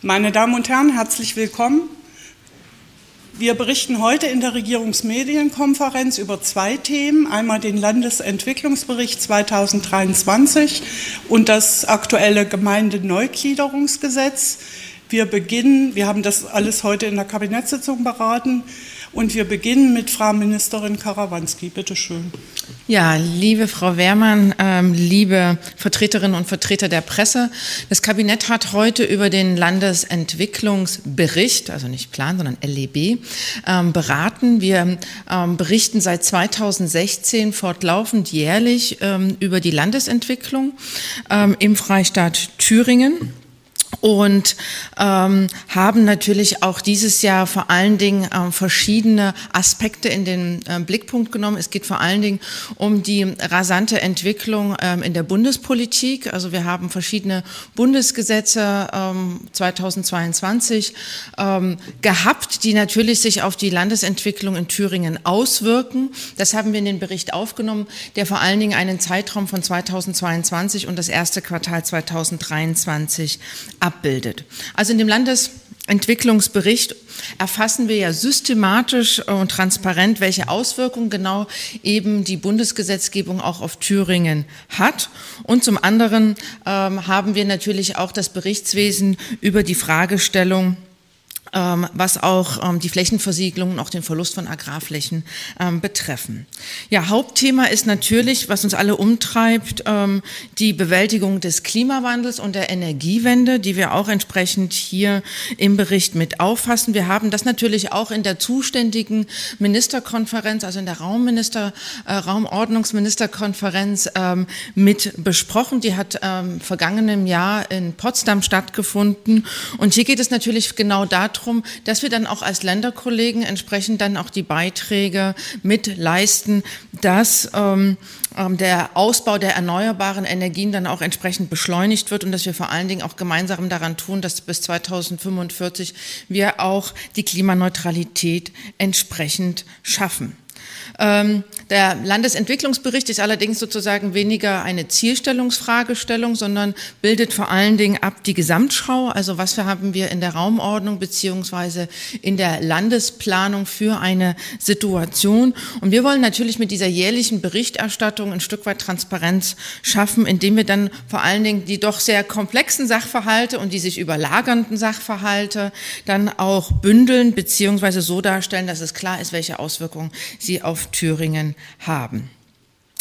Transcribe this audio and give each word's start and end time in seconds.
Meine 0.00 0.30
Damen 0.30 0.54
und 0.54 0.68
Herren, 0.68 0.92
herzlich 0.92 1.34
willkommen. 1.34 1.80
Wir 3.32 3.54
berichten 3.54 4.00
heute 4.00 4.28
in 4.28 4.40
der 4.40 4.54
Regierungsmedienkonferenz 4.54 6.18
über 6.18 6.40
zwei 6.40 6.76
Themen. 6.76 7.26
Einmal 7.26 7.58
den 7.58 7.76
Landesentwicklungsbericht 7.76 9.20
2023 9.20 10.84
und 11.28 11.48
das 11.48 11.84
aktuelle 11.84 12.46
Gemeindeneugliederungsgesetz. 12.46 14.58
Wir 15.08 15.26
beginnen, 15.26 15.96
wir 15.96 16.06
haben 16.06 16.22
das 16.22 16.46
alles 16.46 16.84
heute 16.84 17.06
in 17.06 17.16
der 17.16 17.24
Kabinettssitzung 17.24 18.04
beraten, 18.04 18.62
und 19.18 19.34
wir 19.34 19.44
beginnen 19.44 19.92
mit 19.94 20.10
Frau 20.10 20.32
Ministerin 20.32 20.96
Karawanski. 20.96 21.70
Bitte 21.70 21.96
schön. 21.96 22.30
Ja, 22.86 23.16
liebe 23.16 23.66
Frau 23.66 23.96
Wehrmann, 23.96 24.54
ähm, 24.60 24.94
liebe 24.94 25.58
Vertreterinnen 25.76 26.36
und 26.36 26.46
Vertreter 26.46 26.88
der 26.88 27.00
Presse, 27.00 27.50
das 27.88 28.00
Kabinett 28.00 28.48
hat 28.48 28.72
heute 28.72 29.02
über 29.02 29.28
den 29.28 29.56
Landesentwicklungsbericht, 29.56 31.70
also 31.70 31.88
nicht 31.88 32.12
Plan, 32.12 32.36
sondern 32.36 32.58
LEB, 32.62 33.18
ähm, 33.66 33.92
beraten. 33.92 34.60
Wir 34.60 34.98
ähm, 35.28 35.56
berichten 35.56 36.00
seit 36.00 36.22
2016 36.22 37.52
fortlaufend 37.52 38.30
jährlich 38.30 38.98
über 39.40 39.58
die 39.58 39.72
Landesentwicklung 39.72 40.74
im 41.58 41.74
Freistaat 41.76 42.50
Thüringen 42.58 43.32
und 44.00 44.56
ähm, 44.98 45.48
haben 45.68 46.04
natürlich 46.04 46.62
auch 46.62 46.80
dieses 46.80 47.22
Jahr 47.22 47.46
vor 47.46 47.70
allen 47.70 47.98
Dingen 47.98 48.28
ähm, 48.34 48.52
verschiedene 48.52 49.34
Aspekte 49.52 50.08
in 50.08 50.24
den 50.24 50.60
äh, 50.66 50.80
Blickpunkt 50.80 51.32
genommen. 51.32 51.56
Es 51.56 51.70
geht 51.70 51.86
vor 51.86 52.00
allen 52.00 52.22
Dingen 52.22 52.40
um 52.76 53.02
die 53.02 53.22
rasante 53.22 54.00
Entwicklung 54.00 54.76
ähm, 54.80 55.02
in 55.02 55.14
der 55.14 55.22
Bundespolitik. 55.22 56.32
Also 56.32 56.52
wir 56.52 56.64
haben 56.64 56.90
verschiedene 56.90 57.42
Bundesgesetze 57.74 58.88
ähm, 58.92 59.40
2022 59.52 60.94
ähm, 61.36 61.76
gehabt, 62.02 62.64
die 62.64 62.74
natürlich 62.74 63.20
sich 63.20 63.42
auf 63.42 63.56
die 63.56 63.70
Landesentwicklung 63.70 64.56
in 64.56 64.68
Thüringen 64.68 65.24
auswirken. 65.24 66.10
Das 66.36 66.54
haben 66.54 66.72
wir 66.72 66.78
in 66.78 66.84
den 66.84 66.98
Bericht 66.98 67.34
aufgenommen, 67.34 67.86
der 68.16 68.26
vor 68.26 68.40
allen 68.40 68.60
Dingen 68.60 68.74
einen 68.74 69.00
Zeitraum 69.00 69.48
von 69.48 69.62
2022 69.62 70.86
und 70.86 70.96
das 70.96 71.08
erste 71.08 71.42
Quartal 71.42 71.84
2023 71.84 73.40
abbildet. 73.88 74.44
Also 74.74 74.92
in 74.92 74.98
dem 74.98 75.08
Landesentwicklungsbericht 75.08 76.94
erfassen 77.38 77.88
wir 77.88 77.96
ja 77.96 78.12
systematisch 78.12 79.26
und 79.26 79.50
transparent, 79.50 80.20
welche 80.20 80.48
Auswirkungen 80.48 81.10
genau 81.10 81.46
eben 81.82 82.22
die 82.22 82.36
Bundesgesetzgebung 82.36 83.40
auch 83.40 83.60
auf 83.62 83.76
Thüringen 83.76 84.44
hat. 84.68 85.08
Und 85.44 85.64
zum 85.64 85.82
anderen 85.82 86.36
ähm, 86.66 87.06
haben 87.06 87.34
wir 87.34 87.44
natürlich 87.44 87.96
auch 87.96 88.12
das 88.12 88.28
Berichtswesen 88.28 89.16
über 89.40 89.62
die 89.62 89.74
Fragestellung 89.74 90.76
was 91.52 92.22
auch 92.22 92.68
ähm, 92.68 92.78
die 92.78 92.88
Flächenversiegelung 92.88 93.72
und 93.72 93.78
auch 93.78 93.90
den 93.90 94.02
Verlust 94.02 94.34
von 94.34 94.46
Agrarflächen 94.46 95.24
ähm, 95.58 95.80
betreffen. 95.80 96.46
Ja, 96.90 97.08
Hauptthema 97.08 97.64
ist 97.64 97.86
natürlich, 97.86 98.48
was 98.48 98.64
uns 98.64 98.74
alle 98.74 98.96
umtreibt, 98.96 99.84
die 100.58 100.72
Bewältigung 100.72 101.40
des 101.40 101.62
Klimawandels 101.62 102.40
und 102.40 102.54
der 102.54 102.70
Energiewende, 102.70 103.60
die 103.60 103.76
wir 103.76 103.94
auch 103.94 104.08
entsprechend 104.08 104.72
hier 104.72 105.22
im 105.56 105.76
Bericht 105.76 106.14
mit 106.14 106.40
auffassen. 106.40 106.94
Wir 106.94 107.08
haben 107.08 107.30
das 107.30 107.44
natürlich 107.44 107.92
auch 107.92 108.10
in 108.10 108.22
der 108.22 108.38
zuständigen 108.38 109.26
Ministerkonferenz, 109.58 110.64
also 110.64 110.78
in 110.78 110.86
der 110.86 110.98
Raumminister, 110.98 111.72
äh, 112.04 112.14
Raumordnungsministerkonferenz 112.14 114.10
mit 114.74 115.12
besprochen. 115.16 115.80
Die 115.80 115.94
hat 115.94 116.20
vergangenem 116.60 117.26
Jahr 117.26 117.70
in 117.70 117.94
Potsdam 117.94 118.42
stattgefunden. 118.42 119.46
Und 119.78 119.94
hier 119.94 120.04
geht 120.04 120.20
es 120.20 120.30
natürlich 120.30 120.76
genau 120.76 121.04
darum, 121.04 121.37
darum, 121.38 121.62
dass 121.84 122.02
wir 122.02 122.10
dann 122.10 122.26
auch 122.26 122.42
als 122.42 122.62
Länderkollegen 122.62 123.42
entsprechend 123.42 124.00
dann 124.00 124.16
auch 124.16 124.30
die 124.30 124.42
Beiträge 124.42 125.34
mit 125.62 125.96
leisten, 125.96 126.62
dass 127.00 127.50
ähm, 127.54 127.96
ähm, 128.36 128.56
der 128.56 128.90
Ausbau 128.94 129.38
der 129.38 129.54
erneuerbaren 129.54 130.24
Energien 130.24 130.72
dann 130.72 130.86
auch 130.86 131.02
entsprechend 131.02 131.50
beschleunigt 131.50 132.10
wird 132.10 132.24
und 132.24 132.32
dass 132.32 132.44
wir 132.46 132.54
vor 132.54 132.70
allen 132.70 132.88
Dingen 132.88 133.02
auch 133.02 133.16
gemeinsam 133.16 133.68
daran 133.68 133.96
tun, 133.96 134.20
dass 134.20 134.40
bis 134.40 134.62
2045 134.62 135.94
wir 136.28 136.60
auch 136.60 136.92
die 137.16 137.24
Klimaneutralität 137.24 138.52
entsprechend 138.78 139.64
schaffen. 139.82 140.36
Ähm, 140.98 141.44
der 141.70 141.94
Landesentwicklungsbericht 141.96 143.08
ist 143.10 143.20
allerdings 143.20 143.58
sozusagen 143.58 144.14
weniger 144.14 144.64
eine 144.64 144.88
Zielstellungsfragestellung, 144.88 146.34
sondern 146.34 146.74
bildet 147.02 147.32
vor 147.32 147.50
allen 147.50 147.76
Dingen 147.76 147.98
ab 148.02 148.24
die 148.24 148.34
Gesamtschau. 148.34 149.08
Also 149.08 149.38
was 149.38 149.56
haben 149.58 149.94
wir 149.94 150.10
in 150.10 150.20
der 150.20 150.34
Raumordnung 150.34 150.98
beziehungsweise 150.98 151.88
in 152.22 152.36
der 152.36 152.62
Landesplanung 152.62 153.66
für 153.66 154.00
eine 154.00 154.34
Situation? 154.58 155.54
Und 155.80 155.92
wir 155.92 156.02
wollen 156.02 156.20
natürlich 156.20 156.58
mit 156.58 156.70
dieser 156.72 156.86
jährlichen 156.86 157.40
Berichterstattung 157.42 158.32
ein 158.32 158.40
Stück 158.40 158.66
weit 158.66 158.80
Transparenz 158.80 159.56
schaffen, 159.82 160.26
indem 160.26 160.56
wir 160.56 160.64
dann 160.64 160.90
vor 161.06 161.22
allen 161.22 161.44
Dingen 161.44 161.64
die 161.64 161.78
doch 161.78 162.00
sehr 162.00 162.24
komplexen 162.24 162.88
Sachverhalte 162.88 163.60
und 163.60 163.72
die 163.72 163.78
sich 163.78 163.98
überlagernden 163.98 164.76
Sachverhalte 164.76 165.70
dann 166.06 166.28
auch 166.28 166.72
bündeln 166.72 167.34
beziehungsweise 167.34 168.00
so 168.00 168.20
darstellen, 168.20 168.66
dass 168.66 168.80
es 168.80 168.94
klar 168.94 169.20
ist, 169.20 169.32
welche 169.32 169.58
Auswirkungen 169.60 170.10
sie 170.38 170.62
auf 170.62 170.87
Thüringen 170.92 171.54
haben. 171.80 172.30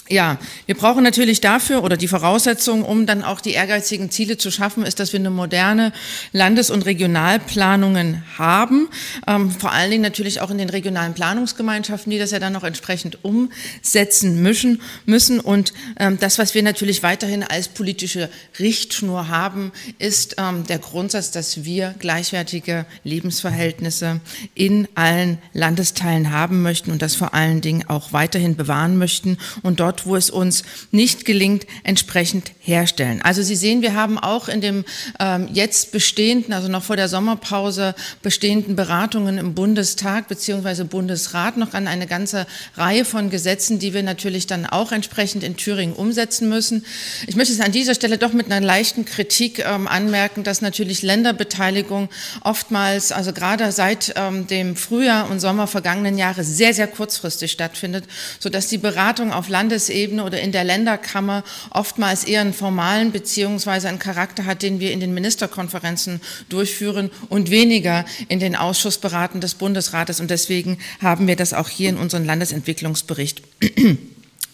Ja, 0.10 0.38
wir 0.66 0.76
brauchen 0.76 1.04
natürlich 1.04 1.42
dafür 1.42 1.84
oder 1.84 1.98
die 1.98 2.08
Voraussetzung, 2.08 2.84
um 2.84 3.06
dann 3.06 3.24
auch 3.24 3.42
die 3.42 3.52
ehrgeizigen 3.52 4.10
Ziele 4.10 4.38
zu 4.38 4.52
schaffen, 4.52 4.84
ist, 4.84 5.00
dass 5.00 5.12
wir 5.12 5.20
eine 5.20 5.30
moderne 5.30 5.92
Landes- 6.32 6.70
und 6.70 6.86
Regionalplanungen 6.86 8.24
haben. 8.38 8.88
Ähm, 9.28 9.52
vor 9.52 9.74
allen 9.74 9.92
Dingen 9.92 10.04
natürlich 10.04 10.40
auch 10.40 10.50
in 10.50 10.58
den 10.58 10.70
regionalen 10.70 11.14
Planungsgemeinschaften, 11.14 12.10
die 12.10 12.20
das 12.20 12.32
ja 12.32 12.40
dann 12.40 12.54
noch 12.54 12.64
entsprechend 12.64 13.24
umsetzen 13.26 14.42
müssen. 14.42 14.82
müssen. 15.06 15.40
Und 15.40 15.74
ähm, 16.00 16.18
das, 16.20 16.40
was 16.40 16.54
wir 16.54 16.64
natürlich 16.64 17.04
weiterhin 17.04 17.44
als 17.44 17.68
politische 17.68 18.30
Richtschnur 18.60 19.28
haben, 19.28 19.72
ist 20.00 20.36
ähm, 20.38 20.66
der 20.68 20.80
Grundsatz, 20.80 21.32
dass 21.32 21.66
wir 21.66 21.96
gleichwertige 22.00 22.86
Lebensverhältnisse 23.04 24.22
in 24.56 24.88
allen 24.96 25.38
Landesteilen 25.54 26.32
haben 26.32 26.62
möchten 26.62 26.92
und 26.92 27.02
das 27.02 27.16
vor 27.16 27.34
allen 27.34 27.62
Dingen 27.62 27.90
auch 27.90 28.14
weiterhin 28.14 28.56
bewahren 28.56 28.98
möchten 28.98 29.38
und 29.64 29.80
dort 29.80 29.97
dort, 29.98 30.06
wo 30.06 30.16
es 30.16 30.30
uns 30.30 30.64
nicht 30.92 31.26
gelingt, 31.26 31.66
entsprechend 31.84 32.52
herstellen. 32.60 33.22
Also 33.22 33.42
Sie 33.42 33.56
sehen, 33.56 33.82
wir 33.82 33.94
haben 33.94 34.18
auch 34.18 34.48
in 34.48 34.62
dem 34.62 34.86
ähm, 35.20 35.50
jetzt 35.52 35.92
bestehenden, 35.92 36.54
also 36.54 36.68
noch 36.68 36.84
vor 36.84 36.96
der 36.96 37.08
Sommerpause 37.08 37.96
bestehenden 38.22 38.76
Beratungen 38.76 39.38
im 39.38 39.54
Bundestag 39.54 40.28
bzw. 40.28 40.84
Bundesrat 40.84 41.58
noch 41.58 41.74
an 41.74 41.88
eine 41.88 42.08
ganze 42.08 42.46
Reihe 42.76 43.06
von 43.06 43.30
Gesetzen, 43.30 43.80
die 43.80 43.94
wir 43.94 44.04
natürlich 44.04 44.48
dann 44.48 44.66
auch 44.66 44.92
entsprechend 44.92 45.44
in 45.44 45.58
Thüringen 45.58 45.96
umsetzen 45.96 46.50
müssen. 46.50 46.86
Ich 47.26 47.36
möchte 47.36 47.54
es 47.54 47.60
an 47.60 47.72
dieser 47.72 47.96
Stelle 47.96 48.18
doch 48.18 48.34
mit 48.34 48.48
einer 48.48 48.66
leichten 48.66 49.06
Kritik 49.06 49.60
ähm, 49.60 49.88
anmerken, 49.88 50.44
dass 50.44 50.62
natürlich 50.62 51.02
Länderbeteiligung 51.02 52.10
oftmals, 52.44 53.12
also 53.12 53.34
gerade 53.34 53.72
seit 53.72 54.14
ähm, 54.16 54.48
dem 54.48 54.76
Frühjahr 54.76 55.30
und 55.30 55.40
Sommer 55.40 55.68
vergangenen 55.68 56.18
Jahres 56.18 56.48
sehr, 56.58 56.74
sehr 56.74 56.88
kurzfristig 56.88 57.52
stattfindet, 57.52 58.06
sodass 58.40 58.68
die 58.68 58.78
Beratung 58.78 59.32
auf 59.32 59.50
Landes 59.50 59.87
Bundesebene 59.88 60.24
oder 60.24 60.42
in 60.42 60.52
der 60.52 60.64
Länderkammer 60.64 61.44
oftmals 61.72 62.24
eher 62.24 62.42
einen 62.42 62.54
formalen 62.54 63.12
beziehungsweise 63.12 63.88
einen 63.88 64.00
Charakter 64.00 64.46
hat, 64.46 64.62
den 64.62 64.80
wir 64.80 64.92
in 64.92 65.00
den 65.00 65.14
Ministerkonferenzen 65.14 66.22
durchführen 66.50 67.10
und 67.30 67.50
weniger 67.50 68.06
in 68.28 68.40
den 68.40 68.56
Ausschussberaten 68.56 69.42
des 69.42 69.56
Bundesrates. 69.56 70.20
Und 70.20 70.30
deswegen 70.30 70.78
haben 71.02 71.28
wir 71.28 71.36
das 71.36 71.54
auch 71.54 71.70
hier 71.70 71.90
in 71.90 71.98
unserem 71.98 72.26
Landesentwicklungsbericht 72.26 73.42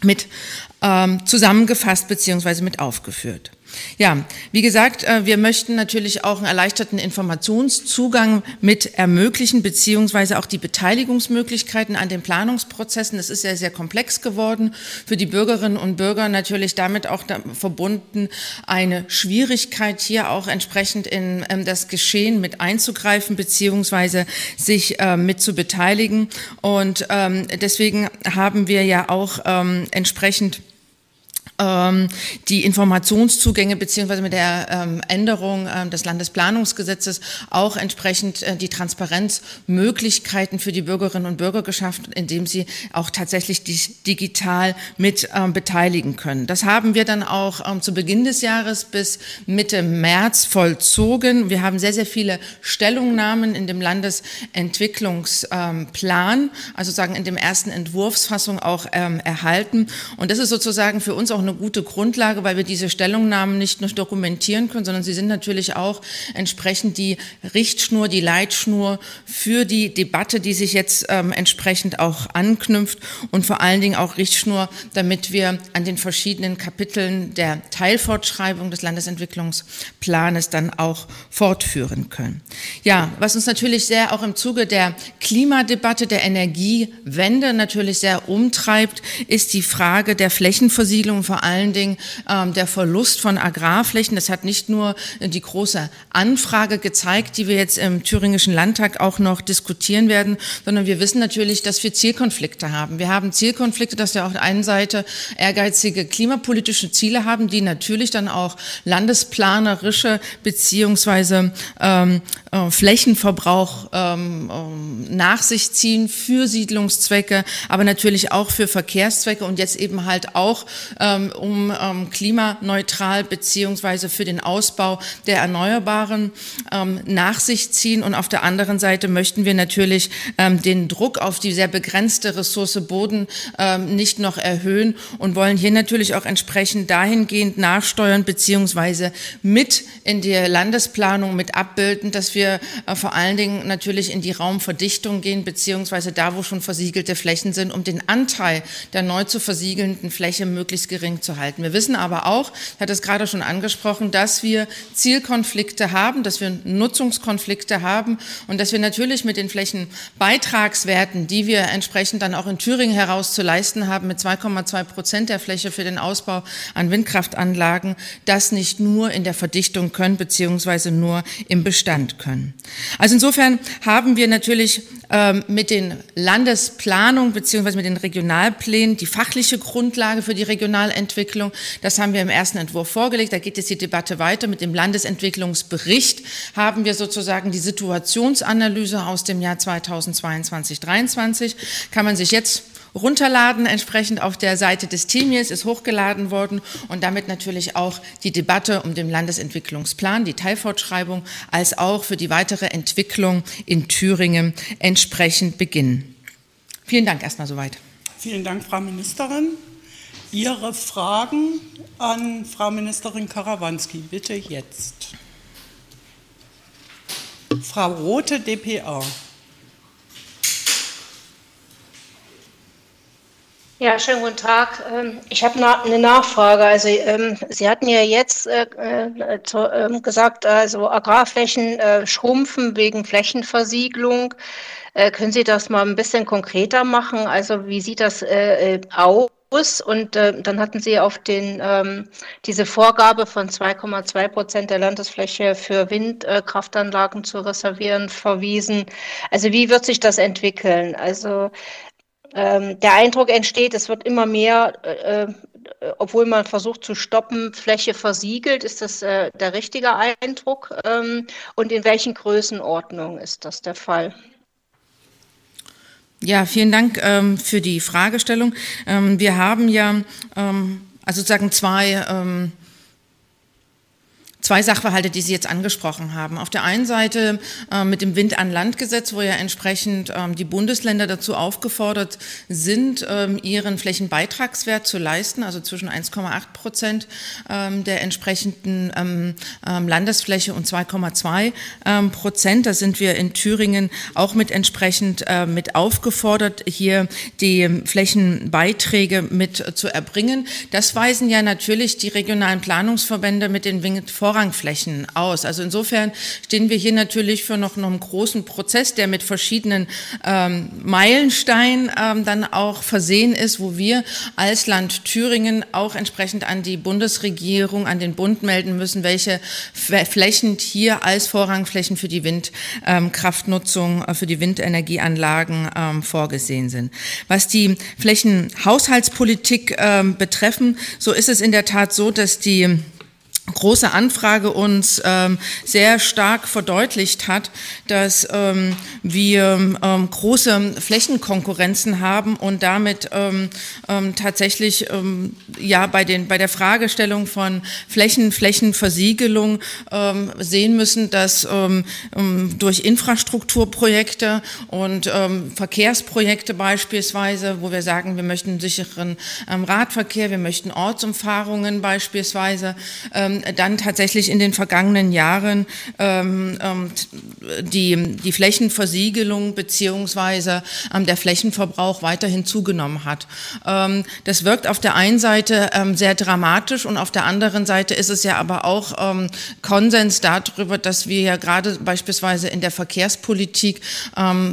mit 0.03 0.27
ähm, 0.81 1.25
zusammengefasst 1.25 2.07
beziehungsweise 2.07 2.63
mit 2.63 2.79
aufgeführt. 2.79 3.51
Ja, 3.97 4.25
wie 4.51 4.61
gesagt, 4.61 5.03
äh, 5.03 5.25
wir 5.25 5.37
möchten 5.37 5.75
natürlich 5.75 6.23
auch 6.23 6.37
einen 6.37 6.45
erleichterten 6.45 6.99
Informationszugang 6.99 8.43
mit 8.61 8.95
ermöglichen, 8.95 9.63
beziehungsweise 9.63 10.39
auch 10.39 10.45
die 10.45 10.57
Beteiligungsmöglichkeiten 10.57 11.95
an 11.95 12.09
den 12.09 12.21
Planungsprozessen. 12.21 13.17
Das 13.17 13.29
ist 13.29 13.41
sehr, 13.41 13.57
sehr 13.57 13.71
komplex 13.71 14.21
geworden. 14.21 14.73
Für 15.05 15.17
die 15.17 15.25
Bürgerinnen 15.25 15.77
und 15.77 15.95
Bürger 15.95 16.29
natürlich 16.29 16.75
damit 16.75 17.07
auch 17.07 17.23
verbunden 17.53 18.29
eine 18.67 19.05
Schwierigkeit, 19.07 20.01
hier 20.01 20.29
auch 20.29 20.47
entsprechend 20.47 21.07
in 21.07 21.45
ähm, 21.49 21.65
das 21.65 21.87
Geschehen 21.87 22.41
mit 22.41 22.61
einzugreifen, 22.61 23.35
beziehungsweise 23.35 24.25
sich 24.57 24.95
ähm, 24.99 25.25
mit 25.25 25.41
zu 25.41 25.53
beteiligen. 25.53 26.29
Und 26.61 27.07
ähm, 27.09 27.47
deswegen 27.61 28.09
haben 28.35 28.67
wir 28.67 28.83
ja 28.83 29.09
auch 29.09 29.39
entsprechend 29.91 30.61
ähm, 31.63 32.09
die 32.49 32.65
Informationszugänge 32.65 33.75
beziehungsweise 33.75 34.21
mit 34.21 34.33
der 34.33 34.67
ähm, 34.69 35.01
Änderung 35.07 35.67
ähm, 35.73 35.89
des 35.89 36.05
Landesplanungsgesetzes 36.05 37.21
auch 37.49 37.77
entsprechend 37.77 38.43
äh, 38.43 38.55
die 38.55 38.69
Transparenzmöglichkeiten 38.69 40.59
für 40.59 40.71
die 40.71 40.81
Bürgerinnen 40.81 41.25
und 41.25 41.37
Bürger 41.37 41.63
geschaffen, 41.63 42.11
indem 42.13 42.45
sie 42.47 42.65
auch 42.91 43.09
tatsächlich 43.09 43.63
digital 44.03 44.75
mit 44.97 45.29
ähm, 45.33 45.53
beteiligen 45.53 46.15
können. 46.15 46.45
Das 46.47 46.65
haben 46.65 46.95
wir 46.95 47.05
dann 47.05 47.23
auch 47.23 47.69
ähm, 47.69 47.81
zu 47.81 47.93
Beginn 47.93 48.25
des 48.25 48.41
Jahres 48.41 48.85
bis 48.85 49.19
Mitte 49.45 49.83
März 49.83 50.45
vollzogen. 50.45 51.49
Wir 51.49 51.61
haben 51.61 51.79
sehr, 51.79 51.93
sehr 51.93 52.05
viele 52.05 52.39
Stellungnahmen 52.61 53.55
in 53.55 53.67
dem 53.67 53.81
Landesentwicklungsplan, 53.81 56.49
also 56.73 56.91
sagen 56.91 57.15
in 57.15 57.23
dem 57.23 57.37
ersten 57.37 57.69
Entwurfsfassung 57.69 58.59
auch 58.59 58.87
ähm, 58.91 59.19
erhalten. 59.19 59.87
Und 60.17 60.31
das 60.31 60.39
ist 60.39 60.49
sozusagen 60.49 60.99
für 61.01 61.13
uns 61.15 61.31
auch 61.31 61.39
eine 61.39 61.52
gute 61.53 61.83
Grundlage, 61.83 62.43
weil 62.43 62.57
wir 62.57 62.63
diese 62.63 62.89
Stellungnahmen 62.89 63.57
nicht 63.57 63.81
nur 63.81 63.89
dokumentieren 63.89 64.69
können, 64.69 64.85
sondern 64.85 65.03
sie 65.03 65.13
sind 65.13 65.27
natürlich 65.27 65.75
auch 65.75 66.01
entsprechend 66.33 66.97
die 66.97 67.17
Richtschnur, 67.53 68.07
die 68.07 68.21
Leitschnur 68.21 68.99
für 69.25 69.65
die 69.65 69.93
Debatte, 69.93 70.39
die 70.39 70.53
sich 70.53 70.73
jetzt 70.73 71.05
ähm, 71.09 71.31
entsprechend 71.31 71.99
auch 71.99 72.27
anknüpft 72.33 72.99
und 73.31 73.45
vor 73.45 73.61
allen 73.61 73.81
Dingen 73.81 73.95
auch 73.95 74.17
Richtschnur, 74.17 74.69
damit 74.93 75.31
wir 75.31 75.59
an 75.73 75.85
den 75.85 75.97
verschiedenen 75.97 76.57
Kapiteln 76.57 77.33
der 77.33 77.61
Teilfortschreibung 77.69 78.71
des 78.71 78.81
Landesentwicklungsplanes 78.81 80.49
dann 80.49 80.71
auch 80.71 81.07
fortführen 81.29 82.09
können. 82.09 82.41
Ja, 82.83 83.11
was 83.19 83.35
uns 83.35 83.45
natürlich 83.45 83.85
sehr 83.85 84.13
auch 84.13 84.23
im 84.23 84.35
Zuge 84.35 84.65
der 84.65 84.95
Klimadebatte, 85.19 86.07
der 86.07 86.23
Energiewende 86.23 87.53
natürlich 87.53 87.99
sehr 87.99 88.29
umtreibt, 88.29 89.01
ist 89.27 89.53
die 89.53 89.61
Frage 89.61 90.15
der 90.15 90.29
Flächenversiegelung, 90.29 91.23
vor 91.33 91.43
allen 91.43 91.73
Dingen 91.73 91.97
ähm, 92.29 92.53
der 92.53 92.67
Verlust 92.67 93.19
von 93.19 93.39
Agrarflächen. 93.39 94.13
Das 94.13 94.29
hat 94.29 94.43
nicht 94.43 94.69
nur 94.69 94.95
die 95.19 95.41
große 95.41 95.89
Anfrage 96.11 96.77
gezeigt, 96.77 97.37
die 97.37 97.47
wir 97.47 97.55
jetzt 97.55 97.79
im 97.79 98.03
Thüringischen 98.03 98.53
Landtag 98.53 98.99
auch 98.99 99.17
noch 99.17 99.41
diskutieren 99.41 100.09
werden, 100.09 100.37
sondern 100.63 100.85
wir 100.85 100.99
wissen 100.99 101.17
natürlich, 101.17 101.63
dass 101.63 101.81
wir 101.81 101.91
Zielkonflikte 101.91 102.71
haben. 102.71 102.99
Wir 102.99 103.07
haben 103.07 103.31
Zielkonflikte, 103.31 103.95
dass 103.95 104.13
wir 104.13 104.27
auf 104.27 104.33
der 104.33 104.43
einen 104.43 104.63
Seite 104.63 105.05
ehrgeizige 105.35 106.05
klimapolitische 106.05 106.91
Ziele 106.91 107.25
haben, 107.25 107.47
die 107.47 107.61
natürlich 107.61 108.11
dann 108.11 108.27
auch 108.27 108.55
landesplanerische 108.85 110.19
beziehungsweise 110.43 111.51
ähm, 111.79 112.21
äh, 112.51 112.69
Flächenverbrauch 112.69 113.89
ähm, 113.91 114.51
äh, 115.09 115.15
nach 115.15 115.41
sich 115.41 115.71
ziehen 115.71 116.09
für 116.09 116.47
Siedlungszwecke, 116.47 117.43
aber 117.69 117.83
natürlich 117.83 118.31
auch 118.31 118.51
für 118.51 118.67
Verkehrszwecke 118.67 119.45
und 119.45 119.57
jetzt 119.57 119.77
eben 119.77 120.05
halt 120.05 120.35
auch 120.35 120.67
ähm, 120.99 121.22
um 121.31 121.73
ähm, 121.79 122.09
klimaneutral 122.09 123.23
beziehungsweise 123.23 124.09
für 124.09 124.25
den 124.25 124.39
Ausbau 124.39 124.99
der 125.27 125.37
Erneuerbaren 125.37 126.31
ähm, 126.71 126.99
nach 127.05 127.39
sich 127.39 127.71
ziehen. 127.71 128.03
Und 128.03 128.15
auf 128.15 128.29
der 128.29 128.43
anderen 128.43 128.79
Seite 128.79 129.07
möchten 129.07 129.45
wir 129.45 129.53
natürlich 129.53 130.09
ähm, 130.37 130.61
den 130.61 130.87
Druck 130.87 131.17
auf 131.17 131.39
die 131.39 131.53
sehr 131.53 131.67
begrenzte 131.67 132.35
Ressource 132.35 132.73
Boden 132.87 133.27
ähm, 133.57 133.95
nicht 133.95 134.19
noch 134.19 134.37
erhöhen 134.37 134.95
und 135.19 135.35
wollen 135.35 135.57
hier 135.57 135.71
natürlich 135.71 136.15
auch 136.15 136.25
entsprechend 136.25 136.89
dahingehend 136.89 137.57
nachsteuern 137.57 138.23
beziehungsweise 138.23 139.11
mit 139.41 139.83
in 140.03 140.21
die 140.21 140.33
Landesplanung 140.33 141.35
mit 141.35 141.55
abbilden, 141.55 142.11
dass 142.11 142.35
wir 142.35 142.59
äh, 142.85 142.95
vor 142.95 143.13
allen 143.13 143.37
Dingen 143.37 143.67
natürlich 143.67 144.11
in 144.11 144.21
die 144.21 144.31
Raumverdichtung 144.31 145.21
gehen 145.21 145.43
beziehungsweise 145.43 146.11
da, 146.11 146.35
wo 146.35 146.43
schon 146.43 146.61
versiegelte 146.61 147.15
Flächen 147.15 147.53
sind, 147.53 147.71
um 147.71 147.83
den 147.83 148.07
Anteil 148.07 148.63
der 148.93 149.03
neu 149.03 149.23
zu 149.23 149.39
versiegelnden 149.39 150.11
Fläche 150.11 150.45
möglichst 150.45 150.89
gering 150.89 151.12
zu 151.21 151.37
halten. 151.37 151.63
Wir 151.63 151.73
wissen 151.73 151.95
aber 151.95 152.25
auch, 152.25 152.51
ich 152.75 152.79
hatte 152.79 152.93
es 152.93 153.01
gerade 153.01 153.27
schon 153.27 153.41
angesprochen, 153.41 154.11
dass 154.11 154.43
wir 154.43 154.67
Zielkonflikte 154.93 155.91
haben, 155.91 156.23
dass 156.23 156.41
wir 156.41 156.51
Nutzungskonflikte 156.63 157.81
haben 157.81 158.17
und 158.47 158.59
dass 158.59 158.71
wir 158.71 158.79
natürlich 158.79 159.25
mit 159.25 159.37
den 159.37 159.49
Flächenbeitragswerten, 159.49 161.27
die 161.27 161.47
wir 161.47 161.61
entsprechend 161.61 162.21
dann 162.21 162.35
auch 162.35 162.47
in 162.47 162.57
Thüringen 162.57 162.95
heraus 162.95 163.33
zu 163.33 163.41
leisten 163.41 163.87
haben, 163.87 164.07
mit 164.07 164.19
2,2 164.19 164.83
Prozent 164.83 165.29
der 165.29 165.39
Fläche 165.39 165.71
für 165.71 165.83
den 165.83 165.97
Ausbau 165.97 166.43
an 166.73 166.91
Windkraftanlagen, 166.91 167.95
das 168.25 168.51
nicht 168.51 168.79
nur 168.79 169.11
in 169.11 169.23
der 169.23 169.33
Verdichtung 169.33 169.91
können, 169.91 170.17
beziehungsweise 170.17 170.91
nur 170.91 171.23
im 171.47 171.63
Bestand 171.63 172.19
können. 172.19 172.53
Also 172.97 173.15
insofern 173.15 173.59
haben 173.85 174.17
wir 174.17 174.27
natürlich 174.27 174.83
ähm, 175.09 175.43
mit 175.47 175.69
den 175.69 175.95
Landesplanungen 176.15 177.33
beziehungsweise 177.33 177.77
mit 177.77 177.85
den 177.85 177.97
Regionalplänen 177.97 178.97
die 178.97 179.05
fachliche 179.05 179.57
Grundlage 179.57 180.21
für 180.21 180.33
die 180.33 180.43
Regionalentwicklung. 180.43 181.51
Das 181.81 181.99
haben 181.99 182.13
wir 182.13 182.21
im 182.21 182.29
ersten 182.29 182.57
Entwurf 182.57 182.89
vorgelegt. 182.89 183.33
Da 183.33 183.39
geht 183.39 183.57
jetzt 183.57 183.69
die 183.69 183.77
Debatte 183.77 184.19
weiter. 184.19 184.47
Mit 184.47 184.61
dem 184.61 184.73
Landesentwicklungsbericht 184.73 186.23
haben 186.55 186.85
wir 186.85 186.93
sozusagen 186.93 187.51
die 187.51 187.59
Situationsanalyse 187.59 189.03
aus 189.03 189.23
dem 189.23 189.41
Jahr 189.41 189.59
2022, 189.59 190.79
2023. 190.81 191.55
Kann 191.91 192.05
man 192.05 192.15
sich 192.15 192.31
jetzt 192.31 192.63
runterladen, 192.95 193.65
entsprechend 193.65 194.21
auf 194.21 194.37
der 194.37 194.57
Seite 194.57 194.87
des 194.87 195.07
Teams 195.07 195.51
ist 195.51 195.65
hochgeladen 195.65 196.31
worden 196.31 196.61
und 196.89 197.03
damit 197.03 197.27
natürlich 197.27 197.75
auch 197.75 197.99
die 198.23 198.31
Debatte 198.31 198.83
um 198.83 198.93
den 198.93 199.09
Landesentwicklungsplan, 199.09 200.25
die 200.25 200.33
Teilfortschreibung, 200.33 201.23
als 201.51 201.77
auch 201.77 202.03
für 202.03 202.17
die 202.17 202.29
weitere 202.29 202.67
Entwicklung 202.67 203.43
in 203.65 203.87
Thüringen 203.87 204.53
entsprechend 204.79 205.57
beginnen. 205.57 206.15
Vielen 206.85 207.05
Dank 207.05 207.23
erstmal 207.23 207.47
soweit. 207.47 207.77
Vielen 208.17 208.43
Dank, 208.43 208.63
Frau 208.63 208.79
Ministerin. 208.79 209.49
Ihre 210.31 210.73
Fragen 210.73 211.59
an 211.97 212.45
Frau 212.45 212.71
Ministerin 212.71 213.29
Karawanski, 213.29 213.99
bitte 213.99 214.33
jetzt. 214.33 215.13
Frau 217.61 217.93
Rote, 217.93 218.39
dpa. 218.39 219.03
Ja, 223.79 223.97
schönen 223.99 224.21
guten 224.21 224.37
Tag. 224.37 224.81
Ähm, 224.93 225.19
ich 225.29 225.43
habe 225.43 225.55
eine 225.83 225.99
Nachfrage. 225.99 226.63
Also 226.63 226.87
ähm, 226.87 227.37
Sie 227.49 227.67
hatten 227.67 227.87
ja 227.89 228.01
jetzt 228.01 228.47
äh, 228.47 228.67
äh, 228.77 229.39
ähm, 229.73 230.01
gesagt, 230.01 230.45
also 230.45 230.89
Agrarflächen 230.89 231.79
äh, 231.79 232.05
schrumpfen 232.07 232.75
wegen 232.77 233.03
Flächenversiegelung. 233.05 234.33
Können 235.13 235.31
Sie 235.31 235.43
das 235.43 235.69
mal 235.69 235.81
ein 235.87 235.95
bisschen 235.95 236.23
konkreter 236.23 236.83
machen? 236.83 237.25
Also 237.25 237.65
wie 237.65 237.81
sieht 237.81 237.99
das 237.99 238.23
aus? 238.95 239.81
Und 239.81 240.15
dann 240.15 240.59
hatten 240.59 240.79
Sie 240.79 240.99
auf 240.99 241.17
den, 241.17 242.07
diese 242.45 242.67
Vorgabe 242.67 243.25
von 243.25 243.49
2,2 243.49 244.27
Prozent 244.27 244.69
der 244.69 244.77
Landesfläche 244.77 245.55
für 245.55 245.89
Windkraftanlagen 245.89 247.23
zu 247.23 247.39
reservieren 247.39 248.07
verwiesen. 248.07 248.85
Also 249.31 249.51
wie 249.51 249.71
wird 249.71 249.83
sich 249.83 249.99
das 249.99 250.19
entwickeln? 250.19 250.93
Also 250.93 251.49
ähm, 252.33 252.79
der 252.79 252.93
Eindruck 252.95 253.29
entsteht, 253.29 253.73
es 253.73 253.89
wird 253.89 254.03
immer 254.05 254.25
mehr, 254.25 254.73
äh, 254.83 255.23
äh, 255.23 255.27
obwohl 255.97 256.25
man 256.25 256.45
versucht 256.45 256.83
zu 256.83 256.95
stoppen, 256.95 257.53
Fläche 257.53 257.93
versiegelt. 257.93 258.63
Ist 258.63 258.81
das 258.81 259.01
äh, 259.01 259.29
der 259.39 259.53
richtige 259.53 259.95
Eindruck? 259.95 260.75
Ähm, 260.85 261.27
und 261.55 261.71
in 261.71 261.83
welchen 261.83 262.13
Größenordnungen 262.13 263.19
ist 263.19 263.45
das 263.45 263.61
der 263.61 263.75
Fall? 263.75 264.15
Ja, 266.21 266.45
vielen 266.45 266.71
Dank 266.71 266.99
ähm, 267.01 267.37
für 267.37 267.59
die 267.59 267.81
Fragestellung. 267.81 268.55
Ähm, 268.87 269.19
wir 269.19 269.35
haben 269.37 269.67
ja 269.67 270.01
ähm, 270.35 270.87
also 271.05 271.19
sozusagen 271.19 271.51
zwei 271.51 272.05
ähm, 272.09 272.53
zwei 274.43 274.61
Sachverhalte, 274.61 275.09
die 275.09 275.21
Sie 275.21 275.31
jetzt 275.31 275.49
angesprochen 275.49 276.13
haben. 276.13 276.37
Auf 276.37 276.49
der 276.49 276.63
einen 276.63 276.85
Seite 276.85 277.39
äh, 277.71 277.83
mit 277.85 278.01
dem 278.01 278.15
Wind 278.15 278.37
an 278.37 278.51
Land 278.51 278.77
Gesetz, 278.77 279.13
wo 279.13 279.21
ja 279.21 279.33
entsprechend 279.33 280.11
ähm, 280.15 280.35
die 280.35 280.43
Bundesländer 280.43 281.07
dazu 281.07 281.33
aufgefordert 281.33 282.19
sind, 282.49 283.05
ähm, 283.09 283.39
ihren 283.41 283.77
Flächenbeitragswert 283.77 284.85
zu 284.85 284.97
leisten, 284.97 285.43
also 285.43 285.61
zwischen 285.61 285.89
1,8 285.89 286.41
Prozent 286.51 287.07
ähm, 287.49 287.85
der 287.85 288.01
entsprechenden 288.01 288.91
ähm, 288.95 289.35
ähm, 289.65 289.87
Landesfläche 289.87 290.53
und 290.53 290.67
2,2 290.67 291.53
ähm, 291.85 292.11
Prozent. 292.11 292.65
Da 292.65 292.73
sind 292.73 292.99
wir 292.99 293.15
in 293.15 293.33
Thüringen 293.33 293.89
auch 294.13 294.33
mit 294.33 294.51
entsprechend 294.51 295.23
äh, 295.27 295.45
mit 295.45 295.75
aufgefordert, 295.75 296.63
hier 296.67 297.07
die 297.39 297.81
Flächenbeiträge 297.85 299.21
mit 299.21 299.77
zu 299.77 299.87
erbringen. 299.87 300.47
Das 300.71 300.95
weisen 300.95 301.29
ja 301.29 301.41
natürlich 301.41 301.97
die 301.97 302.09
regionalen 302.09 302.59
Planungsverbände 302.59 303.47
mit 303.47 303.63
den 303.63 303.83
Windvorratsdaten 303.83 304.32
Vorrangflächen 304.33 305.05
aus. 305.13 305.45
Also 305.45 305.61
insofern 305.61 306.11
stehen 306.43 306.71
wir 306.71 306.77
hier 306.77 306.91
natürlich 306.91 307.43
für 307.43 307.55
noch, 307.55 307.75
noch 307.75 307.89
einen 307.89 307.99
großen 307.99 308.45
Prozess, 308.45 308.95
der 308.95 309.07
mit 309.07 309.21
verschiedenen 309.21 309.87
ähm, 310.25 310.71
Meilensteinen 310.81 311.91
ähm, 311.95 312.25
dann 312.25 312.43
auch 312.43 312.81
versehen 312.81 313.35
ist, 313.35 313.59
wo 313.59 313.77
wir 313.77 314.03
als 314.35 314.65
Land 314.65 315.05
Thüringen 315.05 315.63
auch 315.71 315.93
entsprechend 315.93 316.49
an 316.49 316.63
die 316.63 316.77
Bundesregierung, 316.77 317.85
an 317.85 317.99
den 317.99 318.15
Bund 318.15 318.41
melden 318.41 318.75
müssen, 318.75 319.03
welche 319.03 319.39
Flächen 319.73 320.57
hier 320.59 321.05
als 321.05 321.27
Vorrangflächen 321.27 321.95
für 321.95 322.07
die 322.07 322.23
Windkraftnutzung, 322.23 324.03
äh, 324.03 324.15
für 324.15 324.25
die 324.25 324.39
Windenergieanlagen 324.39 325.69
ähm, 325.75 326.01
vorgesehen 326.01 326.69
sind. 326.69 326.91
Was 327.27 327.47
die 327.47 327.77
Flächenhaushaltspolitik 327.99 329.75
ähm, 329.77 330.17
betreffen, 330.17 330.79
so 330.97 331.11
ist 331.11 331.29
es 331.29 331.39
in 331.39 331.51
der 331.51 331.65
Tat 331.65 331.93
so, 331.93 332.09
dass 332.09 332.39
die 332.39 332.79
große 333.51 333.91
Anfrage 333.91 334.51
uns 334.51 335.01
ähm, 335.03 335.37
sehr 335.65 335.99
stark 335.99 336.47
verdeutlicht 336.47 337.27
hat, 337.27 337.51
dass 337.87 338.27
ähm, 338.31 338.75
wir 339.03 339.77
ähm, 339.81 340.09
große 340.09 340.75
Flächenkonkurrenzen 340.79 341.99
haben 341.99 342.37
und 342.37 342.63
damit 342.63 343.09
ähm, 343.11 343.49
ähm, 343.89 344.15
tatsächlich 344.15 344.89
ähm, 344.91 345.35
ja 345.59 345.87
bei 345.87 346.05
den 346.05 346.27
bei 346.27 346.37
der 346.37 346.47
Fragestellung 346.47 347.27
von 347.27 347.61
Flächen 347.87 348.31
Flächenversiegelung 348.31 349.59
sehen 350.39 350.75
müssen, 350.75 351.09
dass 351.09 351.47
durch 352.57 352.79
Infrastrukturprojekte 352.79 354.41
und 354.67 355.09
Verkehrsprojekte 355.55 356.53
beispielsweise, 356.53 357.61
wo 357.61 357.71
wir 357.71 357.81
sagen, 357.81 358.15
wir 358.15 358.23
möchten 358.23 358.59
sicheren 358.59 359.17
Radverkehr, 359.47 360.29
wir 360.29 360.37
möchten 360.37 360.71
Ortsumfahrungen 360.71 361.81
beispielsweise 361.81 362.75
ähm, 363.13 363.32
dann 363.55 363.77
tatsächlich 363.77 364.29
in 364.29 364.39
den 364.39 364.53
vergangenen 364.53 365.11
Jahren 365.11 365.65
ähm, 365.99 366.57
ähm, 366.61 366.91
die, 367.61 368.17
die 368.17 368.31
Flächenversiegelung 368.31 369.55
beziehungsweise 369.55 370.63
ähm, 370.93 371.05
der 371.05 371.17
Flächenverbrauch 371.17 372.01
weiterhin 372.01 372.45
zugenommen 372.45 373.05
hat. 373.05 373.27
Ähm, 373.65 374.03
das 374.25 374.43
wirkt 374.43 374.67
auf 374.67 374.79
der 374.79 374.95
einen 374.95 375.19
Seite 375.19 375.71
ähm, 375.73 375.95
sehr 375.95 376.15
dramatisch 376.15 376.85
und 376.85 376.97
auf 376.97 377.11
der 377.11 377.25
anderen 377.25 377.65
Seite 377.65 377.93
ist 377.93 378.09
es 378.09 378.23
ja 378.23 378.37
aber 378.37 378.65
auch 378.65 378.93
Konsens 379.61 380.21
darüber, 380.21 380.77
dass 380.77 381.07
wir 381.07 381.21
ja 381.21 381.37
gerade 381.37 381.77
beispielsweise 381.79 382.47
in 382.47 382.61
der 382.61 382.71
Verkehrspolitik 382.71 383.81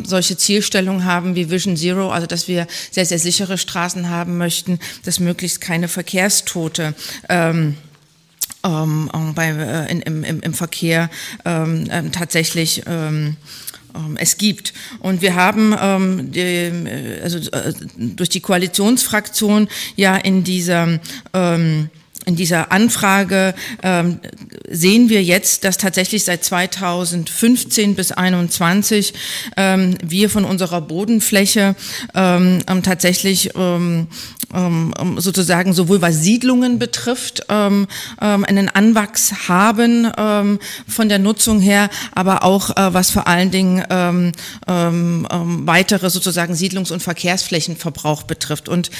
solche 0.04 0.36
Zielstellungen 0.36 1.04
haben 1.04 1.34
wie 1.34 1.50
Vision 1.50 1.76
Zero, 1.76 2.10
also 2.10 2.26
dass 2.26 2.48
wir 2.48 2.66
sehr, 2.90 3.06
sehr 3.06 3.18
sichere 3.18 3.58
Straßen 3.58 4.08
haben 4.08 4.38
möchten, 4.38 4.78
dass 5.04 5.20
möglichst 5.20 5.60
keine 5.60 5.88
Verkehrstote 5.88 6.94
ähm, 7.28 7.76
ähm, 8.64 9.10
bei, 9.34 9.48
äh, 9.48 9.90
in, 9.90 10.02
im, 10.02 10.40
im, 10.40 10.54
Verkehr 10.54 11.10
ähm, 11.44 11.88
ähm, 11.90 12.12
tatsächlich 12.12 12.82
ähm, 12.86 13.36
ähm, 13.94 14.16
es 14.18 14.36
gibt. 14.36 14.72
Und 15.00 15.22
wir 15.22 15.34
haben 15.34 15.74
ähm, 15.80 16.32
die, 16.32 16.40
äh, 16.40 17.20
also, 17.22 17.38
äh, 17.50 17.72
durch 17.96 18.28
die 18.28 18.40
Koalitionsfraktion 18.40 19.68
ja 19.96 20.16
in 20.16 20.44
dieser 20.44 21.00
ähm, 21.32 21.90
in 22.30 22.36
dieser 22.36 22.70
Anfrage 22.70 23.54
ähm, 23.82 24.20
sehen 24.68 25.08
wir 25.08 25.20
jetzt, 25.20 25.64
dass 25.64 25.78
tatsächlich 25.78 26.22
seit 26.24 26.44
2015 26.44 27.96
bis 27.96 28.08
2021 28.08 29.14
ähm, 29.56 29.98
wir 30.00 30.30
von 30.30 30.44
unserer 30.44 30.80
Bodenfläche 30.80 31.74
ähm, 32.14 32.60
ähm 32.68 32.82
tatsächlich 32.84 33.50
ähm, 33.56 34.06
ähm, 34.54 34.94
sozusagen 35.18 35.72
sowohl 35.72 36.00
was 36.02 36.22
Siedlungen 36.22 36.78
betrifft, 36.78 37.50
einen 37.50 38.68
Anwachs 38.68 39.48
haben 39.48 40.58
von 40.86 41.08
der 41.08 41.18
Nutzung 41.18 41.60
her, 41.60 41.88
aber 42.12 42.44
auch 42.44 42.70
äh, 42.70 42.94
was 42.94 43.10
vor 43.10 43.26
allen 43.26 43.50
Dingen 43.50 43.84
weitere 44.66 46.10
sozusagen 46.10 46.54
Siedlungs- 46.54 46.92
und 46.92 47.02
Verkehrsflächenverbrauch 47.02 48.24
betrifft. 48.24 48.68
Und 48.68 48.90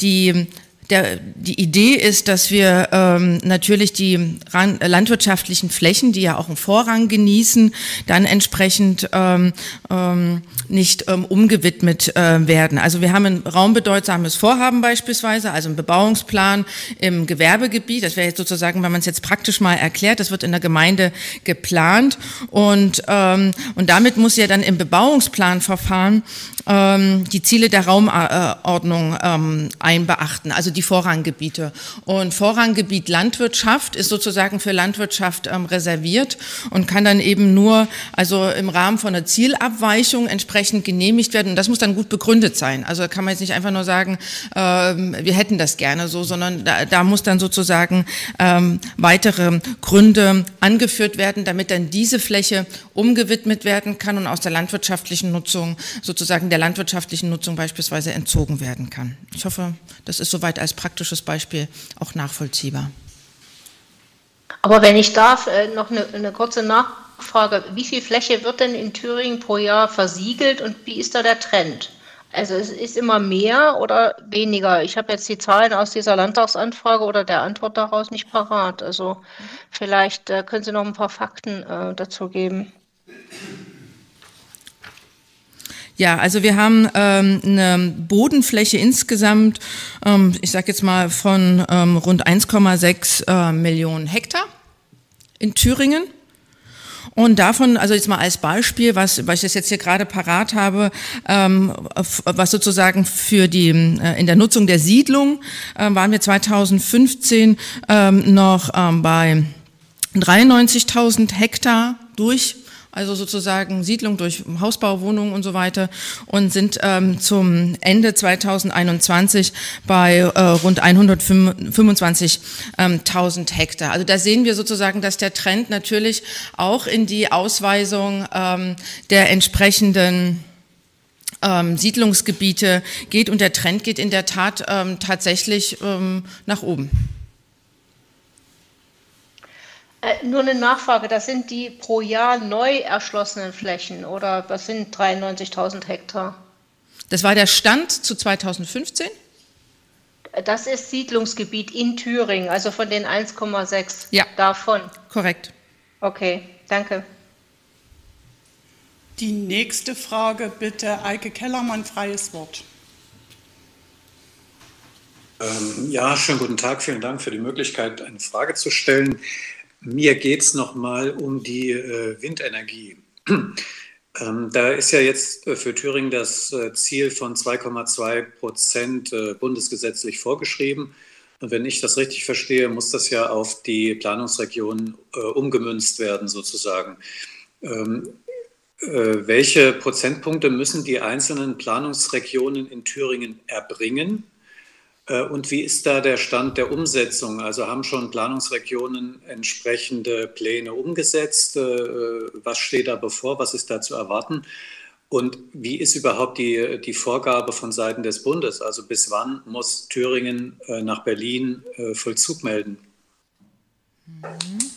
die 0.00 0.48
der, 0.90 1.16
die 1.34 1.60
Idee 1.60 1.94
ist, 1.94 2.28
dass 2.28 2.50
wir 2.50 2.88
ähm, 2.92 3.38
natürlich 3.44 3.92
die 3.92 4.38
ran, 4.50 4.78
landwirtschaftlichen 4.80 5.70
Flächen, 5.70 6.12
die 6.12 6.22
ja 6.22 6.36
auch 6.36 6.48
einen 6.48 6.56
Vorrang 6.56 7.08
genießen, 7.08 7.74
dann 8.06 8.24
entsprechend 8.24 9.08
ähm, 9.12 9.52
ähm, 9.90 10.42
nicht 10.68 11.04
ähm, 11.08 11.24
umgewidmet 11.24 12.14
äh, 12.16 12.46
werden. 12.46 12.78
Also 12.78 13.00
wir 13.00 13.12
haben 13.12 13.26
ein 13.26 13.38
raumbedeutsames 13.38 14.36
Vorhaben 14.36 14.80
beispielsweise, 14.80 15.50
also 15.50 15.68
einen 15.68 15.76
Bebauungsplan 15.76 16.64
im 17.00 17.26
Gewerbegebiet. 17.26 18.04
Das 18.04 18.16
wäre 18.16 18.28
jetzt 18.28 18.38
sozusagen, 18.38 18.82
wenn 18.82 18.92
man 18.92 19.00
es 19.00 19.06
jetzt 19.06 19.22
praktisch 19.22 19.60
mal 19.60 19.74
erklärt, 19.74 20.20
das 20.20 20.30
wird 20.30 20.42
in 20.42 20.52
der 20.52 20.60
Gemeinde 20.60 21.12
geplant 21.44 22.18
und, 22.50 23.02
ähm, 23.08 23.52
und 23.74 23.90
damit 23.90 24.16
muss 24.16 24.36
ja 24.36 24.46
dann 24.46 24.62
im 24.62 24.78
Bebauungsplanverfahren 24.78 26.22
ähm, 26.66 27.24
die 27.24 27.42
Ziele 27.42 27.68
der 27.68 27.86
Raumordnung 27.86 29.16
ähm, 29.22 29.68
einbeachten. 29.78 30.52
Also 30.52 30.70
die 30.76 30.82
Vorranggebiete. 30.82 31.72
Und 32.04 32.34
Vorranggebiet 32.34 33.08
Landwirtschaft 33.08 33.96
ist 33.96 34.08
sozusagen 34.08 34.60
für 34.60 34.72
Landwirtschaft 34.72 35.48
ähm, 35.50 35.66
reserviert 35.66 36.38
und 36.70 36.86
kann 36.86 37.04
dann 37.04 37.20
eben 37.20 37.54
nur, 37.54 37.88
also 38.12 38.48
im 38.50 38.68
Rahmen 38.68 38.98
von 38.98 39.14
einer 39.14 39.24
Zielabweichung 39.24 40.26
entsprechend 40.26 40.84
genehmigt 40.84 41.34
werden. 41.34 41.50
Und 41.50 41.56
das 41.56 41.68
muss 41.68 41.78
dann 41.78 41.94
gut 41.94 42.08
begründet 42.08 42.56
sein. 42.56 42.84
Also 42.84 43.08
kann 43.08 43.24
man 43.24 43.32
jetzt 43.32 43.40
nicht 43.40 43.54
einfach 43.54 43.70
nur 43.70 43.84
sagen, 43.84 44.18
ähm, 44.54 45.16
wir 45.20 45.34
hätten 45.34 45.58
das 45.58 45.76
gerne 45.76 46.08
so, 46.08 46.24
sondern 46.24 46.64
da, 46.64 46.84
da 46.84 47.04
muss 47.04 47.22
dann 47.22 47.38
sozusagen 47.38 48.04
ähm, 48.38 48.80
weitere 48.96 49.60
Gründe 49.80 50.44
angeführt 50.60 51.18
werden, 51.18 51.44
damit 51.44 51.70
dann 51.70 51.90
diese 51.90 52.18
Fläche 52.18 52.66
umgewidmet 52.94 53.64
werden 53.64 53.98
kann 53.98 54.18
und 54.18 54.26
aus 54.26 54.40
der 54.40 54.52
landwirtschaftlichen 54.52 55.32
Nutzung, 55.32 55.76
sozusagen 56.02 56.50
der 56.50 56.58
landwirtschaftlichen 56.58 57.30
Nutzung 57.30 57.56
beispielsweise 57.56 58.12
entzogen 58.12 58.60
werden 58.60 58.90
kann. 58.90 59.16
Ich 59.34 59.44
hoffe, 59.44 59.74
das 60.06 60.20
ist 60.20 60.30
soweit 60.30 60.58
als 60.58 60.72
praktisches 60.72 61.20
Beispiel 61.20 61.68
auch 62.00 62.14
nachvollziehbar. 62.14 62.90
Aber 64.62 64.82
wenn 64.82 64.96
ich 64.96 65.12
darf, 65.12 65.46
äh, 65.46 65.68
noch 65.68 65.90
eine, 65.90 66.06
eine 66.12 66.32
kurze 66.32 66.62
Nachfrage. 66.62 67.64
Wie 67.74 67.84
viel 67.84 68.00
Fläche 68.00 68.42
wird 68.42 68.60
denn 68.60 68.74
in 68.74 68.92
Thüringen 68.92 69.38
pro 69.38 69.58
Jahr 69.58 69.88
versiegelt 69.88 70.60
und 70.60 70.74
wie 70.86 70.98
ist 70.98 71.14
da 71.14 71.22
der 71.22 71.38
Trend? 71.38 71.90
Also 72.32 72.54
es 72.54 72.70
ist 72.70 72.96
immer 72.96 73.18
mehr 73.18 73.78
oder 73.80 74.16
weniger? 74.26 74.82
Ich 74.82 74.96
habe 74.96 75.12
jetzt 75.12 75.28
die 75.28 75.38
Zahlen 75.38 75.72
aus 75.72 75.92
dieser 75.92 76.16
Landtagsanfrage 76.16 77.04
oder 77.04 77.24
der 77.24 77.42
Antwort 77.42 77.76
daraus 77.76 78.10
nicht 78.10 78.30
parat. 78.30 78.82
Also 78.82 79.22
vielleicht 79.70 80.30
äh, 80.30 80.42
können 80.42 80.64
Sie 80.64 80.72
noch 80.72 80.84
ein 80.84 80.92
paar 80.92 81.08
Fakten 81.08 81.62
äh, 81.62 81.94
dazu 81.94 82.28
geben. 82.28 82.72
Ja, 85.98 86.18
also 86.18 86.42
wir 86.42 86.56
haben 86.56 86.88
ähm, 86.94 87.40
eine 87.42 87.94
Bodenfläche 87.96 88.76
insgesamt, 88.76 89.60
ähm, 90.04 90.34
ich 90.42 90.50
sage 90.50 90.66
jetzt 90.68 90.82
mal 90.82 91.08
von 91.08 91.64
ähm, 91.70 91.96
rund 91.96 92.26
1,6 92.26 93.24
äh, 93.26 93.52
Millionen 93.52 94.06
Hektar 94.06 94.44
in 95.38 95.54
Thüringen. 95.54 96.04
Und 97.14 97.38
davon, 97.38 97.78
also 97.78 97.94
jetzt 97.94 98.08
mal 98.08 98.18
als 98.18 98.36
Beispiel, 98.36 98.94
was, 98.94 99.26
was 99.26 99.42
ich 99.42 99.54
jetzt 99.54 99.70
hier 99.70 99.78
gerade 99.78 100.04
parat 100.04 100.52
habe, 100.52 100.90
ähm, 101.26 101.72
was 102.24 102.50
sozusagen 102.50 103.06
für 103.06 103.48
die 103.48 103.70
äh, 103.70 104.20
in 104.20 104.26
der 104.26 104.36
Nutzung 104.36 104.66
der 104.66 104.78
Siedlung 104.78 105.40
äh, 105.76 105.88
waren 105.94 106.10
wir 106.10 106.20
2015 106.20 107.56
ähm, 107.88 108.34
noch 108.34 108.68
ähm, 108.74 109.00
bei 109.00 109.44
93.000 110.14 111.32
Hektar 111.32 111.94
durch 112.16 112.56
also 112.96 113.14
sozusagen 113.14 113.84
Siedlung 113.84 114.16
durch 114.16 114.42
Hausbau, 114.58 115.02
Wohnungen 115.02 115.34
und 115.34 115.42
so 115.42 115.52
weiter 115.52 115.90
und 116.24 116.50
sind 116.50 116.78
ähm, 116.82 117.20
zum 117.20 117.76
Ende 117.82 118.14
2021 118.14 119.52
bei 119.86 120.16
äh, 120.20 120.40
rund 120.40 120.82
125.000 120.82 122.38
ähm, 122.78 123.46
Hektar. 123.52 123.92
Also 123.92 124.06
da 124.06 124.16
sehen 124.16 124.46
wir 124.46 124.54
sozusagen, 124.54 125.02
dass 125.02 125.18
der 125.18 125.34
Trend 125.34 125.68
natürlich 125.68 126.22
auch 126.56 126.86
in 126.86 127.04
die 127.04 127.30
Ausweisung 127.30 128.26
ähm, 128.32 128.76
der 129.10 129.28
entsprechenden 129.28 130.42
ähm, 131.42 131.76
Siedlungsgebiete 131.76 132.82
geht 133.10 133.28
und 133.28 133.42
der 133.42 133.52
Trend 133.52 133.84
geht 133.84 133.98
in 133.98 134.08
der 134.08 134.24
Tat 134.24 134.64
ähm, 134.68 134.98
tatsächlich 135.00 135.82
ähm, 135.82 136.24
nach 136.46 136.62
oben. 136.62 136.90
Äh, 140.06 140.24
nur 140.24 140.40
eine 140.40 140.54
Nachfrage, 140.54 141.08
das 141.08 141.26
sind 141.26 141.50
die 141.50 141.68
pro 141.68 142.00
Jahr 142.00 142.38
neu 142.38 142.76
erschlossenen 142.76 143.52
Flächen 143.52 144.04
oder 144.04 144.44
was 144.48 144.66
sind 144.66 144.96
93.000 144.96 145.84
Hektar? 145.88 146.40
Das 147.08 147.24
war 147.24 147.34
der 147.34 147.48
Stand 147.48 147.90
zu 147.90 148.14
2015? 148.14 149.08
Das 150.44 150.68
ist 150.68 150.90
Siedlungsgebiet 150.90 151.72
in 151.72 151.96
Thüringen, 151.96 152.48
also 152.48 152.70
von 152.70 152.88
den 152.88 153.04
1,6 153.04 154.06
ja. 154.12 154.24
davon. 154.36 154.80
Korrekt. 155.08 155.52
Okay, 156.00 156.48
danke. 156.68 157.04
Die 159.18 159.32
nächste 159.32 159.96
Frage 159.96 160.52
bitte, 160.56 161.02
Eike 161.02 161.32
Kellermann, 161.32 161.84
freies 161.84 162.32
Wort. 162.32 162.62
Ähm, 165.40 165.90
ja, 165.90 166.16
schönen 166.16 166.38
guten 166.38 166.56
Tag. 166.56 166.80
Vielen 166.80 167.00
Dank 167.00 167.20
für 167.20 167.32
die 167.32 167.38
Möglichkeit, 167.38 168.02
eine 168.02 168.20
Frage 168.20 168.54
zu 168.54 168.70
stellen. 168.70 169.18
Mir 169.86 170.16
geht 170.16 170.42
es 170.42 170.54
nochmal 170.54 171.10
um 171.10 171.42
die 171.42 171.70
äh, 171.70 172.20
Windenergie. 172.20 172.98
Ähm, 174.18 174.48
da 174.50 174.70
ist 174.70 174.92
ja 174.92 175.00
jetzt 175.00 175.46
äh, 175.46 175.56
für 175.56 175.74
Thüringen 175.74 176.10
das 176.10 176.50
äh, 176.50 176.72
Ziel 176.72 177.10
von 177.10 177.34
2,2 177.34 178.22
Prozent 178.22 179.12
äh, 179.12 179.34
bundesgesetzlich 179.34 180.20
vorgeschrieben. 180.20 180.94
Und 181.42 181.50
wenn 181.50 181.66
ich 181.66 181.82
das 181.82 181.98
richtig 181.98 182.24
verstehe, 182.24 182.70
muss 182.70 182.90
das 182.90 183.10
ja 183.10 183.28
auf 183.28 183.62
die 183.62 183.94
Planungsregionen 183.94 184.96
umgemünzt 185.34 185.98
werden, 185.98 186.28
sozusagen. 186.28 186.96
Ähm, 187.60 188.08
äh, 188.80 189.26
welche 189.26 189.72
Prozentpunkte 189.72 190.50
müssen 190.50 190.84
die 190.84 191.00
einzelnen 191.00 191.56
Planungsregionen 191.56 192.68
in 192.68 192.84
Thüringen 192.84 193.40
erbringen? 193.46 194.24
Äh, 195.06 195.22
und 195.22 195.50
wie 195.50 195.62
ist 195.62 195.86
da 195.86 196.00
der 196.00 196.16
Stand 196.16 196.58
der 196.58 196.72
Umsetzung? 196.72 197.40
Also 197.40 197.66
haben 197.66 197.84
schon 197.84 198.10
Planungsregionen 198.10 199.22
entsprechende 199.26 200.28
Pläne 200.28 200.74
umgesetzt? 200.74 201.56
Äh, 201.56 201.60
was 202.44 202.58
steht 202.58 202.88
da 202.88 202.96
bevor? 202.96 203.38
Was 203.38 203.54
ist 203.54 203.70
da 203.70 203.80
zu 203.80 203.94
erwarten? 203.94 204.42
Und 205.08 205.38
wie 205.52 205.76
ist 205.76 205.94
überhaupt 205.94 206.38
die, 206.38 206.80
die 206.80 206.92
Vorgabe 206.92 207.52
von 207.52 207.70
Seiten 207.70 208.02
des 208.02 208.24
Bundes? 208.24 208.60
Also 208.60 208.86
bis 208.86 209.10
wann 209.10 209.40
muss 209.46 209.86
Thüringen 209.86 210.60
nach 210.66 211.04
Berlin 211.04 211.62
Vollzug 211.94 212.42
melden? 212.42 212.78
Mhm. 214.06 214.75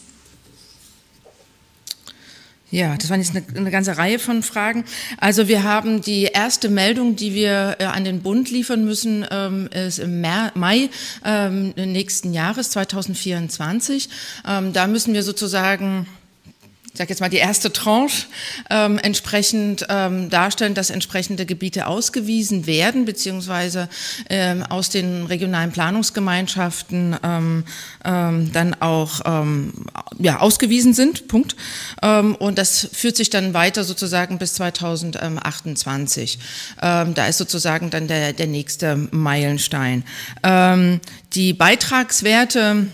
Ja, 2.72 2.96
das 2.96 3.10
waren 3.10 3.20
jetzt 3.20 3.36
eine, 3.36 3.44
eine, 3.56 3.72
ganze 3.72 3.98
Reihe 3.98 4.20
von 4.20 4.44
Fragen. 4.44 4.86
Also 5.18 5.48
wir 5.48 5.64
haben 5.64 6.02
die 6.02 6.26
erste 6.26 6.70
Meldung, 6.70 7.16
die 7.16 7.34
wir 7.34 7.78
äh, 7.80 7.86
an 7.86 8.04
den 8.04 8.22
Bund 8.22 8.52
liefern 8.52 8.86
müssen, 8.86 9.26
ähm, 9.32 9.68
ist 9.74 9.98
im 9.98 10.22
Mai 10.22 10.90
ähm, 11.26 11.74
nächsten 11.76 12.32
Jahres, 12.32 12.70
2024. 12.70 14.10
Ähm, 14.48 14.72
da 14.72 14.86
müssen 14.86 15.16
wir 15.16 15.24
sozusagen 15.24 16.06
ich 16.92 16.98
sage 16.98 17.10
jetzt 17.12 17.20
mal 17.20 17.30
die 17.30 17.38
erste 17.38 17.72
Tranche, 17.72 18.26
ähm, 18.70 18.98
entsprechend 18.98 19.86
ähm, 19.90 20.30
darstellen, 20.30 20.74
dass 20.74 20.90
entsprechende 20.90 21.46
Gebiete 21.46 21.88
ausgewiesen 21.88 22.66
werden, 22.66 23.06
beziehungsweise 23.06 23.90
ähm, 24.30 24.64
aus 24.64 24.90
den 24.90 25.26
regionalen 25.26 25.72
Planungsgemeinschaften 25.72 27.16
ähm, 27.24 27.64
ähm, 28.04 28.52
dann 28.52 28.74
auch 28.82 29.22
ähm, 29.26 29.74
ja, 30.18 30.40
ausgewiesen 30.40 30.94
sind. 30.94 31.28
Punkt. 31.28 31.56
und 32.02 32.58
das 32.58 32.90
führt 32.92 33.16
sich 33.16 33.30
dann 33.30 33.54
weiter 33.54 33.84
sozusagen 33.84 34.38
bis 34.38 34.56
2028. 34.56 36.40
da 36.80 37.26
ist 37.28 37.38
sozusagen 37.38 37.90
dann 37.90 38.08
der, 38.08 38.34
der 38.34 38.48
nächste 38.48 38.96
Meilenstein. 39.12 40.04
die 41.34 41.54
Beitragswerte 41.54 42.60
ähm, 42.60 42.92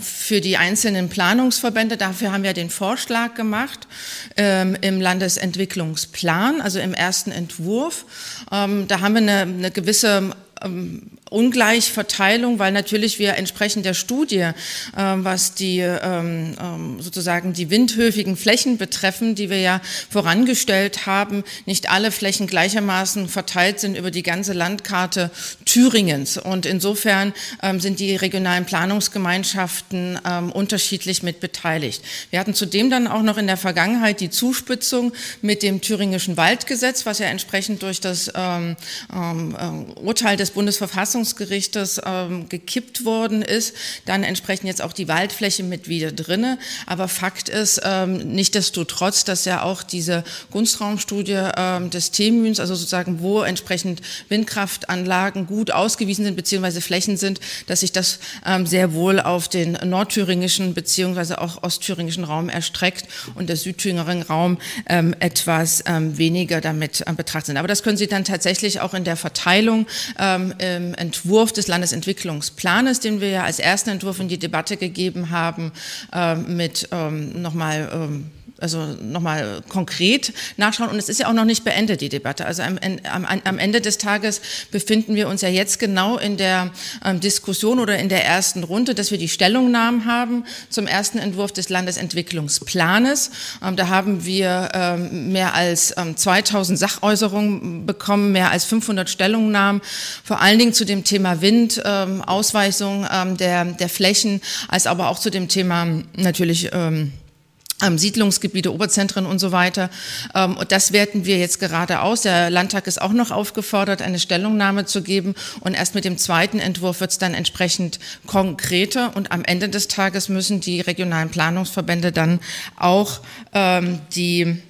für 0.00 0.40
die 0.40 0.56
einzelnen 0.56 1.08
Planungsverbände. 1.08 1.96
Dafür 1.96 2.32
haben 2.32 2.42
wir 2.42 2.52
den 2.52 2.70
Vorschlag 2.70 3.34
gemacht 3.34 3.88
ähm, 4.36 4.76
im 4.80 5.00
Landesentwicklungsplan, 5.00 6.60
also 6.60 6.78
im 6.78 6.94
ersten 6.94 7.32
Entwurf. 7.32 8.04
Ähm, 8.52 8.86
da 8.88 9.00
haben 9.00 9.14
wir 9.14 9.22
eine, 9.22 9.40
eine 9.42 9.70
gewisse 9.70 10.30
ähm, 10.62 11.10
Ungleichverteilung, 11.28 12.60
weil 12.60 12.70
natürlich 12.70 13.18
wir 13.18 13.34
entsprechend 13.34 13.84
der 13.84 13.94
Studie, 13.94 14.36
äh, 14.36 14.52
was 14.94 15.54
die 15.54 15.80
ähm, 15.80 16.54
ähm, 16.60 17.02
sozusagen 17.02 17.52
die 17.52 17.68
windhöfigen 17.68 18.36
Flächen 18.36 18.78
betreffen, 18.78 19.34
die 19.34 19.50
wir 19.50 19.58
ja 19.58 19.80
vorangestellt 20.08 21.06
haben, 21.06 21.42
nicht 21.64 21.90
alle 21.90 22.12
Flächen 22.12 22.46
gleichermaßen 22.46 23.28
verteilt 23.28 23.80
sind 23.80 23.96
über 23.96 24.12
die 24.12 24.22
ganze 24.22 24.52
Landkarte 24.52 25.32
Thüringens. 25.64 26.38
Und 26.38 26.64
insofern 26.64 27.34
ähm, 27.60 27.80
sind 27.80 27.98
die 27.98 28.14
regionalen 28.14 28.64
Planungsgemeinschaften 28.64 30.20
ähm, 30.24 30.52
unterschiedlich 30.52 31.24
mit 31.24 31.40
beteiligt. 31.40 32.02
Wir 32.30 32.38
hatten 32.38 32.54
zudem 32.54 32.88
dann 32.88 33.08
auch 33.08 33.22
noch 33.22 33.36
in 33.36 33.48
der 33.48 33.56
Vergangenheit 33.56 34.20
die 34.20 34.30
Zuspitzung 34.30 35.12
mit 35.42 35.64
dem 35.64 35.80
thüringischen 35.80 36.36
Waldgesetz, 36.36 37.04
was 37.04 37.18
ja 37.18 37.26
entsprechend 37.26 37.82
durch 37.82 38.00
das 38.00 38.30
ähm, 38.32 38.76
ähm, 39.12 39.56
äh, 39.58 40.00
Urteil 40.00 40.36
des 40.36 40.52
Bundesverfassungsgerichts 40.52 41.15
Verfassungsgerichtes 41.16 42.00
ähm, 42.04 42.48
gekippt 42.48 43.04
worden 43.04 43.42
ist, 43.42 43.74
dann 44.04 44.22
entsprechend 44.22 44.66
jetzt 44.66 44.82
auch 44.82 44.92
die 44.92 45.08
Waldfläche 45.08 45.62
mit 45.62 45.88
wieder 45.88 46.12
drinne. 46.12 46.58
Aber 46.86 47.08
Fakt 47.08 47.48
ist 47.48 47.80
ähm, 47.84 48.18
nichtdestotrotz, 48.18 49.24
dass 49.24 49.44
ja 49.46 49.62
auch 49.62 49.82
diese 49.82 50.24
Gunstraumstudie 50.50 51.38
ähm, 51.56 51.90
des 51.90 52.10
Themüns, 52.10 52.60
also 52.60 52.74
sozusagen 52.74 53.20
wo 53.20 53.42
entsprechend 53.42 54.02
Windkraftanlagen 54.28 55.46
gut 55.46 55.70
ausgewiesen 55.70 56.24
sind 56.24 56.36
beziehungsweise 56.36 56.80
Flächen 56.80 57.16
sind, 57.16 57.40
dass 57.66 57.80
sich 57.80 57.92
das 57.92 58.18
ähm, 58.44 58.66
sehr 58.66 58.92
wohl 58.92 59.20
auf 59.20 59.48
den 59.48 59.72
nordthüringischen 59.72 60.74
beziehungsweise 60.74 61.40
auch 61.40 61.62
ostthüringischen 61.62 62.24
Raum 62.24 62.48
erstreckt 62.48 63.06
und 63.34 63.48
der 63.48 63.56
südthüringischen 63.56 64.22
Raum 64.22 64.58
ähm, 64.88 65.14
etwas 65.20 65.82
ähm, 65.86 66.18
weniger 66.18 66.60
damit 66.60 67.02
äh, 67.06 67.12
betrachtet 67.14 67.46
sind. 67.46 67.56
Aber 67.56 67.68
das 67.68 67.82
können 67.82 67.96
Sie 67.96 68.06
dann 68.06 68.24
tatsächlich 68.24 68.80
auch 68.80 68.92
in 68.92 69.04
der 69.04 69.16
Verteilung 69.16 69.86
ähm, 70.18 70.52
im 70.58 71.05
Entwurf 71.06 71.52
des 71.52 71.68
Landesentwicklungsplanes, 71.68 73.00
den 73.00 73.20
wir 73.20 73.28
ja 73.28 73.44
als 73.44 73.58
ersten 73.58 73.90
Entwurf 73.90 74.18
in 74.18 74.28
die 74.28 74.38
Debatte 74.38 74.76
gegeben 74.76 75.30
haben, 75.30 75.72
äh, 76.12 76.34
mit 76.34 76.88
ähm, 76.90 77.40
nochmal 77.40 77.88
ähm, 77.92 78.30
also 78.58 78.96
nochmal 79.02 79.62
konkret 79.68 80.32
nachschauen. 80.56 80.90
Und 80.90 80.98
es 80.98 81.08
ist 81.08 81.20
ja 81.20 81.28
auch 81.28 81.34
noch 81.34 81.44
nicht 81.44 81.64
beendet, 81.64 82.00
die 82.00 82.08
Debatte. 82.08 82.46
Also 82.46 82.62
am, 82.62 82.78
am, 83.10 83.26
am 83.44 83.58
Ende 83.58 83.80
des 83.80 83.98
Tages 83.98 84.40
befinden 84.70 85.14
wir 85.14 85.28
uns 85.28 85.42
ja 85.42 85.48
jetzt 85.48 85.78
genau 85.78 86.16
in 86.16 86.36
der 86.36 86.70
ähm, 87.04 87.20
Diskussion 87.20 87.78
oder 87.78 87.98
in 87.98 88.08
der 88.08 88.24
ersten 88.24 88.64
Runde, 88.64 88.94
dass 88.94 89.10
wir 89.10 89.18
die 89.18 89.28
Stellungnahmen 89.28 90.06
haben 90.06 90.44
zum 90.70 90.86
ersten 90.86 91.18
Entwurf 91.18 91.52
des 91.52 91.68
Landesentwicklungsplanes. 91.68 93.30
Ähm, 93.62 93.76
da 93.76 93.88
haben 93.88 94.24
wir 94.24 94.70
ähm, 94.72 95.32
mehr 95.32 95.54
als 95.54 95.94
2000 96.16 96.76
ähm, 96.76 96.76
Sachäußerungen 96.76 97.84
bekommen, 97.84 98.32
mehr 98.32 98.50
als 98.50 98.64
500 98.64 99.10
Stellungnahmen, 99.10 99.82
vor 100.24 100.40
allen 100.40 100.58
Dingen 100.58 100.72
zu 100.72 100.86
dem 100.86 101.04
Thema 101.04 101.42
Wind, 101.42 101.82
ähm, 101.84 102.22
Ausweisung 102.22 103.06
ähm, 103.12 103.36
der, 103.36 103.64
der 103.64 103.88
Flächen, 103.88 104.40
als 104.68 104.86
aber 104.86 105.08
auch 105.08 105.18
zu 105.18 105.30
dem 105.30 105.48
Thema 105.48 105.86
natürlich 106.16 106.70
Siedlungsgebiete, 107.98 108.72
Oberzentren 108.72 109.26
und 109.26 109.38
so 109.38 109.52
weiter. 109.52 109.90
Ähm, 110.34 110.56
und 110.56 110.72
das 110.72 110.92
werten 110.92 111.26
wir 111.26 111.38
jetzt 111.38 111.60
gerade 111.60 112.00
aus. 112.00 112.22
Der 112.22 112.48
Landtag 112.48 112.86
ist 112.86 113.00
auch 113.00 113.12
noch 113.12 113.30
aufgefordert, 113.30 114.00
eine 114.00 114.18
Stellungnahme 114.18 114.86
zu 114.86 115.02
geben. 115.02 115.34
Und 115.60 115.74
erst 115.74 115.94
mit 115.94 116.04
dem 116.04 116.16
zweiten 116.16 116.58
Entwurf 116.58 117.00
wird 117.00 117.10
es 117.10 117.18
dann 117.18 117.34
entsprechend 117.34 117.98
konkreter. 118.26 119.14
Und 119.14 119.30
am 119.30 119.44
Ende 119.44 119.68
des 119.68 119.88
Tages 119.88 120.28
müssen 120.28 120.60
die 120.60 120.80
regionalen 120.80 121.28
Planungsverbände 121.28 122.12
dann 122.12 122.40
auch 122.76 123.20
ähm, 123.52 124.00
die 124.14 124.62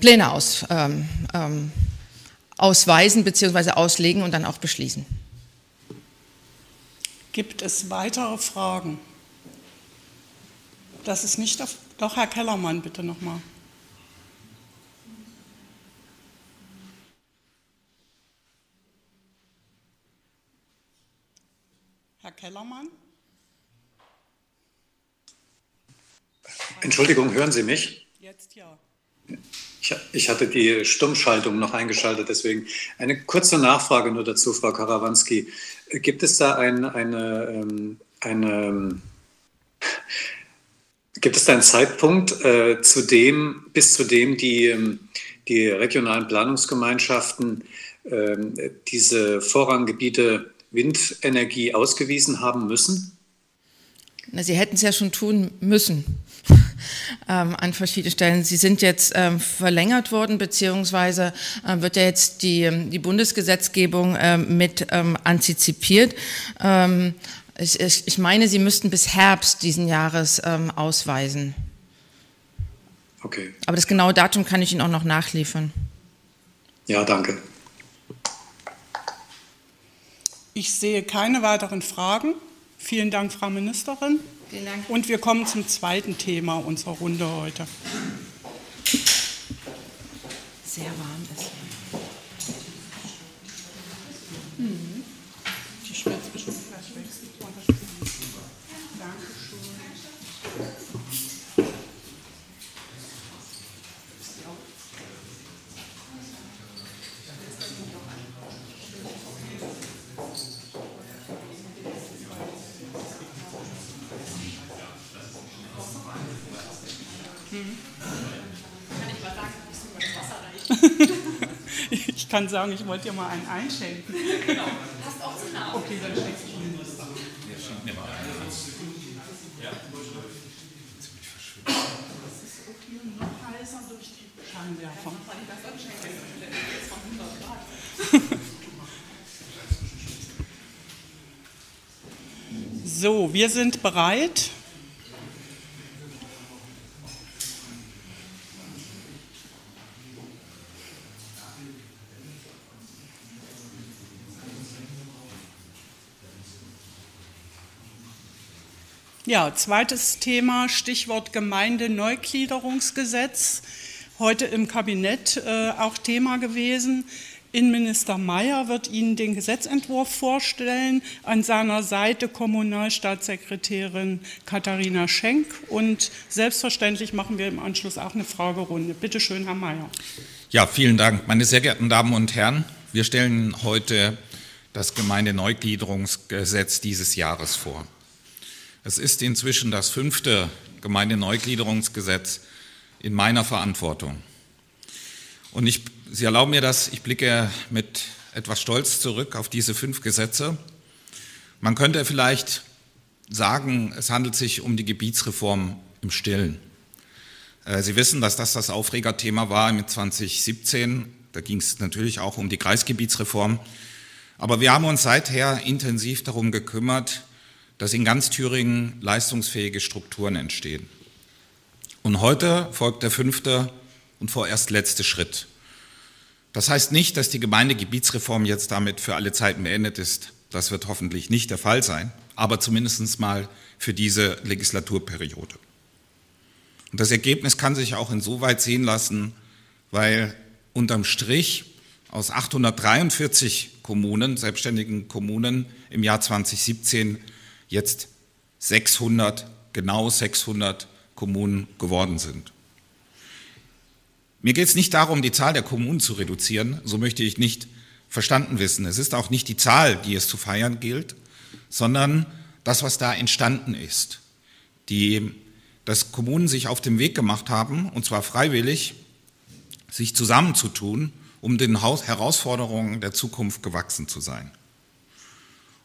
Pläne 0.00 0.32
aus, 0.32 0.64
ähm, 0.68 1.08
ähm, 1.32 1.72
ausweisen 2.58 3.24
bzw. 3.24 3.72
auslegen 3.72 4.22
und 4.22 4.32
dann 4.32 4.44
auch 4.44 4.58
beschließen. 4.58 5.06
Gibt 7.32 7.62
es 7.62 7.88
weitere 7.88 8.36
Fragen? 8.38 8.98
Das 11.04 11.24
ist 11.24 11.38
nicht 11.38 11.62
auf. 11.62 11.76
Doch, 11.98 12.16
Herr 12.16 12.26
Kellermann, 12.26 12.82
bitte 12.82 13.02
nochmal. 13.02 13.40
Herr 22.20 22.32
Kellermann? 22.32 22.88
Entschuldigung, 26.82 27.32
hören 27.32 27.52
Sie 27.52 27.62
mich? 27.62 28.06
Jetzt 28.20 28.54
ja. 28.54 28.78
Ich, 29.80 29.94
ich, 30.12 30.28
hatte 30.28 30.48
die 30.48 30.84
Stummschaltung 30.84 31.58
noch 31.58 31.72
eingeschaltet, 31.72 32.28
deswegen 32.28 32.66
eine 32.98 33.22
kurze 33.22 33.58
Nachfrage 33.58 34.10
nur 34.12 34.24
dazu, 34.24 34.52
Frau 34.52 34.72
Karawanski. 34.72 35.50
Gibt 35.90 36.22
es 36.22 36.36
da 36.36 36.56
ein, 36.56 36.84
eine, 36.84 37.46
ähm, 37.46 38.00
eine 38.20 39.00
Gibt 41.20 41.36
es 41.36 41.44
da 41.44 41.52
einen 41.52 41.62
Zeitpunkt, 41.62 42.44
äh, 42.44 42.80
zu 42.80 43.02
dem, 43.06 43.66
bis 43.72 43.94
zu 43.94 44.04
dem 44.04 44.36
die, 44.36 44.66
ähm, 44.66 45.00
die 45.48 45.68
regionalen 45.68 46.26
Planungsgemeinschaften 46.28 47.64
äh, 48.04 48.36
diese 48.88 49.40
Vorranggebiete 49.40 50.50
Windenergie 50.70 51.74
ausgewiesen 51.74 52.40
haben 52.40 52.66
müssen? 52.66 53.18
Na, 54.32 54.42
sie 54.42 54.54
hätten 54.54 54.76
es 54.76 54.82
ja 54.82 54.92
schon 54.92 55.10
tun 55.10 55.50
müssen 55.60 56.04
ähm, 57.28 57.56
an 57.56 57.72
verschiedenen 57.72 58.12
Stellen. 58.12 58.44
Sie 58.44 58.56
sind 58.56 58.80
jetzt 58.80 59.12
ähm, 59.16 59.40
verlängert 59.40 60.12
worden, 60.12 60.38
beziehungsweise 60.38 61.32
äh, 61.66 61.80
wird 61.80 61.96
ja 61.96 62.04
jetzt 62.04 62.42
die, 62.42 62.62
ähm, 62.62 62.90
die 62.90 63.00
Bundesgesetzgebung 63.00 64.16
ähm, 64.20 64.56
mit 64.56 64.86
ähm, 64.90 65.16
antizipiert. 65.24 66.14
Ähm, 66.60 67.14
ich, 67.60 67.78
ich, 67.78 68.06
ich, 68.06 68.18
meine, 68.18 68.48
Sie 68.48 68.58
müssten 68.58 68.88
bis 68.88 69.08
Herbst 69.08 69.62
diesen 69.62 69.86
Jahres 69.86 70.40
ähm, 70.44 70.70
ausweisen. 70.70 71.54
Okay. 73.22 73.54
Aber 73.66 73.76
das 73.76 73.86
genaue 73.86 74.14
Datum 74.14 74.46
kann 74.46 74.62
ich 74.62 74.72
Ihnen 74.72 74.80
auch 74.80 74.88
noch 74.88 75.04
nachliefern. 75.04 75.70
Ja, 76.86 77.04
danke. 77.04 77.36
Ich 80.54 80.72
sehe 80.72 81.02
keine 81.02 81.42
weiteren 81.42 81.82
Fragen. 81.82 82.34
Vielen 82.78 83.10
Dank, 83.10 83.30
Frau 83.32 83.50
Ministerin. 83.50 84.20
Vielen 84.48 84.64
Dank. 84.64 84.88
Und 84.88 85.08
wir 85.08 85.18
kommen 85.18 85.46
zum 85.46 85.68
zweiten 85.68 86.16
Thema 86.16 86.56
unserer 86.56 86.92
Runde 86.92 87.30
heute. 87.30 87.66
Sehr 90.64 90.86
warm 90.86 91.28
ist. 91.36 91.50
Mhm. 94.56 94.89
Ich 121.90 122.28
kann 122.28 122.48
sagen, 122.48 122.72
ich 122.72 122.86
wollte 122.86 123.08
dir 123.08 123.12
mal 123.12 123.28
einen 123.28 123.46
einschenken. 123.48 124.14
Genau. 124.46 124.64
Passt 125.04 125.22
auch 125.22 125.36
zu 125.36 125.52
nah. 125.52 125.74
Okay, 125.74 125.98
dann 126.00 126.14
schenkst 126.14 126.44
du 126.46 126.58
mir 126.60 126.78
das. 126.78 126.98
Ja, 126.98 127.04
schenk 127.58 127.84
mir 127.84 127.94
mal 127.94 128.04
einen. 128.04 128.28
Ja. 129.62 129.70
Ziemlich 131.00 131.26
verschwitzt. 131.26 131.70
Das 132.24 132.36
ist 132.46 132.68
auch 132.68 132.80
hier 132.88 133.02
noch 133.18 133.34
heißer 133.50 133.82
durch 133.88 134.06
die 134.06 134.30
Scheinwerfer. 134.52 135.12
So, 143.00 143.32
wir 143.32 143.48
sind 143.48 143.82
bereit. 143.82 144.50
Ja, 159.30 159.54
zweites 159.54 160.18
Thema, 160.18 160.68
Stichwort 160.68 161.32
Gemeindeneugliederungsgesetz. 161.32 163.62
Heute 164.18 164.46
im 164.46 164.66
Kabinett 164.66 165.40
äh, 165.46 165.70
auch 165.78 165.96
Thema 165.98 166.38
gewesen. 166.38 167.04
Innenminister 167.52 168.18
Mayer 168.18 168.66
wird 168.66 168.90
Ihnen 168.90 169.14
den 169.14 169.36
Gesetzentwurf 169.36 170.12
vorstellen. 170.12 171.00
An 171.22 171.44
seiner 171.44 171.84
Seite 171.84 172.26
Kommunalstaatssekretärin 172.26 174.18
Katharina 174.46 175.06
Schenk. 175.06 175.46
Und 175.68 176.10
selbstverständlich 176.28 177.12
machen 177.12 177.38
wir 177.38 177.46
im 177.46 177.60
Anschluss 177.60 177.98
auch 177.98 178.16
eine 178.16 178.24
Fragerunde. 178.24 178.94
Bitte 178.94 179.20
schön, 179.20 179.44
Herr 179.44 179.54
Mayer. 179.54 179.88
Ja, 180.50 180.66
vielen 180.66 180.96
Dank. 180.96 181.28
Meine 181.28 181.44
sehr 181.44 181.60
geehrten 181.60 181.88
Damen 181.88 182.14
und 182.14 182.34
Herren, 182.34 182.64
wir 182.92 183.04
stellen 183.04 183.54
heute 183.62 184.18
das 184.72 184.96
Gemeindeneugliederungsgesetz 184.96 186.80
dieses 186.80 187.14
Jahres 187.14 187.54
vor. 187.54 187.86
Es 188.82 188.96
ist 188.96 189.20
inzwischen 189.20 189.70
das 189.70 189.90
fünfte 189.90 190.48
Gemeindeneugliederungsgesetz 190.80 192.40
in 192.98 193.12
meiner 193.12 193.44
Verantwortung. 193.44 194.22
Und 195.52 195.66
ich, 195.66 195.82
Sie 196.10 196.24
erlauben 196.24 196.50
mir 196.50 196.62
das, 196.62 196.88
ich 196.88 197.02
blicke 197.02 197.50
mit 197.68 198.04
etwas 198.32 198.58
Stolz 198.58 198.98
zurück 199.00 199.36
auf 199.36 199.50
diese 199.50 199.74
fünf 199.74 200.00
Gesetze. 200.00 200.56
Man 201.60 201.74
könnte 201.74 202.06
vielleicht 202.06 202.62
sagen, 203.28 203.92
es 203.98 204.08
handelt 204.08 204.34
sich 204.34 204.62
um 204.62 204.78
die 204.78 204.86
Gebietsreform 204.86 205.78
im 206.00 206.10
Stillen. 206.10 206.58
Äh, 207.66 207.82
Sie 207.82 207.96
wissen, 207.96 208.22
dass 208.22 208.36
das 208.36 208.54
das 208.54 208.70
Aufregerthema 208.70 209.50
war 209.50 209.74
mit 209.74 209.90
2017. 209.90 211.04
Da 211.32 211.42
ging 211.42 211.58
es 211.58 211.80
natürlich 211.80 212.18
auch 212.18 212.38
um 212.38 212.48
die 212.48 212.56
Kreisgebietsreform. 212.56 213.60
Aber 214.38 214.62
wir 214.62 214.72
haben 214.72 214.86
uns 214.86 215.02
seither 215.02 215.60
intensiv 215.66 216.24
darum 216.24 216.50
gekümmert, 216.50 217.24
dass 217.80 217.94
in 217.94 218.04
ganz 218.04 218.28
Thüringen 218.28 218.98
leistungsfähige 219.00 219.80
Strukturen 219.80 220.36
entstehen. 220.36 220.86
Und 222.02 222.20
heute 222.20 222.68
folgt 222.72 223.02
der 223.02 223.10
fünfte 223.10 223.72
und 224.18 224.30
vorerst 224.30 224.68
letzte 224.68 225.02
Schritt. 225.02 225.46
Das 226.52 226.68
heißt 226.68 226.92
nicht, 226.92 227.16
dass 227.16 227.30
die 227.30 227.40
Gemeindegebietsreform 227.40 228.44
jetzt 228.44 228.70
damit 228.70 229.00
für 229.00 229.14
alle 229.14 229.32
Zeiten 229.32 229.62
beendet 229.64 229.98
ist. 229.98 230.34
Das 230.50 230.70
wird 230.70 230.88
hoffentlich 230.88 231.30
nicht 231.30 231.48
der 231.48 231.56
Fall 231.56 231.82
sein, 231.82 232.12
aber 232.36 232.60
zumindest 232.60 233.18
mal 233.18 233.48
für 233.78 233.94
diese 233.94 234.36
Legislaturperiode. 234.44 235.54
Und 236.92 237.00
das 237.00 237.10
Ergebnis 237.10 237.56
kann 237.56 237.74
sich 237.74 237.94
auch 237.94 238.10
insoweit 238.10 238.60
sehen 238.60 238.84
lassen, 238.84 239.32
weil 239.90 240.36
unterm 240.74 241.04
Strich 241.04 241.64
aus 242.10 242.30
843 242.30 243.82
Kommunen, 243.82 244.36
selbstständigen 244.36 245.08
Kommunen 245.08 245.64
im 245.88 246.02
Jahr 246.02 246.20
2017 246.20 247.20
jetzt 247.70 248.08
600, 248.58 249.46
genau 249.72 250.10
600 250.10 250.86
Kommunen 251.14 251.66
geworden 251.78 252.18
sind. 252.18 252.52
Mir 254.42 254.52
geht 254.52 254.68
es 254.68 254.74
nicht 254.74 254.92
darum, 254.92 255.22
die 255.22 255.32
Zahl 255.32 255.52
der 255.52 255.62
Kommunen 255.62 256.00
zu 256.00 256.14
reduzieren, 256.14 256.80
so 256.84 256.98
möchte 256.98 257.22
ich 257.22 257.38
nicht 257.38 257.68
verstanden 258.08 258.58
wissen. 258.58 258.84
Es 258.86 258.98
ist 258.98 259.14
auch 259.14 259.30
nicht 259.30 259.48
die 259.48 259.56
Zahl, 259.56 259.96
die 259.96 260.14
es 260.14 260.28
zu 260.28 260.36
feiern 260.36 260.80
gilt, 260.80 261.14
sondern 261.68 262.26
das, 262.64 262.82
was 262.82 262.98
da 262.98 263.14
entstanden 263.14 263.74
ist. 263.74 264.20
Die, 264.88 265.32
dass 265.84 266.10
Kommunen 266.10 266.48
sich 266.48 266.66
auf 266.66 266.80
den 266.80 266.98
Weg 266.98 267.14
gemacht 267.14 267.48
haben, 267.48 267.88
und 267.90 268.04
zwar 268.04 268.22
freiwillig, 268.22 268.94
sich 269.90 270.16
zusammenzutun, 270.16 271.12
um 271.40 271.56
den 271.58 271.80
Herausforderungen 271.80 273.00
der 273.00 273.12
Zukunft 273.12 273.62
gewachsen 273.62 274.08
zu 274.08 274.20
sein. 274.20 274.50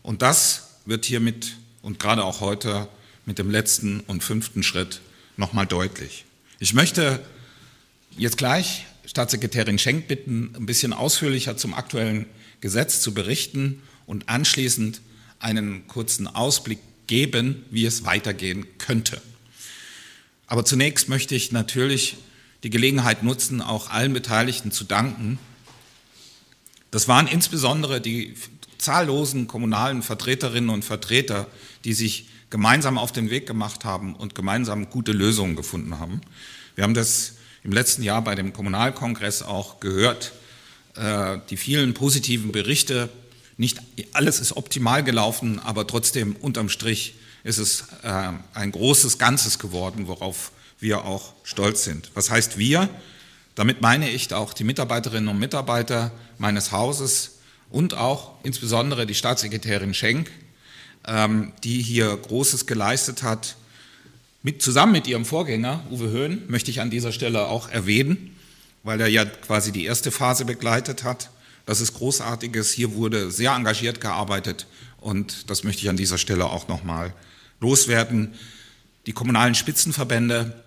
Und 0.02 0.21
das 0.21 0.69
wird 0.86 1.06
hiermit 1.06 1.58
und 1.86 2.00
gerade 2.00 2.24
auch 2.24 2.39
heute 2.39 2.88
mit 3.28 3.38
dem 3.38 3.52
letzten 3.52 4.00
und 4.00 4.24
fünften 4.24 4.63
Schritt 4.63 5.02
nochmal 5.38 5.67
deutlich. 5.67 6.26
Ich 6.58 6.74
möchte 6.74 7.24
jetzt 8.17 8.39
gleich 8.39 8.88
Staatssekretärin 9.06 9.78
Schenk 9.78 10.08
bitten, 10.08 10.52
ein 10.56 10.65
bisschen 10.65 10.93
ausführlicher 10.93 11.58
zum 11.58 11.76
aktuellen 11.76 12.26
Gesetz 12.60 13.02
zu 13.02 13.13
berichten 13.13 13.84
und 14.08 14.30
anschließend 14.30 15.00
einen 15.38 15.88
kurzen 15.88 16.26
Ausblick 16.26 16.80
geben, 17.06 17.63
wie 17.69 17.86
es 17.86 18.04
weitergehen 18.04 18.65
könnte. 18.80 19.21
Aber 20.48 20.65
zunächst 20.65 21.08
möchte 21.08 21.36
ich 21.36 21.52
natürlich 21.52 22.17
die 22.63 22.71
Gelegenheit 22.71 23.21
nutzen, 23.21 23.62
auch 23.62 23.91
allen 23.91 24.13
Beteiligten 24.13 24.71
zu 24.71 24.86
danken. 24.86 25.38
Das 26.89 27.08
waren 27.08 27.28
insbesondere 27.28 28.02
die 28.02 28.34
zahllosen 28.86 29.48
kommunalen 29.48 30.04
Vertreterinnen 30.04 30.69
und 30.69 30.86
Vertreter, 30.86 31.48
die 31.84 31.93
sich 31.93 32.30
gemeinsam 32.50 32.98
auf 32.98 33.12
den 33.12 33.30
Weg 33.30 33.48
gemacht 33.48 33.84
haben 33.84 34.15
und 34.15 34.36
gemeinsam 34.36 34.89
gute 34.89 35.12
Lösungen 35.12 35.56
gefunden 35.56 36.00
haben. 36.00 36.21
Wir 36.76 36.84
haben 36.84 36.93
das 36.93 37.34
im 37.63 37.71
letzten 37.71 38.04
Jahr 38.04 38.24
bei 38.24 38.36
dem 38.36 38.54
Kommunalkongress 38.54 39.41
auch 39.41 39.80
gehört, 39.80 40.34
äh, 40.95 41.39
die 41.50 41.58
vielen 41.58 41.95
positiven 41.95 42.52
Berichte. 42.52 43.10
Nicht 43.58 43.82
alles 44.13 44.39
ist 44.39 44.56
optimal 44.56 45.04
gelaufen, 45.04 45.60
aber 45.60 45.88
trotzdem 45.88 46.36
unterm 46.36 46.69
Strich 46.69 47.15
ist 47.43 47.58
es 47.58 47.86
äh, 48.04 48.32
ein 48.54 48.71
großes 48.71 49.17
Ganzes 49.17 49.58
geworden, 49.58 50.08
worauf 50.08 50.52
wir 50.80 51.06
auch 51.06 51.34
stolz 51.43 51.84
sind. 51.84 52.12
Was 52.13 52.30
heißt 52.30 52.60
wir? 52.60 52.88
Damit 53.56 53.82
meine 53.82 54.12
ich 54.12 54.32
auch 54.34 54.54
die 54.54 54.63
Mitarbeiterinnen 54.63 55.30
und 55.30 55.39
Mitarbeiter 55.39 56.12
meines 56.38 56.71
Hauses, 56.71 57.35
und 57.76 57.94
auch 57.94 58.32
insbesondere 58.44 59.06
die 59.06 59.16
Staatssekretärin 59.16 59.94
Schenk, 59.94 60.32
ähm, 61.06 61.52
die 61.66 61.82
hier 61.82 62.16
Großes 62.16 62.68
geleistet 62.68 63.22
hat. 63.22 63.58
Mit, 64.44 64.62
zusammen 64.62 64.94
mit 64.94 65.08
ihrem 65.08 65.26
Vorgänger 65.26 65.84
Uwe 65.92 66.10
Höhn 66.10 66.44
möchte 66.48 66.72
ich 66.72 66.80
an 66.80 66.90
dieser 66.90 67.12
Stelle 67.12 67.48
auch 67.48 67.68
erwähnen, 67.68 68.34
weil 68.84 69.02
er 69.02 69.08
ja 69.08 69.26
quasi 69.26 69.74
die 69.74 69.84
erste 69.84 70.12
Phase 70.12 70.46
begleitet 70.46 71.04
hat. 71.04 71.32
Das 71.66 71.82
ist 71.82 71.96
großartiges. 71.96 72.72
Hier 72.72 72.94
wurde 72.94 73.30
sehr 73.30 73.52
engagiert 73.52 74.00
gearbeitet 74.00 74.68
und 75.02 75.50
das 75.50 75.66
möchte 75.66 75.82
ich 75.82 75.90
an 75.90 75.98
dieser 75.98 76.18
Stelle 76.18 76.46
auch 76.46 76.70
nochmal 76.70 77.14
loswerden. 77.60 78.36
Die 79.06 79.12
kommunalen 79.12 79.54
Spitzenverbände 79.54 80.64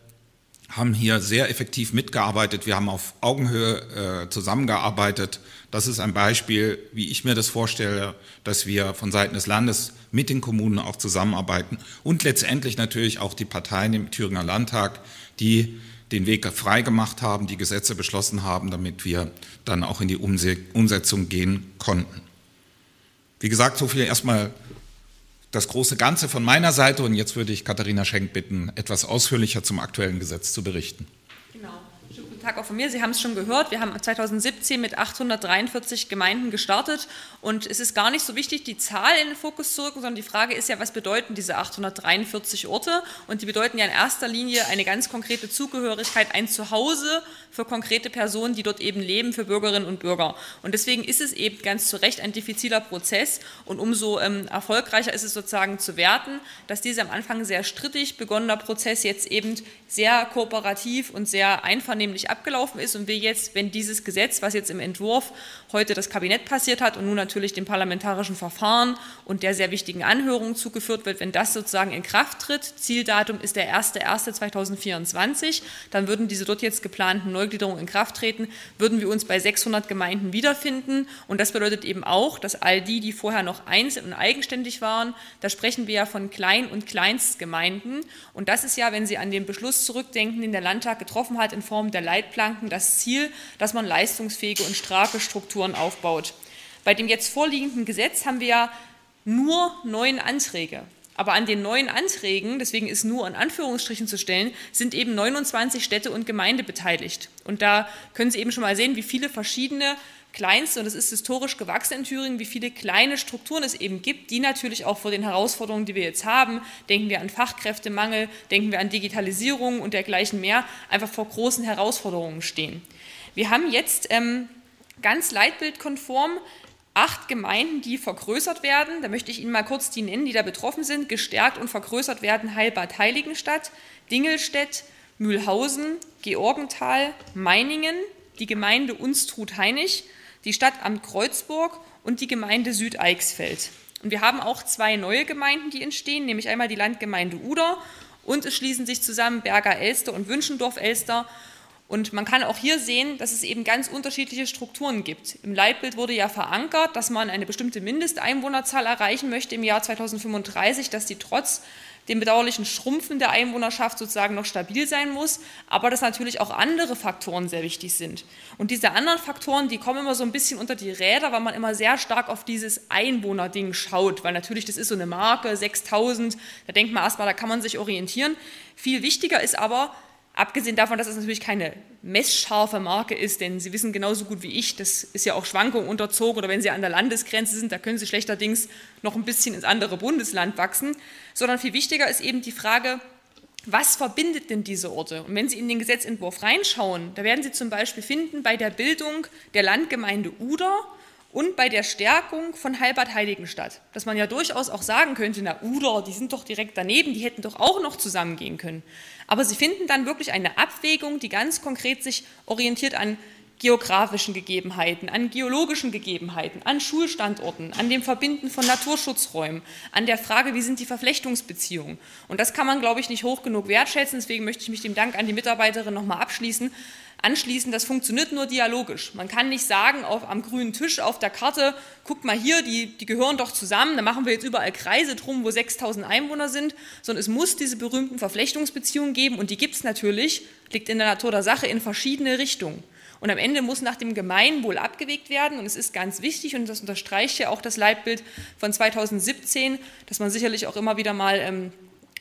haben 0.69 0.93
hier 0.93 1.21
sehr 1.21 1.49
effektiv 1.49 1.95
mitgearbeitet. 1.95 2.67
Wir 2.67 2.77
haben 2.77 2.91
auf 2.91 3.15
Augenhöhe 3.23 4.25
äh, 4.25 4.29
zusammengearbeitet. 4.29 5.41
Das 5.71 5.87
ist 5.87 6.01
ein 6.01 6.15
Beispiel, 6.15 6.79
wie 6.93 7.09
ich 7.11 7.25
mir 7.25 7.35
das 7.35 7.49
vorstelle, 7.49 8.15
dass 8.43 8.65
wir 8.67 8.95
von 8.95 9.13
Seiten 9.13 9.35
des 9.35 9.47
Landes 9.47 9.93
mit 10.11 10.31
den 10.31 10.41
Kommunen 10.41 10.79
auch 10.79 10.97
zusammenarbeiten 10.97 11.79
und 12.05 12.25
letztendlich 12.25 12.79
natürlich 12.79 13.19
auch 13.19 13.35
die 13.35 13.45
Parteien 13.45 13.93
im 13.93 14.11
Thüringer 14.11 14.43
Landtag, 14.43 15.01
die 15.41 15.79
den 16.11 16.25
Weg 16.25 16.47
frei 16.47 16.81
gemacht 16.81 17.21
haben, 17.21 17.47
die 17.47 17.59
Gesetze 17.59 17.95
beschlossen 17.95 18.43
haben, 18.43 18.71
damit 18.71 19.05
wir 19.05 19.31
dann 19.67 19.85
auch 19.85 20.01
in 20.01 20.09
die 20.09 20.17
Umsetzung 20.17 21.29
gehen 21.29 21.71
konnten. 21.77 22.23
Wie 23.41 23.51
gesagt, 23.51 23.77
so 23.77 23.89
viel 23.89 24.01
erstmal 24.01 24.51
das 25.51 25.69
große 25.69 25.97
Ganze 25.97 26.29
von 26.29 26.43
meiner 26.43 26.73
Seite 26.73 27.03
und 27.03 27.15
jetzt 27.15 27.37
würde 27.37 27.53
ich 27.53 27.65
Katharina 27.65 28.07
Schenk 28.07 28.33
bitten, 28.33 28.73
etwas 28.75 29.05
ausführlicher 29.05 29.63
zum 29.63 29.81
aktuellen 29.81 30.19
Gesetz 30.19 30.53
zu 30.55 30.63
berichten. 30.63 31.07
Tag 32.41 32.59
auch 32.59 32.65
von 32.65 32.77
mir. 32.77 32.91
Sie 32.91 33.03
haben 33.03 33.11
es 33.11 33.21
schon 33.21 33.35
gehört. 33.35 33.71
Wir 33.71 33.81
haben 33.81 34.01
2017 34.01 34.81
mit 34.81 34.97
843 34.97 36.09
Gemeinden 36.09 36.51
gestartet 36.51 37.09
und 37.41 37.67
es 37.67 37.81
ist 37.81 37.95
gar 37.95 38.11
nicht 38.11 38.25
so 38.25 38.37
wichtig, 38.37 38.65
die 38.65 38.79
Zahl 38.79 39.17
in 39.21 39.29
den 39.29 39.37
Fokus 39.37 39.75
zu 39.75 39.83
rücken, 39.83 40.01
sondern 40.01 40.15
die 40.15 40.23
Frage 40.23 40.55
ist 40.55 40.69
ja, 40.69 40.79
was 40.79 40.93
bedeuten 40.93 41.35
diese 41.35 41.57
843 41.57 42.67
Orte? 42.67 43.03
Und 43.27 43.43
die 43.43 43.47
bedeuten 43.47 43.79
ja 43.79 43.87
in 43.87 43.91
erster 43.91 44.29
Linie 44.29 44.67
eine 44.67 44.85
ganz 44.85 45.09
konkrete 45.09 45.51
Zugehörigkeit, 45.51 46.35
ein 46.35 46.49
Zuhause 46.49 47.23
für 47.51 47.65
konkrete 47.65 48.11
Personen, 48.11 48.55
die 48.55 48.63
dort 48.63 48.81
eben 48.81 49.01
leben, 49.01 49.33
für 49.33 49.45
Bürgerinnen 49.45 49.87
und 49.87 49.99
Bürger. 49.99 50.37
Und 50.63 50.73
deswegen 50.73 51.05
ist 51.05 51.21
es 51.21 51.33
eben 51.33 51.61
ganz 51.63 51.89
zu 51.89 52.01
Recht 52.01 52.21
ein 52.21 52.33
diffiziler 52.33 52.81
Prozess 52.81 53.41
und 53.65 53.81
umso 53.81 54.21
ähm, 54.21 54.47
erfolgreicher 54.49 55.13
ist 55.13 55.25
es 55.25 55.35
sozusagen 55.35 55.79
zu 55.79 55.97
werten, 55.97 56.41
dass 56.67 56.81
dieser 56.81 57.03
am 57.03 57.11
Anfang 57.11 57.45
sehr 57.45 57.65
strittig 57.65 58.17
begonnener 58.17 58.57
Prozess 58.57 59.03
jetzt 59.03 59.27
eben 59.27 59.55
sehr 59.89 60.27
kooperativ 60.27 61.11
und 61.11 61.27
sehr 61.27 61.65
einvernehmlich 61.65 62.28
abgelaufen 62.31 62.81
ist 62.81 62.97
und 62.97 63.07
wir 63.09 63.17
jetzt, 63.17 63.55
wenn 63.55 63.71
dieses 63.71 64.05
Gesetz, 64.05 64.43
was 64.43 64.55
jetzt 64.55 64.71
im 64.71 64.81
Entwurf 64.81 65.33
heute 65.73 65.95
das 65.95 66.11
Kabinett 66.11 66.45
passiert 66.45 66.81
hat 66.81 66.97
und 66.97 67.07
nun 67.07 67.17
natürlich 67.17 67.53
dem 67.53 67.65
parlamentarischen 67.65 68.37
Verfahren 68.37 68.97
und 69.25 69.43
der 69.43 69.55
sehr 69.55 69.71
wichtigen 69.71 70.03
Anhörung 70.03 70.55
zugeführt 70.55 71.07
wird, 71.07 71.21
wenn 71.21 71.33
das 71.33 71.53
sozusagen 71.55 71.93
in 71.93 72.03
Kraft 72.03 72.41
tritt, 72.41 72.65
Zieldatum 72.65 73.41
ist 73.41 73.57
der 73.57 73.75
1.1.2024, 73.79 75.63
dann 75.91 76.09
würden 76.09 76.29
diese 76.29 76.45
dort 76.45 76.63
jetzt 76.63 76.83
geplanten 76.83 77.33
Neugliederungen 77.33 77.81
in 77.81 77.87
Kraft 77.87 78.17
treten, 78.17 78.49
würden 78.79 79.01
wir 79.01 79.09
uns 79.09 79.25
bei 79.25 79.39
600 79.39 79.89
Gemeinden 79.89 80.33
wiederfinden. 80.33 81.09
Und 81.27 81.41
das 81.41 81.53
bedeutet 81.53 81.85
eben 81.85 82.05
auch, 82.05 82.39
dass 82.39 82.61
all 82.61 82.81
die, 82.81 83.01
die 83.01 83.13
vorher 83.13 83.43
noch 83.43 83.67
einzeln 83.67 84.07
und 84.07 84.13
eigenständig 84.13 84.81
waren, 84.81 85.15
da 85.41 85.49
sprechen 85.49 85.87
wir 85.87 85.95
ja 85.95 86.07
von 86.07 86.31
Klein- 86.31 86.69
und 86.69 86.87
Kleinstgemeinden. 86.87 88.01
Und 88.35 88.49
das 88.49 88.65
ist 88.65 88.77
ja, 88.77 88.93
wenn 88.93 89.07
Sie 89.07 89.19
an 89.19 89.31
den 89.31 89.47
Beschluss 89.47 89.85
zurückdenken, 89.85 90.41
den 90.41 90.53
der 90.53 90.61
Landtag 90.61 90.99
getroffen 90.99 91.39
hat 91.39 91.53
in 91.53 91.63
Form 91.63 91.91
der 91.91 92.01
Leitplanken, 92.19 92.69
das 92.69 92.99
Ziel, 92.99 93.31
dass 93.59 93.75
man 93.75 93.87
leistungsfähige 93.87 94.65
und 94.65 94.77
starke 94.77 95.21
Strukturen 95.21 95.75
aufbaut. 95.75 96.35
Bei 96.85 96.95
dem 96.95 97.09
jetzt 97.09 97.33
vorliegenden 97.33 97.85
Gesetz 97.85 98.27
haben 98.27 98.41
wir 98.41 98.49
ja 98.49 98.73
nur 99.25 99.73
neun 99.85 100.19
Anträge. 100.19 100.83
Aber 101.15 101.33
an 101.33 101.47
den 101.47 101.63
neuen 101.63 101.89
Anträgen, 101.89 102.59
deswegen 102.59 102.87
ist 102.87 103.05
nur 103.05 103.27
in 103.27 103.35
Anführungsstrichen 103.35 104.07
zu 104.07 104.17
stellen, 104.17 104.53
sind 104.73 104.95
eben 104.95 105.15
29 105.15 105.83
Städte 105.83 106.13
und 106.13 106.27
Gemeinde 106.27 106.63
beteiligt. 106.63 107.29
Und 107.45 107.61
da 107.61 107.89
können 108.15 108.31
Sie 108.31 108.39
eben 108.39 108.53
schon 108.53 108.63
mal 108.63 108.77
sehen, 108.77 108.95
wie 108.95 109.03
viele 109.03 109.29
verschiedene 109.29 109.97
kleinste, 110.33 110.81
und 110.81 110.87
es 110.87 110.95
ist 110.95 111.11
historisch 111.11 111.57
gewachsen 111.57 111.95
in 111.95 112.05
Thüringen, 112.05 112.39
wie 112.39 112.45
viele 112.45 112.71
kleine 112.71 113.19
Strukturen 113.19 113.63
es 113.63 113.75
eben 113.75 114.03
gibt, 114.03 114.31
die 114.31 114.41
natürlich 114.41 114.85
auch 114.85 114.99
vor 114.99 115.11
den 115.11 115.23
Herausforderungen, 115.23 115.87
die 115.87 115.95
wir 115.95 116.03
jetzt 116.03 116.25
haben, 116.25 116.61
denken 116.89 117.09
wir 117.09 117.21
an 117.21 117.31
Fachkräftemangel, 117.31 118.29
denken 118.51 118.71
wir 118.71 118.81
an 118.81 118.89
Digitalisierung 118.89 119.81
und 119.81 119.95
dergleichen 119.95 120.41
mehr, 120.41 120.65
einfach 120.91 121.09
vor 121.09 121.27
großen 121.27 121.65
Herausforderungen 121.65 122.43
stehen. 122.43 122.83
Wir 123.35 123.51
haben 123.51 123.71
jetzt 123.71 124.09
ähm, 124.11 124.49
ganz 125.03 125.33
leitbildkonform 125.33 126.39
acht 126.95 127.29
Gemeinden, 127.29 127.81
die 127.81 127.97
vergrößert 127.97 128.65
werden. 128.65 129.03
Da 129.03 129.09
möchte 129.09 129.31
ich 129.31 129.41
Ihnen 129.41 129.53
mal 129.53 129.63
kurz 129.63 129.91
die 129.91 130.03
nennen, 130.03 130.25
die 130.25 130.33
da 130.33 130.43
betroffen 130.43 130.83
sind. 130.83 131.09
Gestärkt 131.09 131.57
und 131.57 131.69
vergrößert 131.69 132.23
werden 132.23 132.57
Heilbad 132.57 132.99
Heiligenstadt, 132.99 133.71
Dingelstedt, 134.11 134.83
Mühlhausen, 135.19 135.97
Georgenthal, 136.23 137.15
Meiningen, 137.35 137.95
die 138.41 138.47
Gemeinde 138.47 138.95
Unstrut-Heinig, 138.95 140.05
die 140.45 140.53
Stadtamt 140.53 141.03
Kreuzburg 141.03 141.79
und 142.05 142.21
die 142.21 142.27
Gemeinde 142.27 142.73
Südeichsfeld. 142.73 143.71
Und 144.03 144.11
wir 144.11 144.21
haben 144.21 144.41
auch 144.41 144.63
zwei 144.63 144.97
neue 144.97 145.25
Gemeinden, 145.25 145.71
die 145.71 145.83
entstehen, 145.83 146.27
nämlich 146.27 146.49
einmal 146.49 146.69
die 146.69 146.77
Landgemeinde 146.77 147.37
Uder 147.39 147.79
und 148.25 148.45
es 148.45 148.55
schließen 148.55 148.87
sich 148.87 149.03
zusammen 149.03 149.41
Berger 149.41 149.79
Elster 149.79 150.13
und 150.13 150.29
Wünschendorf 150.29 150.77
Elster. 150.77 151.27
Und 151.89 152.13
man 152.13 152.27
kann 152.27 152.43
auch 152.43 152.59
hier 152.59 152.79
sehen, 152.79 153.17
dass 153.17 153.33
es 153.33 153.43
eben 153.43 153.65
ganz 153.65 153.89
unterschiedliche 153.89 154.47
Strukturen 154.47 155.03
gibt. 155.03 155.39
Im 155.43 155.55
Leitbild 155.55 155.97
wurde 155.97 156.13
ja 156.13 156.29
verankert, 156.29 156.95
dass 156.95 157.09
man 157.09 157.31
eine 157.31 157.47
bestimmte 157.47 157.81
Mindesteinwohnerzahl 157.81 158.85
erreichen 158.85 159.31
möchte 159.31 159.55
im 159.55 159.65
Jahr 159.65 159.83
2035, 159.83 160.91
dass 160.91 161.07
die 161.07 161.17
trotz 161.17 161.63
dem 162.09 162.21
bedauerlichen 162.21 162.65
Schrumpfen 162.65 163.19
der 163.19 163.31
Einwohnerschaft 163.31 163.99
sozusagen 163.99 164.35
noch 164.35 164.45
stabil 164.45 164.87
sein 164.87 165.11
muss, 165.11 165.41
aber 165.69 165.91
dass 165.91 166.01
natürlich 166.01 166.41
auch 166.41 166.51
andere 166.51 166.97
Faktoren 166.97 167.49
sehr 167.49 167.63
wichtig 167.63 167.95
sind. 167.95 168.25
Und 168.57 168.71
diese 168.71 168.93
anderen 168.93 169.19
Faktoren, 169.19 169.69
die 169.69 169.79
kommen 169.79 170.01
immer 170.01 170.15
so 170.15 170.25
ein 170.25 170.33
bisschen 170.33 170.59
unter 170.59 170.75
die 170.75 170.91
Räder, 170.91 171.33
weil 171.33 171.41
man 171.41 171.55
immer 171.55 171.75
sehr 171.75 171.99
stark 171.99 172.29
auf 172.29 172.45
dieses 172.45 172.91
Einwohnerding 172.91 173.75
schaut, 173.75 174.25
weil 174.25 174.33
natürlich 174.33 174.65
das 174.65 174.77
ist 174.77 174.89
so 174.89 174.95
eine 174.95 175.07
Marke, 175.07 175.57
6000, 175.57 176.37
da 176.67 176.73
denkt 176.73 176.93
man 176.93 177.05
erstmal, 177.05 177.27
da 177.27 177.35
kann 177.35 177.49
man 177.49 177.63
sich 177.63 177.79
orientieren. 177.79 178.37
Viel 178.75 179.03
wichtiger 179.03 179.43
ist 179.43 179.59
aber, 179.59 179.95
Abgesehen 180.39 180.77
davon, 180.77 180.99
dass 180.99 181.09
es 181.09 181.17
natürlich 181.17 181.41
keine 181.41 181.73
messscharfe 182.01 182.79
Marke 182.79 183.17
ist, 183.17 183.41
denn 183.41 183.59
Sie 183.59 183.73
wissen 183.73 183.93
genauso 183.93 184.25
gut 184.25 184.41
wie 184.43 184.53
ich, 184.53 184.77
das 184.77 185.03
ist 185.03 185.27
ja 185.27 185.35
auch 185.35 185.45
Schwankungen 185.45 185.89
unterzogen 185.89 186.39
oder 186.39 186.49
wenn 186.49 186.63
Sie 186.63 186.71
an 186.71 186.81
der 186.81 186.91
Landesgrenze 186.91 187.59
sind, 187.59 187.73
da 187.73 187.79
können 187.79 187.99
Sie 187.99 188.07
schlechterdings 188.07 188.69
noch 189.03 189.17
ein 189.17 189.25
bisschen 189.25 189.57
ins 189.57 189.65
andere 189.65 189.97
Bundesland 189.97 190.57
wachsen, 190.57 190.97
sondern 191.35 191.59
viel 191.59 191.73
wichtiger 191.73 192.09
ist 192.09 192.21
eben 192.21 192.41
die 192.41 192.53
Frage, 192.53 193.01
was 193.67 193.97
verbindet 193.97 194.49
denn 194.49 194.63
diese 194.63 194.93
Orte? 194.93 195.25
Und 195.25 195.35
wenn 195.35 195.49
Sie 195.49 195.59
in 195.59 195.69
den 195.69 195.81
Gesetzentwurf 195.81 196.41
reinschauen, 196.41 197.11
da 197.17 197.25
werden 197.25 197.43
Sie 197.43 197.51
zum 197.51 197.69
Beispiel 197.69 198.05
finden 198.05 198.45
bei 198.45 198.57
der 198.57 198.71
Bildung 198.71 199.27
der 199.55 199.65
Landgemeinde 199.65 200.31
Uder 200.39 200.73
und 201.31 201.57
bei 201.57 201.69
der 201.69 201.83
Stärkung 201.83 202.55
von 202.55 202.81
Halbad 202.81 203.13
Heiligenstadt, 203.15 203.83
dass 203.93 204.07
man 204.07 204.17
ja 204.17 204.27
durchaus 204.27 204.71
auch 204.71 204.83
sagen 204.83 205.15
könnte, 205.15 205.43
na 205.43 205.61
Uder, 205.63 206.03
die 206.03 206.13
sind 206.13 206.33
doch 206.33 206.43
direkt 206.43 206.79
daneben, 206.79 207.13
die 207.13 207.21
hätten 207.21 207.43
doch 207.43 207.61
auch 207.61 207.83
noch 207.83 207.97
zusammengehen 207.97 208.57
können. 208.57 208.83
Aber 209.27 209.45
sie 209.45 209.55
finden 209.55 209.87
dann 209.87 210.07
wirklich 210.07 210.33
eine 210.33 210.57
Abwägung, 210.57 211.19
die 211.19 211.29
ganz 211.29 211.61
konkret 211.61 212.03
sich 212.03 212.25
orientiert 212.47 212.95
an 212.95 213.19
geografischen 213.59 214.35
Gegebenheiten, 214.35 215.09
an 215.09 215.31
geologischen 215.31 215.91
Gegebenheiten, 215.91 216.63
an 216.65 216.81
Schulstandorten, 216.81 217.73
an 217.73 217.91
dem 217.91 218.03
Verbinden 218.03 218.51
von 218.51 218.65
Naturschutzräumen, 218.67 219.63
an 219.91 220.07
der 220.07 220.17
Frage, 220.17 220.55
wie 220.55 220.63
sind 220.63 220.79
die 220.79 220.87
Verflechtungsbeziehungen. 220.87 221.99
Und 222.29 222.41
das 222.41 222.55
kann 222.55 222.67
man, 222.67 222.81
glaube 222.81 223.01
ich, 223.01 223.09
nicht 223.09 223.25
hoch 223.25 223.43
genug 223.43 223.69
wertschätzen. 223.69 224.21
Deswegen 224.21 224.45
möchte 224.45 224.63
ich 224.63 224.69
mich 224.69 224.81
dem 224.81 224.95
Dank 224.95 225.19
an 225.19 225.27
die 225.27 225.33
Mitarbeiterin 225.33 225.93
nochmal 225.93 226.23
abschließen, 226.23 226.73
anschließen, 227.23 227.73
das 227.73 227.85
funktioniert 227.85 228.33
nur 228.33 228.47
dialogisch. 228.47 229.15
Man 229.15 229.29
kann 229.29 229.49
nicht 229.49 229.65
sagen, 229.65 230.05
auf, 230.05 230.29
am 230.29 230.43
grünen 230.43 230.73
Tisch 230.73 231.01
auf 231.01 231.19
der 231.19 231.31
Karte, 231.31 231.75
guck 232.05 232.25
mal 232.25 232.39
hier, 232.39 232.63
die, 232.63 232.87
die 232.87 233.07
gehören 233.07 233.37
doch 233.37 233.53
zusammen, 233.53 233.97
da 233.97 234.03
machen 234.03 234.25
wir 234.25 234.33
jetzt 234.33 234.45
überall 234.45 234.73
Kreise 234.73 235.17
drum, 235.17 235.45
wo 235.45 235.51
6000 235.51 236.07
Einwohner 236.07 236.49
sind, 236.49 236.75
sondern 237.03 237.21
es 237.21 237.29
muss 237.29 237.57
diese 237.57 237.77
berühmten 237.77 238.19
Verflechtungsbeziehungen 238.19 239.15
geben 239.15 239.39
und 239.39 239.51
die 239.51 239.57
gibt 239.57 239.75
es 239.75 239.85
natürlich, 239.85 240.43
liegt 240.73 240.89
in 240.89 240.99
der 240.99 241.09
Natur 241.09 241.31
der 241.31 241.43
Sache, 241.43 241.67
in 241.67 241.81
verschiedene 241.81 242.39
Richtungen. 242.39 242.83
Und 243.21 243.31
am 243.31 243.39
Ende 243.39 243.63
muss 243.63 243.83
nach 243.83 243.97
dem 243.97 244.15
Gemeinwohl 244.15 244.79
abgewegt 244.79 245.29
werden. 245.29 245.59
Und 245.59 245.67
es 245.67 245.75
ist 245.75 245.93
ganz 245.93 246.23
wichtig, 246.23 246.55
und 246.55 246.69
das 246.69 246.81
unterstreicht 246.81 247.39
ja 247.39 247.49
auch 247.49 247.61
das 247.61 247.77
Leitbild 247.77 248.23
von 248.59 248.73
2017, 248.73 249.79
dass 250.07 250.21
man 250.21 250.31
sicherlich 250.31 250.69
auch 250.69 250.77
immer 250.77 250.97
wieder 250.97 251.15
mal 251.15 251.41
ähm, 251.41 251.73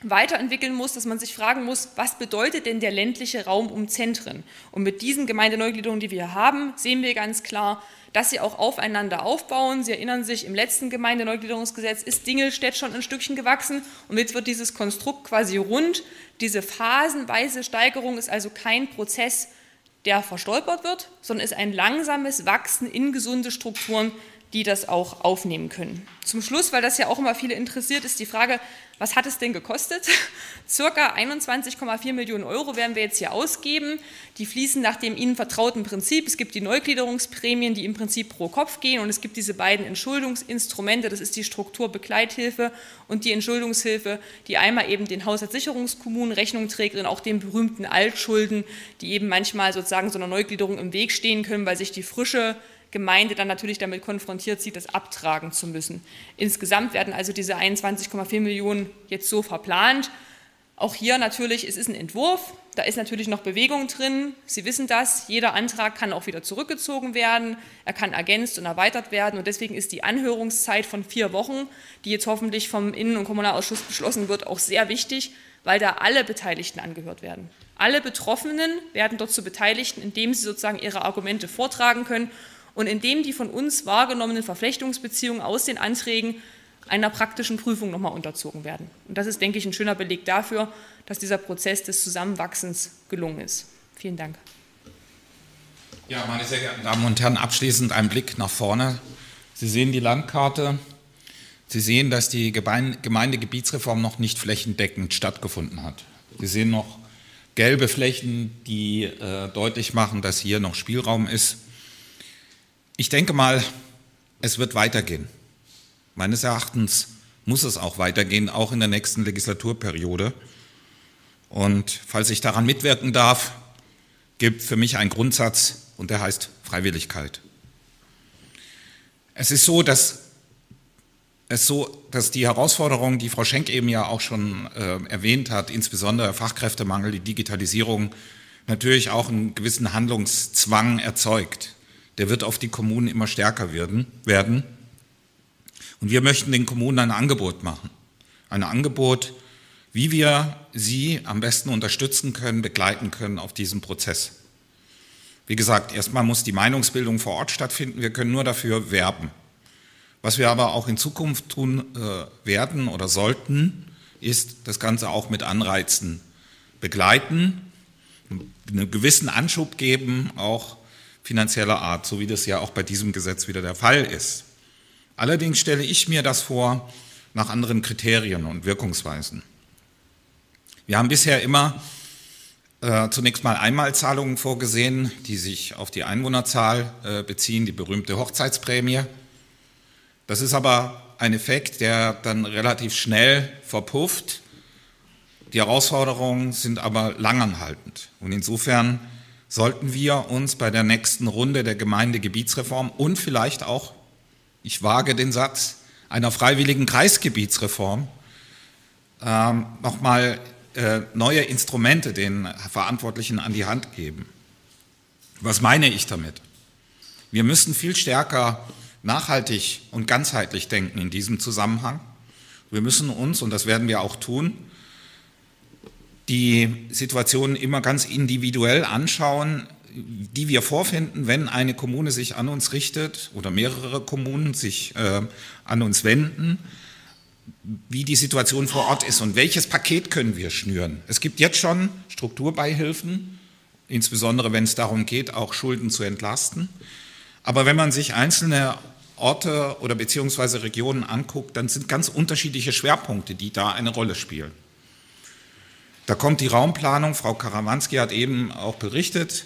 weiterentwickeln 0.04 0.74
muss, 0.74 0.94
dass 0.94 1.06
man 1.06 1.20
sich 1.20 1.34
fragen 1.34 1.64
muss, 1.64 1.90
was 1.96 2.18
bedeutet 2.18 2.66
denn 2.66 2.80
der 2.80 2.92
ländliche 2.92 3.46
Raum 3.46 3.68
um 3.68 3.88
Zentren? 3.88 4.44
Und 4.72 4.84
mit 4.84 5.02
diesen 5.02 5.28
Gemeindeneugliederungen, 5.28 6.00
die 6.00 6.12
wir 6.12 6.34
haben, 6.34 6.74
sehen 6.76 7.02
wir 7.02 7.14
ganz 7.14 7.44
klar, 7.44 7.82
dass 8.14 8.30
sie 8.30 8.40
auch 8.40 8.58
aufeinander 8.58 9.24
aufbauen. 9.24 9.84
Sie 9.84 9.92
erinnern 9.92 10.24
sich, 10.24 10.46
im 10.46 10.56
letzten 10.56 10.90
Gemeindeneugliederungsgesetz 10.90 12.04
ist 12.04 12.26
Dingelstedt 12.28 12.76
schon 12.76 12.94
ein 12.94 13.02
Stückchen 13.02 13.36
gewachsen 13.36 13.82
und 14.08 14.18
jetzt 14.18 14.34
wird 14.34 14.48
dieses 14.48 14.74
Konstrukt 14.74 15.26
quasi 15.26 15.58
rund. 15.58 16.04
Diese 16.42 16.62
phasenweise 16.62 17.64
Steigerung 17.64 18.18
ist 18.18 18.30
also 18.30 18.50
kein 18.50 18.90
Prozess, 18.90 19.50
der 20.06 20.24
verstolpert 20.24 20.84
wird, 20.84 21.10
sondern 21.22 21.44
ist 21.44 21.54
ein 21.54 21.74
langsames 21.74 22.46
Wachsen 22.46 22.90
in 22.90 23.12
gesunde 23.12 23.52
Strukturen, 23.52 24.12
die 24.54 24.64
das 24.64 24.88
auch 24.88 25.22
aufnehmen 25.22 25.70
können. 25.70 26.08
Zum 26.24 26.42
Schluss, 26.42 26.72
weil 26.74 26.82
das 26.82 26.98
ja 26.98 27.08
auch 27.08 27.20
immer 27.20 27.36
viele 27.36 27.54
interessiert, 27.54 28.06
ist 28.06 28.20
die 28.20 28.26
Frage, 28.26 28.60
was 29.00 29.16
hat 29.16 29.28
es 29.28 29.38
denn 29.38 29.54
gekostet? 29.54 30.08
Circa 30.68 31.16
21,4 31.16 32.14
Millionen 32.14 32.44
Euro 32.44 32.76
werden 32.76 32.96
wir 32.96 33.04
jetzt 33.04 33.20
hier 33.20 33.32
ausgeben. 33.32 34.00
Die 34.38 34.46
fließen 34.46 34.82
nach 34.82 34.96
dem 34.96 35.16
Ihnen 35.16 35.36
vertrauten 35.36 35.84
Prinzip. 35.84 36.26
Es 36.28 36.36
gibt 36.36 36.56
die 36.56 36.62
Neugliederungsprämien, 36.62 37.76
die 37.76 37.86
im 37.86 37.94
Prinzip 37.94 38.30
pro 38.30 38.50
Kopf 38.50 38.80
gehen 38.80 39.00
und 39.02 39.10
es 39.10 39.22
gibt 39.22 39.38
diese 39.38 39.54
beiden 39.54 39.86
Entschuldungsinstrumente, 39.86 41.10
das 41.10 41.22
ist 41.22 41.36
die 41.36 41.44
Strukturbegleithilfe 41.44 42.72
und 43.08 43.24
die 43.24 43.34
Entschuldungshilfe, 43.34 44.20
die 44.48 44.58
einmal 44.58 44.90
eben 44.90 45.06
den 45.06 45.26
Haushaltssicherungskommunen 45.26 46.32
Rechnung 46.32 46.68
trägt 46.68 46.96
und 46.96 47.06
auch 47.06 47.20
den 47.20 47.40
berühmten 47.40 47.86
Altschulden, 47.86 48.64
die 49.02 49.12
eben 49.12 49.28
manchmal 49.28 49.74
sozusagen 49.74 50.10
so 50.10 50.18
einer 50.18 50.28
Neugliederung 50.28 50.80
im 50.80 50.92
Weg 50.92 51.12
stehen 51.12 51.44
können, 51.44 51.66
weil 51.66 51.78
sich 51.78 51.92
die 51.92 52.04
frische 52.04 52.56
Gemeinde 52.92 53.36
dann 53.36 53.48
natürlich 53.48 53.78
damit 53.78 54.02
konfrontiert 54.02 54.62
sieht, 54.62 54.76
das 54.76 54.94
abtragen 54.94 55.52
zu 55.52 55.68
müssen. 55.68 56.04
Insgesamt 56.38 56.94
werden 56.94 57.14
also 57.14 57.34
diese 57.34 57.58
21,4 57.58 58.40
Millionen 58.40 58.90
jetzt 59.08 59.30
so 59.30 59.42
verplant. 59.42 60.10
Auch 60.76 60.94
hier 60.94 61.18
natürlich, 61.18 61.68
es 61.68 61.76
ist 61.76 61.90
ein 61.90 61.96
Entwurf, 61.96 62.54
da 62.78 62.84
ist 62.84 62.96
natürlich 62.96 63.28
noch 63.28 63.40
Bewegung 63.40 63.88
drin. 63.88 64.36
Sie 64.46 64.64
wissen 64.64 64.86
das. 64.86 65.28
Jeder 65.28 65.56
Antrag 65.56 65.96
kann 65.96 66.14
auch 66.14 66.28
wieder 66.28 66.44
zurückgezogen 66.44 67.16
werden. 67.16 67.58
Er 67.86 67.94
kann 67.94 68.14
ergänzt 68.14 68.60
und 68.60 68.66
erweitert 68.66 69.12
werden. 69.12 69.40
Und 69.40 69.48
deswegen 69.48 69.74
ist 69.74 69.92
die 69.92 70.04
Anhörungszeit 70.04 70.86
von 70.86 71.04
vier 71.04 71.34
Wochen, 71.34 71.68
die 72.06 72.12
jetzt 72.12 72.28
hoffentlich 72.28 72.70
vom 72.70 72.94
Innen- 72.94 73.18
und 73.18 73.24
Kommunalausschuss 73.26 73.82
beschlossen 73.82 74.30
wird, 74.30 74.46
auch 74.46 74.60
sehr 74.60 74.90
wichtig, 74.90 75.32
weil 75.64 75.80
da 75.80 75.94
alle 75.94 76.24
Beteiligten 76.24 76.80
angehört 76.80 77.24
werden. 77.24 77.50
Alle 77.78 78.00
Betroffenen 78.00 78.70
werden 78.94 79.18
dort 79.18 79.32
zu 79.32 79.44
Beteiligten, 79.44 80.04
indem 80.04 80.36
sie 80.36 80.44
sozusagen 80.44 80.78
ihre 80.78 81.04
Argumente 81.04 81.48
vortragen 81.48 82.06
können 82.06 82.30
und 82.78 82.86
indem 82.86 83.24
die 83.24 83.34
von 83.34 83.50
uns 83.50 83.88
wahrgenommenen 83.88 84.44
Verflechtungsbeziehungen 84.44 85.42
aus 85.42 85.66
den 85.66 85.80
Anträgen 85.80 86.36
einer 86.88 87.10
praktischen 87.10 87.58
Prüfung 87.58 87.90
nochmal 87.90 88.12
unterzogen 88.12 88.64
werden. 88.66 88.92
Und 89.08 89.18
das 89.18 89.26
ist, 89.26 89.42
denke 89.42 89.58
ich, 89.58 89.66
ein 89.66 89.74
schöner 89.74 89.96
Beleg 89.96 90.26
dafür, 90.26 90.72
dass 91.08 91.18
dieser 91.18 91.40
Prozess 91.40 91.82
des 91.82 92.04
Zusammenwachsens 92.04 92.92
gelungen 93.10 93.40
ist. 93.40 93.66
Vielen 93.96 94.16
Dank. 94.16 94.36
Ja, 96.08 96.24
meine 96.28 96.46
sehr 96.46 96.60
geehrten 96.60 96.84
Damen 96.84 97.04
und 97.04 97.20
Herren, 97.20 97.36
abschließend 97.36 97.92
ein 97.92 98.10
Blick 98.10 98.38
nach 98.38 98.50
vorne. 98.50 99.00
Sie 99.56 99.68
sehen 99.68 99.92
die 99.92 100.00
Landkarte. 100.00 100.78
Sie 101.66 101.80
sehen, 101.80 102.12
dass 102.12 102.30
die 102.30 102.52
Gemeindegebietsreform 102.52 104.04
noch 104.04 104.20
nicht 104.20 104.38
flächendeckend 104.38 105.16
stattgefunden 105.16 105.82
hat. 105.82 106.04
Sie 106.38 106.46
sehen 106.46 106.70
noch 106.70 107.00
gelbe 107.56 107.88
Flächen, 107.88 108.56
die 108.68 109.06
äh, 109.06 109.48
deutlich 109.48 109.96
machen, 109.96 110.22
dass 110.22 110.40
hier 110.40 110.60
noch 110.60 110.76
Spielraum 110.76 111.26
ist. 111.28 111.58
Ich 113.00 113.10
denke 113.10 113.32
mal, 113.32 113.64
es 114.42 114.58
wird 114.58 114.74
weitergehen. 114.74 115.28
Meines 116.16 116.44
Erachtens 116.44 117.10
muss 117.46 117.62
es 117.62 117.78
auch 117.78 118.00
weitergehen, 118.00 118.50
auch 118.50 118.72
in 118.72 118.80
der 118.80 118.90
nächsten 118.90 119.24
Legislaturperiode. 119.24 120.34
Und 121.48 121.92
falls 121.92 122.32
ich 122.32 122.42
daran 122.42 122.66
mitwirken 122.66 123.14
darf, 123.14 123.52
gibt 124.40 124.64
für 124.64 124.78
mich 124.78 124.98
einen 124.98 125.12
Grundsatz 125.12 125.84
und 125.98 126.10
der 126.10 126.22
heißt 126.22 126.50
Freiwilligkeit. 126.64 127.42
Es 129.36 129.52
ist 129.52 129.66
so, 129.66 129.84
dass 129.84 130.24
es 131.50 131.68
so, 131.68 132.04
dass 132.10 132.32
die 132.32 132.48
Herausforderungen, 132.48 133.20
die 133.20 133.30
Frau 133.30 133.46
Schenk 133.46 133.70
eben 133.70 133.90
ja 133.90 134.08
auch 134.08 134.22
schon 134.22 134.72
äh, 134.76 134.98
erwähnt 135.08 135.52
hat, 135.52 135.70
insbesondere 135.70 136.34
Fachkräftemangel, 136.34 137.12
die 137.12 137.20
Digitalisierung, 137.20 138.10
natürlich 138.66 139.12
auch 139.12 139.30
einen 139.30 139.54
gewissen 139.54 139.94
Handlungszwang 139.94 140.98
erzeugt 140.98 141.76
der 142.18 142.30
wird 142.30 142.44
auf 142.44 142.58
die 142.58 142.70
Kommunen 142.70 143.08
immer 143.08 143.28
stärker 143.28 143.74
werden. 143.74 144.08
werden. 144.26 144.64
Und 146.00 146.12
wir 146.12 146.22
möchten 146.22 146.52
den 146.52 146.66
Kommunen 146.66 147.00
ein 147.00 147.12
Angebot 147.12 147.64
machen. 147.64 147.90
Ein 148.50 148.64
Angebot, 148.64 149.34
wie 149.94 150.12
wir 150.12 150.56
sie 150.74 151.22
am 151.24 151.40
besten 151.40 151.70
unterstützen 151.70 152.34
können, 152.34 152.62
begleiten 152.62 153.12
können 153.12 153.40
auf 153.40 153.54
diesem 153.54 153.82
Prozess. 153.82 154.34
Wie 155.48 155.56
gesagt, 155.56 155.94
erstmal 155.94 156.24
muss 156.24 156.44
die 156.44 156.52
Meinungsbildung 156.52 157.20
vor 157.20 157.36
Ort 157.36 157.52
stattfinden. 157.52 158.02
Wir 158.02 158.12
können 158.12 158.32
nur 158.32 158.44
dafür 158.44 158.92
werben. 158.92 159.32
Was 160.22 160.38
wir 160.38 160.50
aber 160.50 160.74
auch 160.74 160.88
in 160.88 160.98
Zukunft 160.98 161.50
tun 161.50 161.86
äh, 161.96 162.46
werden 162.46 162.88
oder 162.88 163.08
sollten, 163.08 163.86
ist 164.20 164.58
das 164.66 164.80
Ganze 164.80 165.10
auch 165.10 165.30
mit 165.30 165.44
Anreizen 165.44 166.22
begleiten, 166.82 167.62
einen 168.30 168.92
gewissen 168.92 169.30
Anschub 169.30 169.78
geben, 169.78 170.32
auch 170.36 170.77
finanzieller 171.28 171.82
Art, 171.82 172.06
so 172.06 172.22
wie 172.22 172.26
das 172.26 172.46
ja 172.46 172.60
auch 172.60 172.70
bei 172.70 172.84
diesem 172.84 173.12
Gesetz 173.12 173.50
wieder 173.50 173.62
der 173.62 173.76
Fall 173.76 174.06
ist. 174.06 174.46
Allerdings 175.18 175.60
stelle 175.60 175.84
ich 175.84 176.08
mir 176.08 176.24
das 176.24 176.42
vor 176.42 176.90
nach 177.34 177.50
anderen 177.50 177.82
Kriterien 177.82 178.46
und 178.46 178.64
Wirkungsweisen. 178.64 179.44
Wir 180.86 180.98
haben 180.98 181.10
bisher 181.10 181.42
immer 181.42 181.82
äh, 182.80 183.10
zunächst 183.10 183.44
mal 183.44 183.58
Einmalzahlungen 183.58 184.38
vorgesehen, 184.38 185.12
die 185.26 185.36
sich 185.36 185.76
auf 185.76 185.92
die 185.92 186.06
Einwohnerzahl 186.06 186.94
äh, 187.04 187.24
beziehen, 187.24 187.66
die 187.66 187.74
berühmte 187.74 188.18
Hochzeitsprämie. 188.18 189.02
Das 190.28 190.40
ist 190.40 190.54
aber 190.54 191.02
ein 191.18 191.34
Effekt, 191.34 191.82
der 191.82 192.14
dann 192.14 192.46
relativ 192.46 192.96
schnell 192.96 193.52
verpufft. 193.64 194.40
Die 195.52 195.60
Herausforderungen 195.60 196.54
sind 196.54 196.80
aber 196.80 197.16
langanhaltend. 197.18 198.08
Und 198.22 198.32
insofern 198.32 199.02
sollten 199.50 199.94
wir 199.94 200.30
uns 200.30 200.56
bei 200.56 200.72
der 200.72 200.84
nächsten 200.84 201.28
Runde 201.28 201.64
der 201.64 201.76
Gemeindegebietsreform 201.76 202.90
und 202.90 203.18
vielleicht 203.18 203.64
auch, 203.64 203.94
ich 204.64 204.84
wage 204.84 205.16
den 205.16 205.32
Satz, 205.32 205.78
einer 206.10 206.32
freiwilligen 206.32 206.86
Kreisgebietsreform 206.86 208.08
ähm, 209.22 209.66
nochmal 209.82 210.40
äh, 210.76 211.02
neue 211.14 211.42
Instrumente 211.42 212.14
den 212.14 212.48
Verantwortlichen 212.70 213.40
an 213.40 213.54
die 213.54 213.66
Hand 213.66 213.94
geben. 213.96 214.26
Was 215.42 215.62
meine 215.62 215.88
ich 215.88 216.06
damit? 216.08 216.42
Wir 217.32 217.44
müssen 217.44 217.74
viel 217.74 217.96
stärker 217.96 218.68
nachhaltig 219.04 219.82
und 219.92 220.08
ganzheitlich 220.08 220.68
denken 220.68 221.00
in 221.00 221.10
diesem 221.10 221.40
Zusammenhang. 221.40 222.00
Wir 222.72 222.82
müssen 222.82 223.10
uns, 223.10 223.42
und 223.42 223.50
das 223.50 223.66
werden 223.66 223.88
wir 223.88 224.02
auch 224.02 224.16
tun, 224.16 224.58
die 226.30 226.88
Situation 226.90 227.56
immer 227.56 227.82
ganz 227.82 228.06
individuell 228.06 228.84
anschauen, 228.84 229.68
die 229.94 230.48
wir 230.48 230.62
vorfinden, 230.62 231.28
wenn 231.28 231.48
eine 231.48 231.74
Kommune 231.74 232.12
sich 232.12 232.36
an 232.36 232.50
uns 232.50 232.74
richtet 232.74 233.32
oder 233.34 233.50
mehrere 233.50 234.02
Kommunen 234.02 234.54
sich 234.54 234.96
äh, 234.96 235.22
an 235.64 235.82
uns 235.82 236.04
wenden, 236.04 236.60
wie 237.90 238.04
die 238.04 238.16
Situation 238.16 238.68
vor 238.68 238.88
Ort 238.88 239.04
ist 239.04 239.22
und 239.22 239.36
welches 239.36 239.68
Paket 239.68 240.12
können 240.12 240.38
wir 240.38 240.50
schnüren. 240.50 241.02
Es 241.08 241.20
gibt 241.20 241.40
jetzt 241.40 241.58
schon 241.58 241.90
Strukturbeihilfen, 242.10 243.40
insbesondere 243.88 244.52
wenn 244.52 244.66
es 244.66 244.76
darum 244.76 245.06
geht, 245.06 245.34
auch 245.34 245.54
Schulden 245.54 245.90
zu 245.90 246.04
entlasten. 246.04 246.70
Aber 247.44 247.66
wenn 247.66 247.76
man 247.76 247.92
sich 247.92 248.14
einzelne 248.14 248.76
Orte 249.16 249.78
oder 249.80 249.96
beziehungsweise 249.96 250.62
Regionen 250.62 251.04
anguckt, 251.04 251.58
dann 251.58 251.70
sind 251.70 251.88
ganz 251.88 252.10
unterschiedliche 252.10 252.72
Schwerpunkte, 252.72 253.34
die 253.34 253.52
da 253.52 253.72
eine 253.72 253.90
Rolle 253.90 254.14
spielen. 254.14 254.52
Da 256.08 256.16
kommt 256.16 256.40
die 256.40 256.48
Raumplanung, 256.48 257.16
Frau 257.16 257.34
Karawanski 257.34 257.98
hat 257.98 258.14
eben 258.14 258.50
auch 258.54 258.76
berichtet, 258.76 259.44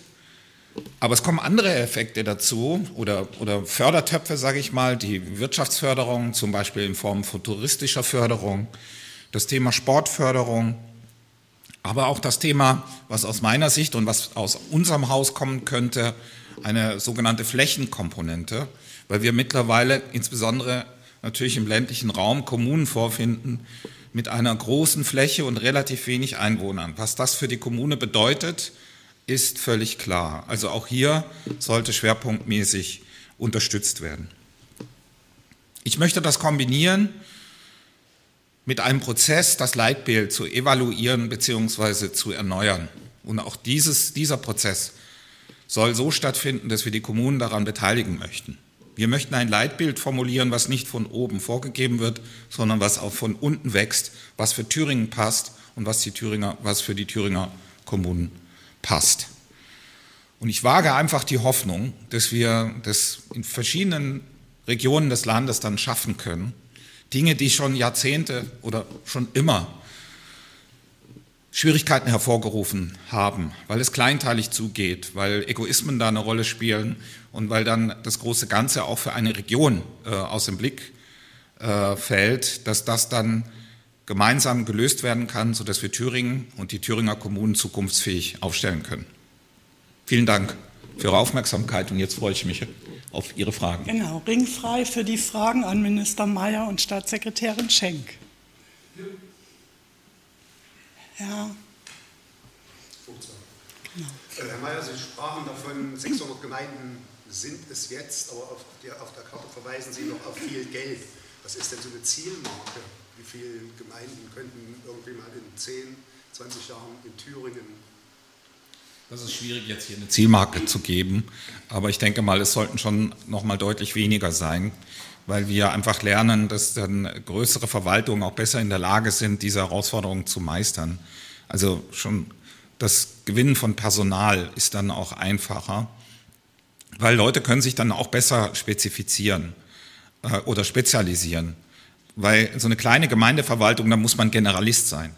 aber 1.00 1.16
es 1.16 1.24
kommen 1.24 1.40
andere 1.40 1.74
Effekte 1.74 2.24
dazu 2.24 2.88
oder, 2.94 3.28
oder 3.40 3.66
Fördertöpfe, 3.66 4.38
sage 4.38 4.60
ich 4.60 4.72
mal, 4.72 4.96
die 4.96 5.40
Wirtschaftsförderung, 5.40 6.36
zum 6.36 6.52
Beispiel 6.52 6.86
in 6.86 6.94
Form 6.94 7.24
von 7.24 7.42
touristischer 7.42 8.04
Förderung, 8.04 8.68
das 9.32 9.48
Thema 9.48 9.72
Sportförderung, 9.72 10.76
aber 11.82 12.06
auch 12.06 12.20
das 12.20 12.38
Thema, 12.38 12.84
was 13.10 13.26
aus 13.26 13.42
meiner 13.42 13.72
Sicht 13.72 13.96
und 13.96 14.06
was 14.06 14.36
aus 14.36 14.60
unserem 14.70 15.10
Haus 15.10 15.34
kommen 15.34 15.66
könnte, 15.66 16.14
eine 16.62 17.00
sogenannte 17.00 17.44
Flächenkomponente, 17.44 18.68
weil 19.08 19.24
wir 19.24 19.34
mittlerweile 19.34 20.04
insbesondere 20.14 20.86
natürlich 21.22 21.58
im 21.58 21.68
ländlichen 21.68 22.10
Raum 22.10 22.46
Kommunen 22.46 22.88
vorfinden, 22.88 23.66
mit 24.14 24.28
einer 24.28 24.54
großen 24.56 25.04
Fläche 25.04 25.46
und 25.46 25.58
relativ 25.58 26.08
wenig 26.08 26.38
Einwohnern. 26.38 26.94
Was 26.98 27.16
das 27.16 27.36
für 27.36 27.48
die 27.48 27.58
Kommune 27.58 27.96
bedeutet, 27.96 28.74
ist 29.28 29.60
völlig 29.60 29.98
klar. 29.98 30.44
Also 30.48 30.70
auch 30.70 30.88
hier 30.88 31.24
sollte 31.60 31.94
schwerpunktmäßig 31.94 33.04
unterstützt 33.38 34.02
werden. 34.02 34.28
Ich 35.84 35.98
möchte 35.98 36.22
das 36.22 36.40
kombinieren 36.40 37.10
mit 38.66 38.80
einem 38.80 39.00
Prozess, 39.00 39.58
das 39.58 39.76
Leitbild 39.76 40.32
zu 40.32 40.46
evaluieren 40.46 41.30
bzw. 41.30 42.12
zu 42.12 42.32
erneuern. 42.32 42.90
Und 43.24 43.40
auch 43.40 43.56
dieses, 43.56 44.14
dieser 44.14 44.38
Prozess 44.38 44.94
soll 45.68 45.96
so 45.96 46.12
stattfinden, 46.12 46.70
dass 46.70 46.86
wir 46.86 46.92
die 46.92 47.02
Kommunen 47.02 47.40
daran 47.40 47.64
beteiligen 47.64 48.20
möchten. 48.20 48.58
Wir 48.96 49.08
möchten 49.08 49.34
ein 49.36 49.48
Leitbild 49.48 50.00
formulieren, 50.00 50.52
was 50.52 50.68
nicht 50.68 50.88
von 50.88 51.06
oben 51.06 51.40
vorgegeben 51.40 52.00
wird, 52.00 52.22
sondern 52.50 52.80
was 52.80 53.00
auch 53.00 53.14
von 53.14 53.36
unten 53.36 53.74
wächst, 53.74 54.12
was 54.38 54.54
für 54.54 54.68
Thüringen 54.68 55.10
passt 55.10 55.54
und 55.76 55.86
was, 55.86 56.00
die 56.00 56.12
Thüringer, 56.12 56.58
was 56.62 56.82
für 56.82 56.96
die 56.96 57.06
Thüringer 57.06 57.52
Kommunen 57.86 58.32
passt. 58.82 59.28
Und 60.40 60.50
ich 60.50 60.64
wage 60.64 60.94
einfach 60.94 61.24
die 61.24 61.38
Hoffnung, 61.38 61.94
dass 62.10 62.32
wir 62.32 62.74
das 62.84 63.24
in 63.34 63.44
verschiedenen 63.44 64.22
Regionen 64.68 65.10
des 65.10 65.26
Landes 65.26 65.60
dann 65.60 65.78
schaffen 65.78 66.18
können, 66.18 66.54
Dinge, 67.14 67.36
die 67.36 67.50
schon 67.50 67.76
Jahrzehnte 67.76 68.46
oder 68.62 68.86
schon 69.06 69.28
immer 69.34 69.68
Schwierigkeiten 71.52 72.08
hervorgerufen 72.08 72.98
haben, 73.10 73.52
weil 73.68 73.82
es 73.82 73.92
kleinteilig 73.92 74.52
zugeht, 74.52 75.12
weil 75.16 75.44
Egoismen 75.50 76.00
da 76.00 76.08
eine 76.08 76.20
Rolle 76.20 76.46
spielen 76.46 76.96
und 77.32 77.50
weil 77.50 77.64
dann 77.64 77.96
das 78.04 78.20
große 78.20 78.48
Ganze 78.48 78.84
auch 78.84 79.00
für 79.00 79.14
eine 79.14 79.36
Region 79.36 79.82
äh, 80.06 80.10
aus 80.10 80.46
dem 80.46 80.58
Blick 80.58 80.94
äh, 81.60 81.96
fällt, 81.96 82.68
dass 82.68 82.86
das 82.86 83.10
dann 83.10 83.46
gemeinsam 84.06 84.66
gelöst 84.66 85.04
werden 85.04 85.28
kann, 85.28 85.54
sodass 85.54 85.82
wir 85.82 85.92
Thüringen 85.92 86.52
und 86.58 86.72
die 86.72 86.80
Thüringer 86.80 87.16
Kommunen 87.16 87.56
zukunftsfähig 87.56 88.42
aufstellen 88.42 88.84
können. 88.84 89.06
Vielen 90.06 90.26
Dank 90.26 90.56
für 90.98 91.08
Ihre 91.08 91.18
Aufmerksamkeit 91.18 91.92
und 91.92 92.00
jetzt 92.00 92.16
freue 92.16 92.34
ich 92.34 92.44
mich 92.44 92.68
auf 93.12 93.38
Ihre 93.38 93.52
Fragen. 93.52 93.86
Genau, 93.86 94.22
ringfrei 94.28 94.86
für 94.86 95.04
die 95.04 95.18
Fragen 95.18 95.64
an 95.64 95.82
Minister 95.82 96.26
Mayer 96.26 96.68
und 96.68 96.82
Staatssekretärin 96.82 97.70
Schenk. 97.70 98.18
Ja. 101.20 101.52
Genau. 103.94 104.08
Herr 104.38 104.58
Mayer, 104.58 104.82
Sie 104.82 104.98
sprachen 104.98 105.46
davon, 105.46 105.96
600 105.96 106.42
Gemeinden 106.42 106.98
sind 107.32 107.60
es 107.70 107.90
jetzt, 107.90 108.32
aber 108.32 108.44
auf 108.44 108.66
der, 108.84 109.02
auf 109.02 109.14
der 109.14 109.24
Karte 109.24 109.48
verweisen 109.54 109.94
Sie 109.94 110.04
noch 110.04 110.26
auf 110.26 110.38
viel 110.38 110.66
Geld. 110.66 111.00
Was 111.44 111.56
ist 111.56 111.72
denn 111.72 111.82
so 111.82 111.90
eine 111.90 112.02
Zielmarke? 112.04 112.82
Wie 113.18 113.24
viele 113.24 113.60
Gemeinden 113.78 114.30
könnten 114.34 114.82
irgendwie 114.86 115.12
mal 115.12 115.28
in 115.34 115.58
10, 115.58 115.96
20 116.34 116.70
Jahren 116.70 116.96
in 117.04 117.16
Thüringen 117.18 117.92
das 119.12 119.24
ist 119.24 119.34
schwierig, 119.34 119.68
jetzt 119.68 119.88
hier 119.88 119.98
eine 119.98 120.08
Zielmarke 120.08 120.64
zu 120.64 120.80
geben, 120.80 121.26
aber 121.68 121.90
ich 121.90 121.98
denke 121.98 122.22
mal, 122.22 122.40
es 122.40 122.54
sollten 122.54 122.78
schon 122.78 123.14
noch 123.28 123.44
mal 123.44 123.58
deutlich 123.58 123.94
weniger 123.94 124.32
sein, 124.32 124.72
weil 125.28 125.50
wir 125.50 125.74
einfach 125.74 126.02
lernen, 126.02 126.48
dass 126.48 126.76
dann 126.76 127.10
größere 127.26 127.68
Verwaltungen 127.68 128.24
auch 128.24 128.32
besser 128.32 128.62
in 128.62 128.70
der 128.70 128.80
Lage 128.80 129.12
sind, 129.12 129.42
diese 129.42 129.60
Herausforderungen 129.60 130.28
zu 130.28 130.40
meistern. 130.40 130.98
Also 131.50 131.84
schon 131.92 132.28
das 132.80 133.10
Gewinnen 133.26 133.58
von 133.58 133.76
Personal 133.76 134.50
ist 134.56 134.76
dann 134.76 134.90
auch 134.90 135.12
einfacher, 135.12 135.90
weil 137.00 137.16
Leute 137.16 137.42
können 137.42 137.62
sich 137.62 137.76
dann 137.76 137.92
auch 137.92 138.08
besser 138.08 138.54
spezifizieren 138.54 139.54
äh, 140.24 140.38
oder 140.40 140.64
spezialisieren. 140.64 141.56
Weil 142.16 142.52
so 142.60 142.68
eine 142.68 142.76
kleine 142.76 143.08
Gemeindeverwaltung, 143.08 143.90
da 143.90 143.96
muss 143.96 144.18
man 144.18 144.32
Generalist 144.32 144.90
sein. 144.90 145.16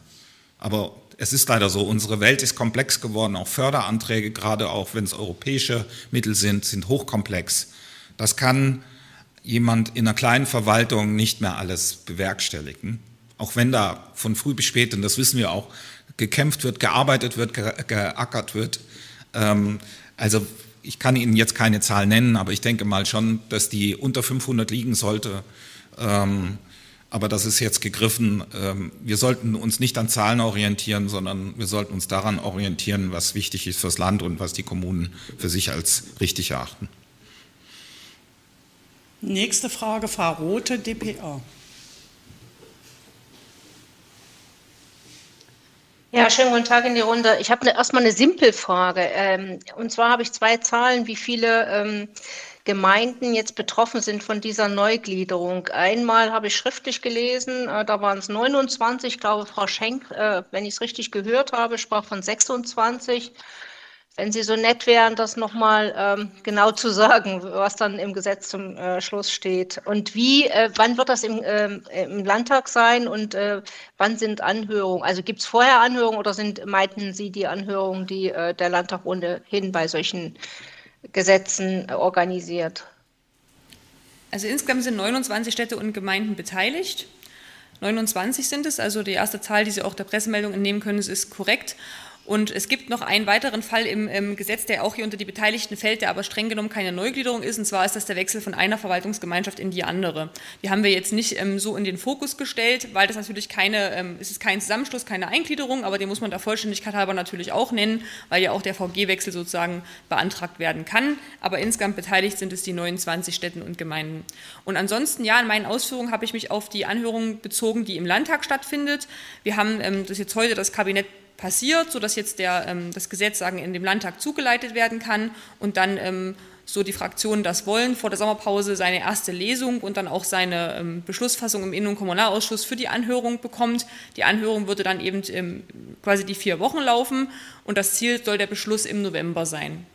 Aber 0.60 0.96
es 1.18 1.34
ist 1.34 1.50
leider 1.50 1.70
so, 1.70 1.82
unsere 1.84 2.20
Welt 2.20 2.42
ist 2.42 2.56
komplex 2.56 3.02
geworden, 3.02 3.36
auch 3.36 3.48
Förderanträge, 3.48 4.32
gerade 4.32 4.70
auch 4.70 4.94
wenn 4.94 5.04
es 5.04 5.14
europäische 5.14 5.86
Mittel 6.12 6.36
sind, 6.36 6.66
sind 6.66 6.88
hochkomplex. 6.88 7.70
Das 8.18 8.36
kann 8.36 8.84
jemand 9.44 9.96
in 9.96 10.08
einer 10.08 10.16
kleinen 10.16 10.46
Verwaltung 10.46 11.16
nicht 11.16 11.42
mehr 11.42 11.58
alles 11.58 11.96
bewerkstelligen. 11.96 13.00
Auch 13.38 13.56
wenn 13.56 13.72
da 13.72 14.12
von 14.14 14.36
früh 14.36 14.54
bis 14.54 14.66
spät, 14.66 14.94
und 14.94 15.02
das 15.02 15.18
wissen 15.18 15.38
wir 15.38 15.52
auch, 15.52 15.68
gekämpft 16.18 16.64
wird, 16.64 16.80
gearbeitet 16.80 17.38
wird, 17.38 17.54
geackert 17.54 18.56
wird. 18.56 18.80
Ähm, 19.34 19.80
also 20.16 20.46
ich 20.84 21.00
kann 21.00 21.16
Ihnen 21.16 21.36
jetzt 21.36 21.56
keine 21.56 21.80
Zahl 21.80 22.06
nennen, 22.06 22.36
aber 22.36 22.52
ich 22.52 22.62
denke 22.62 22.86
mal 22.86 23.06
schon, 23.06 23.40
dass 23.50 23.70
die 23.70 23.96
unter 23.96 24.22
500 24.22 24.70
liegen 24.70 24.94
sollte. 24.94 25.44
Ähm, 25.98 26.58
aber 27.10 27.30
das 27.30 27.46
ist 27.46 27.60
jetzt 27.60 27.80
gegriffen. 27.80 28.44
Ähm, 28.54 28.92
wir 29.02 29.18
sollten 29.18 29.56
uns 29.56 29.80
nicht 29.80 29.98
an 29.98 30.10
Zahlen 30.10 30.40
orientieren, 30.40 31.10
sondern 31.10 31.58
wir 31.58 31.68
sollten 31.68 31.94
uns 31.94 32.08
daran 32.08 32.40
orientieren, 32.40 33.12
was 33.12 33.34
wichtig 33.34 33.68
ist 33.68 33.80
fürs 33.80 33.98
Land 33.98 34.22
und 34.22 34.40
was 34.40 34.54
die 34.54 34.64
Kommunen 34.64 35.14
für 35.38 35.50
sich 35.50 35.72
als 35.72 36.04
richtig 36.20 36.52
erachten. 36.52 36.90
Nächste 39.22 39.70
Frage, 39.70 40.08
Frau 40.10 40.34
Rote, 40.34 40.80
dpa. 40.80 41.40
Ja, 46.16 46.30
schönen 46.30 46.52
guten 46.52 46.64
Tag 46.64 46.86
in 46.86 46.94
die 46.94 47.02
Runde. 47.02 47.38
Ich 47.40 47.50
habe 47.50 47.66
ne, 47.66 47.74
erstmal 47.74 48.04
eine 48.04 48.12
Simpelfrage. 48.12 49.02
Ähm, 49.02 49.58
und 49.78 49.92
zwar 49.92 50.12
habe 50.12 50.22
ich 50.22 50.32
zwei 50.32 50.58
Zahlen, 50.58 51.08
wie 51.08 51.16
viele 51.16 51.66
ähm, 51.68 52.08
Gemeinden 52.66 53.34
jetzt 53.34 53.56
betroffen 53.56 54.00
sind 54.00 54.22
von 54.24 54.40
dieser 54.40 54.68
Neugliederung. 54.68 55.70
Einmal 55.70 56.32
habe 56.32 56.46
ich 56.48 56.56
schriftlich 56.56 57.02
gelesen, 57.02 57.68
äh, 57.68 57.84
da 57.84 58.00
waren 58.00 58.20
es 58.20 58.30
29, 58.30 59.16
ich 59.16 59.20
glaube, 59.20 59.48
Frau 59.48 59.66
Schenk, 59.66 60.12
äh, 60.12 60.44
wenn 60.52 60.66
ich 60.66 60.76
es 60.76 60.82
richtig 60.82 61.12
gehört 61.12 61.52
habe, 61.52 61.80
sprach 61.80 62.06
von 62.06 62.22
26. 62.22 63.34
Wenn 64.16 64.32
Sie 64.32 64.44
so 64.44 64.56
nett 64.56 64.86
wären, 64.86 65.16
das 65.16 65.38
nochmal 65.38 65.92
ähm, 65.98 66.32
genau 66.44 66.72
zu 66.72 66.90
sagen, 66.90 67.42
was 67.42 67.76
dann 67.76 67.98
im 67.98 68.14
Gesetz 68.14 68.48
zum 68.48 68.78
äh, 68.78 69.02
Schluss 69.02 69.32
steht. 69.32 69.82
Und 69.86 70.14
wie, 70.14 70.46
äh, 70.46 70.70
wann 70.76 70.98
wird 70.98 71.10
das 71.10 71.24
im, 71.24 71.42
äh, 71.42 71.80
im 72.04 72.24
Landtag 72.24 72.68
sein 72.68 73.08
und 73.08 73.34
äh, 73.34 73.64
wann 73.98 74.18
sind 74.18 74.42
Anhörungen? 74.42 75.04
Also 75.04 75.24
gibt 75.24 75.40
es 75.40 75.48
vorher 75.48 75.80
Anhörungen 75.80 76.20
oder 76.20 76.36
sind, 76.36 76.64
meinten 76.68 77.12
Sie 77.14 77.32
die 77.32 77.48
Anhörungen, 77.48 78.06
die 78.06 78.30
äh, 78.30 78.54
der 78.54 78.70
Landtag 78.70 79.04
ohnehin 79.04 79.72
bei 79.72 79.88
solchen 79.88 80.38
Gesetzen 81.12 81.90
organisiert? 81.90 82.86
Also 84.30 84.46
insgesamt 84.48 84.84
sind 84.84 84.96
29 84.96 85.52
Städte 85.52 85.76
und 85.76 85.92
Gemeinden 85.92 86.36
beteiligt. 86.36 87.08
29 87.82 88.48
sind 88.48 88.68
es, 88.68 88.80
also 88.80 89.02
die 89.02 89.12
erste 89.14 89.42
Zahl, 89.42 89.66
die 89.66 89.72
Sie 89.72 89.82
auch 89.82 89.96
der 89.96 90.04
Pressemeldung 90.04 90.54
entnehmen 90.54 90.82
können, 90.82 91.00
ist 91.00 91.32
korrekt. 91.32 91.76
Und 92.26 92.52
es 92.52 92.70
gibt 92.70 92.90
noch 92.90 93.02
einen 93.02 93.28
weiteren 93.28 93.62
Fall 93.62 93.86
im, 93.86 94.08
im, 94.08 94.38
Gesetz, 94.38 94.66
der 94.66 94.86
auch 94.86 94.96
hier 94.96 95.04
unter 95.04 95.18
die 95.18 95.26
Beteiligten 95.26 95.76
fällt, 95.76 96.02
der 96.02 96.10
aber 96.10 96.24
streng 96.24 96.48
genommen 96.48 96.70
keine 96.70 96.94
Neugliederung 96.94 97.44
ist. 97.44 97.58
Und 97.58 97.66
zwar 97.66 97.84
ist 97.86 97.98
das 97.98 98.06
der 98.06 98.16
Wechsel 98.16 98.40
von 98.40 98.54
einer 98.54 98.78
Verwaltungsgemeinschaft 98.78 99.60
in 99.60 99.72
die 99.72 99.84
andere. 99.84 100.30
Die 100.64 100.70
haben 100.70 100.84
wir 100.84 100.92
jetzt 100.92 101.12
nicht 101.12 101.38
ähm, 101.38 101.60
so 101.60 101.76
in 101.76 101.84
den 101.84 101.98
Fokus 101.98 102.38
gestellt, 102.38 102.94
weil 102.94 103.08
das 103.08 103.18
natürlich 103.18 103.50
keine, 103.50 103.94
ähm, 103.94 104.16
es 104.22 104.32
ist 104.32 104.40
kein 104.40 104.62
Zusammenschluss, 104.62 105.06
keine 105.06 105.28
Eingliederung, 105.28 105.84
aber 105.84 105.98
den 105.98 106.08
muss 106.08 106.22
man 106.22 106.30
der 106.30 106.40
Vollständigkeit 106.40 106.94
halber 106.94 107.14
natürlich 107.14 107.52
auch 107.52 107.74
nennen, 107.74 108.06
weil 108.30 108.42
ja 108.42 108.52
auch 108.52 108.62
der 108.62 108.74
VG-Wechsel 108.74 109.34
sozusagen 109.34 109.84
beantragt 110.08 110.60
werden 110.60 110.86
kann. 110.86 111.18
Aber 111.42 111.60
insgesamt 111.60 111.98
beteiligt 111.98 112.38
sind 112.38 112.54
es 112.54 112.64
die 112.64 112.72
29 112.72 113.36
Städten 113.36 113.62
und 113.62 113.78
Gemeinden. 113.78 114.24
Und 114.64 114.78
ansonsten, 114.78 115.26
ja, 115.26 115.42
in 115.42 115.48
meinen 115.48 115.66
Ausführungen 115.66 116.12
habe 116.12 116.24
ich 116.24 116.32
mich 116.32 116.52
auf 116.52 116.70
die 116.70 116.86
Anhörung 116.86 117.42
bezogen, 117.42 117.84
die 117.84 117.98
im 117.98 118.06
Landtag 118.06 118.46
stattfindet. 118.46 119.10
Wir 119.44 119.58
haben 119.58 119.82
ähm, 119.82 120.06
das 120.06 120.18
jetzt 120.18 120.36
heute 120.36 120.56
das 120.56 120.72
Kabinett 120.72 121.06
passiert, 121.38 121.92
sodass 121.92 122.16
jetzt 122.16 122.40
der, 122.40 122.66
ähm, 122.68 122.92
das 122.94 123.10
Gesetz 123.10 123.40
sagen, 123.40 123.60
in 123.60 123.74
dem 123.74 123.84
Landtag 123.84 124.22
zugeleitet 124.22 124.76
werden 124.76 125.00
kann 125.00 125.32
und 125.60 125.78
dann 125.78 125.98
ähm, 125.98 126.36
so 126.66 126.84
die 126.84 126.94
Fraktionen 126.94 127.44
das 127.44 127.68
wollen, 127.68 127.96
vor 127.96 128.10
der 128.10 128.18
Sommerpause 128.18 128.76
seine 128.76 129.00
erste 129.00 129.32
Lesung 129.32 129.82
und 129.82 129.98
dann 129.98 130.08
auch 130.08 130.24
seine 130.24 130.78
ähm, 130.78 131.04
Beschlussfassung 131.06 131.64
im 131.64 131.74
Innen- 131.74 131.88
und 131.88 131.96
Kommunalausschuss 131.98 132.64
für 132.64 132.76
die 132.76 132.88
Anhörung 132.88 133.42
bekommt. 133.42 133.86
Die 134.16 134.24
Anhörung 134.24 134.68
würde 134.68 134.84
dann 134.84 135.02
eben 135.02 135.64
quasi 136.02 136.26
die 136.26 136.36
vier 136.36 136.60
Wochen 136.60 136.80
laufen 136.80 137.30
und 137.66 137.78
das 137.78 137.96
Ziel 137.96 138.24
soll 138.24 138.38
der 138.38 138.48
Beschluss 138.48 138.86
im 138.86 139.02
November 139.02 139.46
sein. 139.46 139.86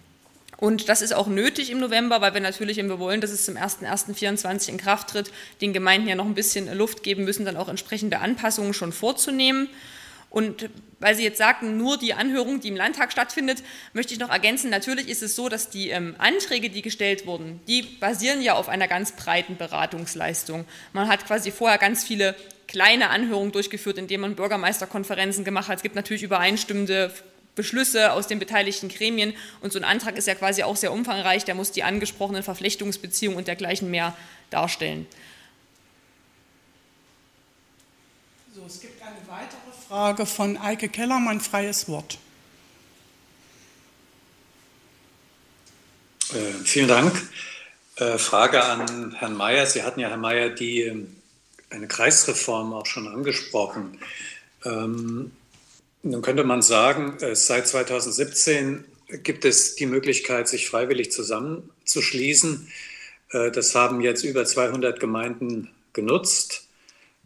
Und 0.58 0.88
das 0.88 1.02
ist 1.02 1.14
auch 1.14 1.28
nötig 1.28 1.70
im 1.70 1.78
November, 1.78 2.20
weil 2.20 2.34
wir 2.34 2.40
natürlich, 2.40 2.78
wenn 2.78 2.88
wir 2.88 2.98
wollen, 2.98 3.20
dass 3.20 3.30
es 3.30 3.44
zum 3.44 3.54
01.01.24 3.54 4.70
in 4.70 4.76
Kraft 4.76 5.10
tritt, 5.10 5.30
den 5.60 5.72
Gemeinden 5.72 6.08
ja 6.08 6.16
noch 6.16 6.26
ein 6.26 6.34
bisschen 6.34 6.76
Luft 6.76 7.04
geben 7.04 7.24
müssen, 7.24 7.44
dann 7.44 7.56
auch 7.56 7.68
entsprechende 7.68 8.18
Anpassungen 8.18 8.74
schon 8.74 8.92
vorzunehmen. 8.92 9.68
Und 10.30 10.68
weil 11.00 11.14
Sie 11.14 11.22
jetzt 11.22 11.38
sagten, 11.38 11.76
nur 11.76 11.96
die 11.96 12.12
Anhörung, 12.12 12.60
die 12.60 12.68
im 12.68 12.76
Landtag 12.76 13.12
stattfindet, 13.12 13.62
möchte 13.92 14.12
ich 14.12 14.20
noch 14.20 14.30
ergänzen, 14.30 14.68
natürlich 14.68 15.08
ist 15.08 15.22
es 15.22 15.36
so, 15.36 15.48
dass 15.48 15.70
die 15.70 15.90
ähm, 15.90 16.16
Anträge, 16.18 16.70
die 16.70 16.82
gestellt 16.82 17.26
wurden, 17.26 17.60
die 17.66 17.82
basieren 17.82 18.42
ja 18.42 18.54
auf 18.54 18.68
einer 18.68 18.88
ganz 18.88 19.12
breiten 19.12 19.56
Beratungsleistung. 19.56 20.64
Man 20.92 21.08
hat 21.08 21.26
quasi 21.26 21.50
vorher 21.50 21.78
ganz 21.78 22.04
viele 22.04 22.34
kleine 22.66 23.10
Anhörungen 23.10 23.52
durchgeführt, 23.52 23.96
indem 23.96 24.22
man 24.22 24.34
Bürgermeisterkonferenzen 24.34 25.44
gemacht 25.44 25.68
hat. 25.68 25.76
Es 25.76 25.82
gibt 25.82 25.94
natürlich 25.94 26.22
übereinstimmende 26.22 27.12
Beschlüsse 27.54 28.12
aus 28.12 28.28
den 28.28 28.38
beteiligten 28.38 28.88
Gremien 28.88 29.34
und 29.62 29.72
so 29.72 29.80
ein 29.80 29.84
Antrag 29.84 30.16
ist 30.16 30.28
ja 30.28 30.36
quasi 30.36 30.62
auch 30.62 30.76
sehr 30.76 30.92
umfangreich, 30.92 31.44
der 31.44 31.56
muss 31.56 31.72
die 31.72 31.82
angesprochenen 31.82 32.44
Verflechtungsbeziehungen 32.44 33.36
und 33.36 33.48
dergleichen 33.48 33.90
mehr 33.90 34.16
darstellen. 34.50 35.06
So, 38.54 38.62
es 38.64 38.80
gibt 38.80 38.97
Frage 39.88 40.26
von 40.26 40.58
Eike 40.58 40.90
Kellermann, 40.90 41.40
freies 41.40 41.88
Wort. 41.88 42.18
Äh, 46.30 46.62
vielen 46.62 46.88
Dank. 46.88 47.26
Äh, 47.96 48.18
Frage 48.18 48.62
an 48.62 49.12
Herrn 49.12 49.34
Mayer. 49.34 49.64
Sie 49.64 49.82
hatten 49.82 50.00
ja, 50.00 50.10
Herr 50.10 50.18
Mayer, 50.18 50.50
die, 50.50 50.82
ähm, 50.82 51.16
eine 51.70 51.88
Kreisreform 51.88 52.74
auch 52.74 52.84
schon 52.84 53.08
angesprochen. 53.08 53.98
Ähm, 54.66 55.30
nun 56.02 56.20
könnte 56.20 56.44
man 56.44 56.60
sagen, 56.60 57.16
äh, 57.20 57.34
seit 57.34 57.66
2017 57.66 58.84
gibt 59.22 59.46
es 59.46 59.74
die 59.74 59.86
Möglichkeit, 59.86 60.48
sich 60.48 60.68
freiwillig 60.68 61.12
zusammenzuschließen. 61.12 62.70
Äh, 63.30 63.50
das 63.52 63.74
haben 63.74 64.02
jetzt 64.02 64.22
über 64.22 64.44
200 64.44 65.00
Gemeinden 65.00 65.70
genutzt. 65.94 66.68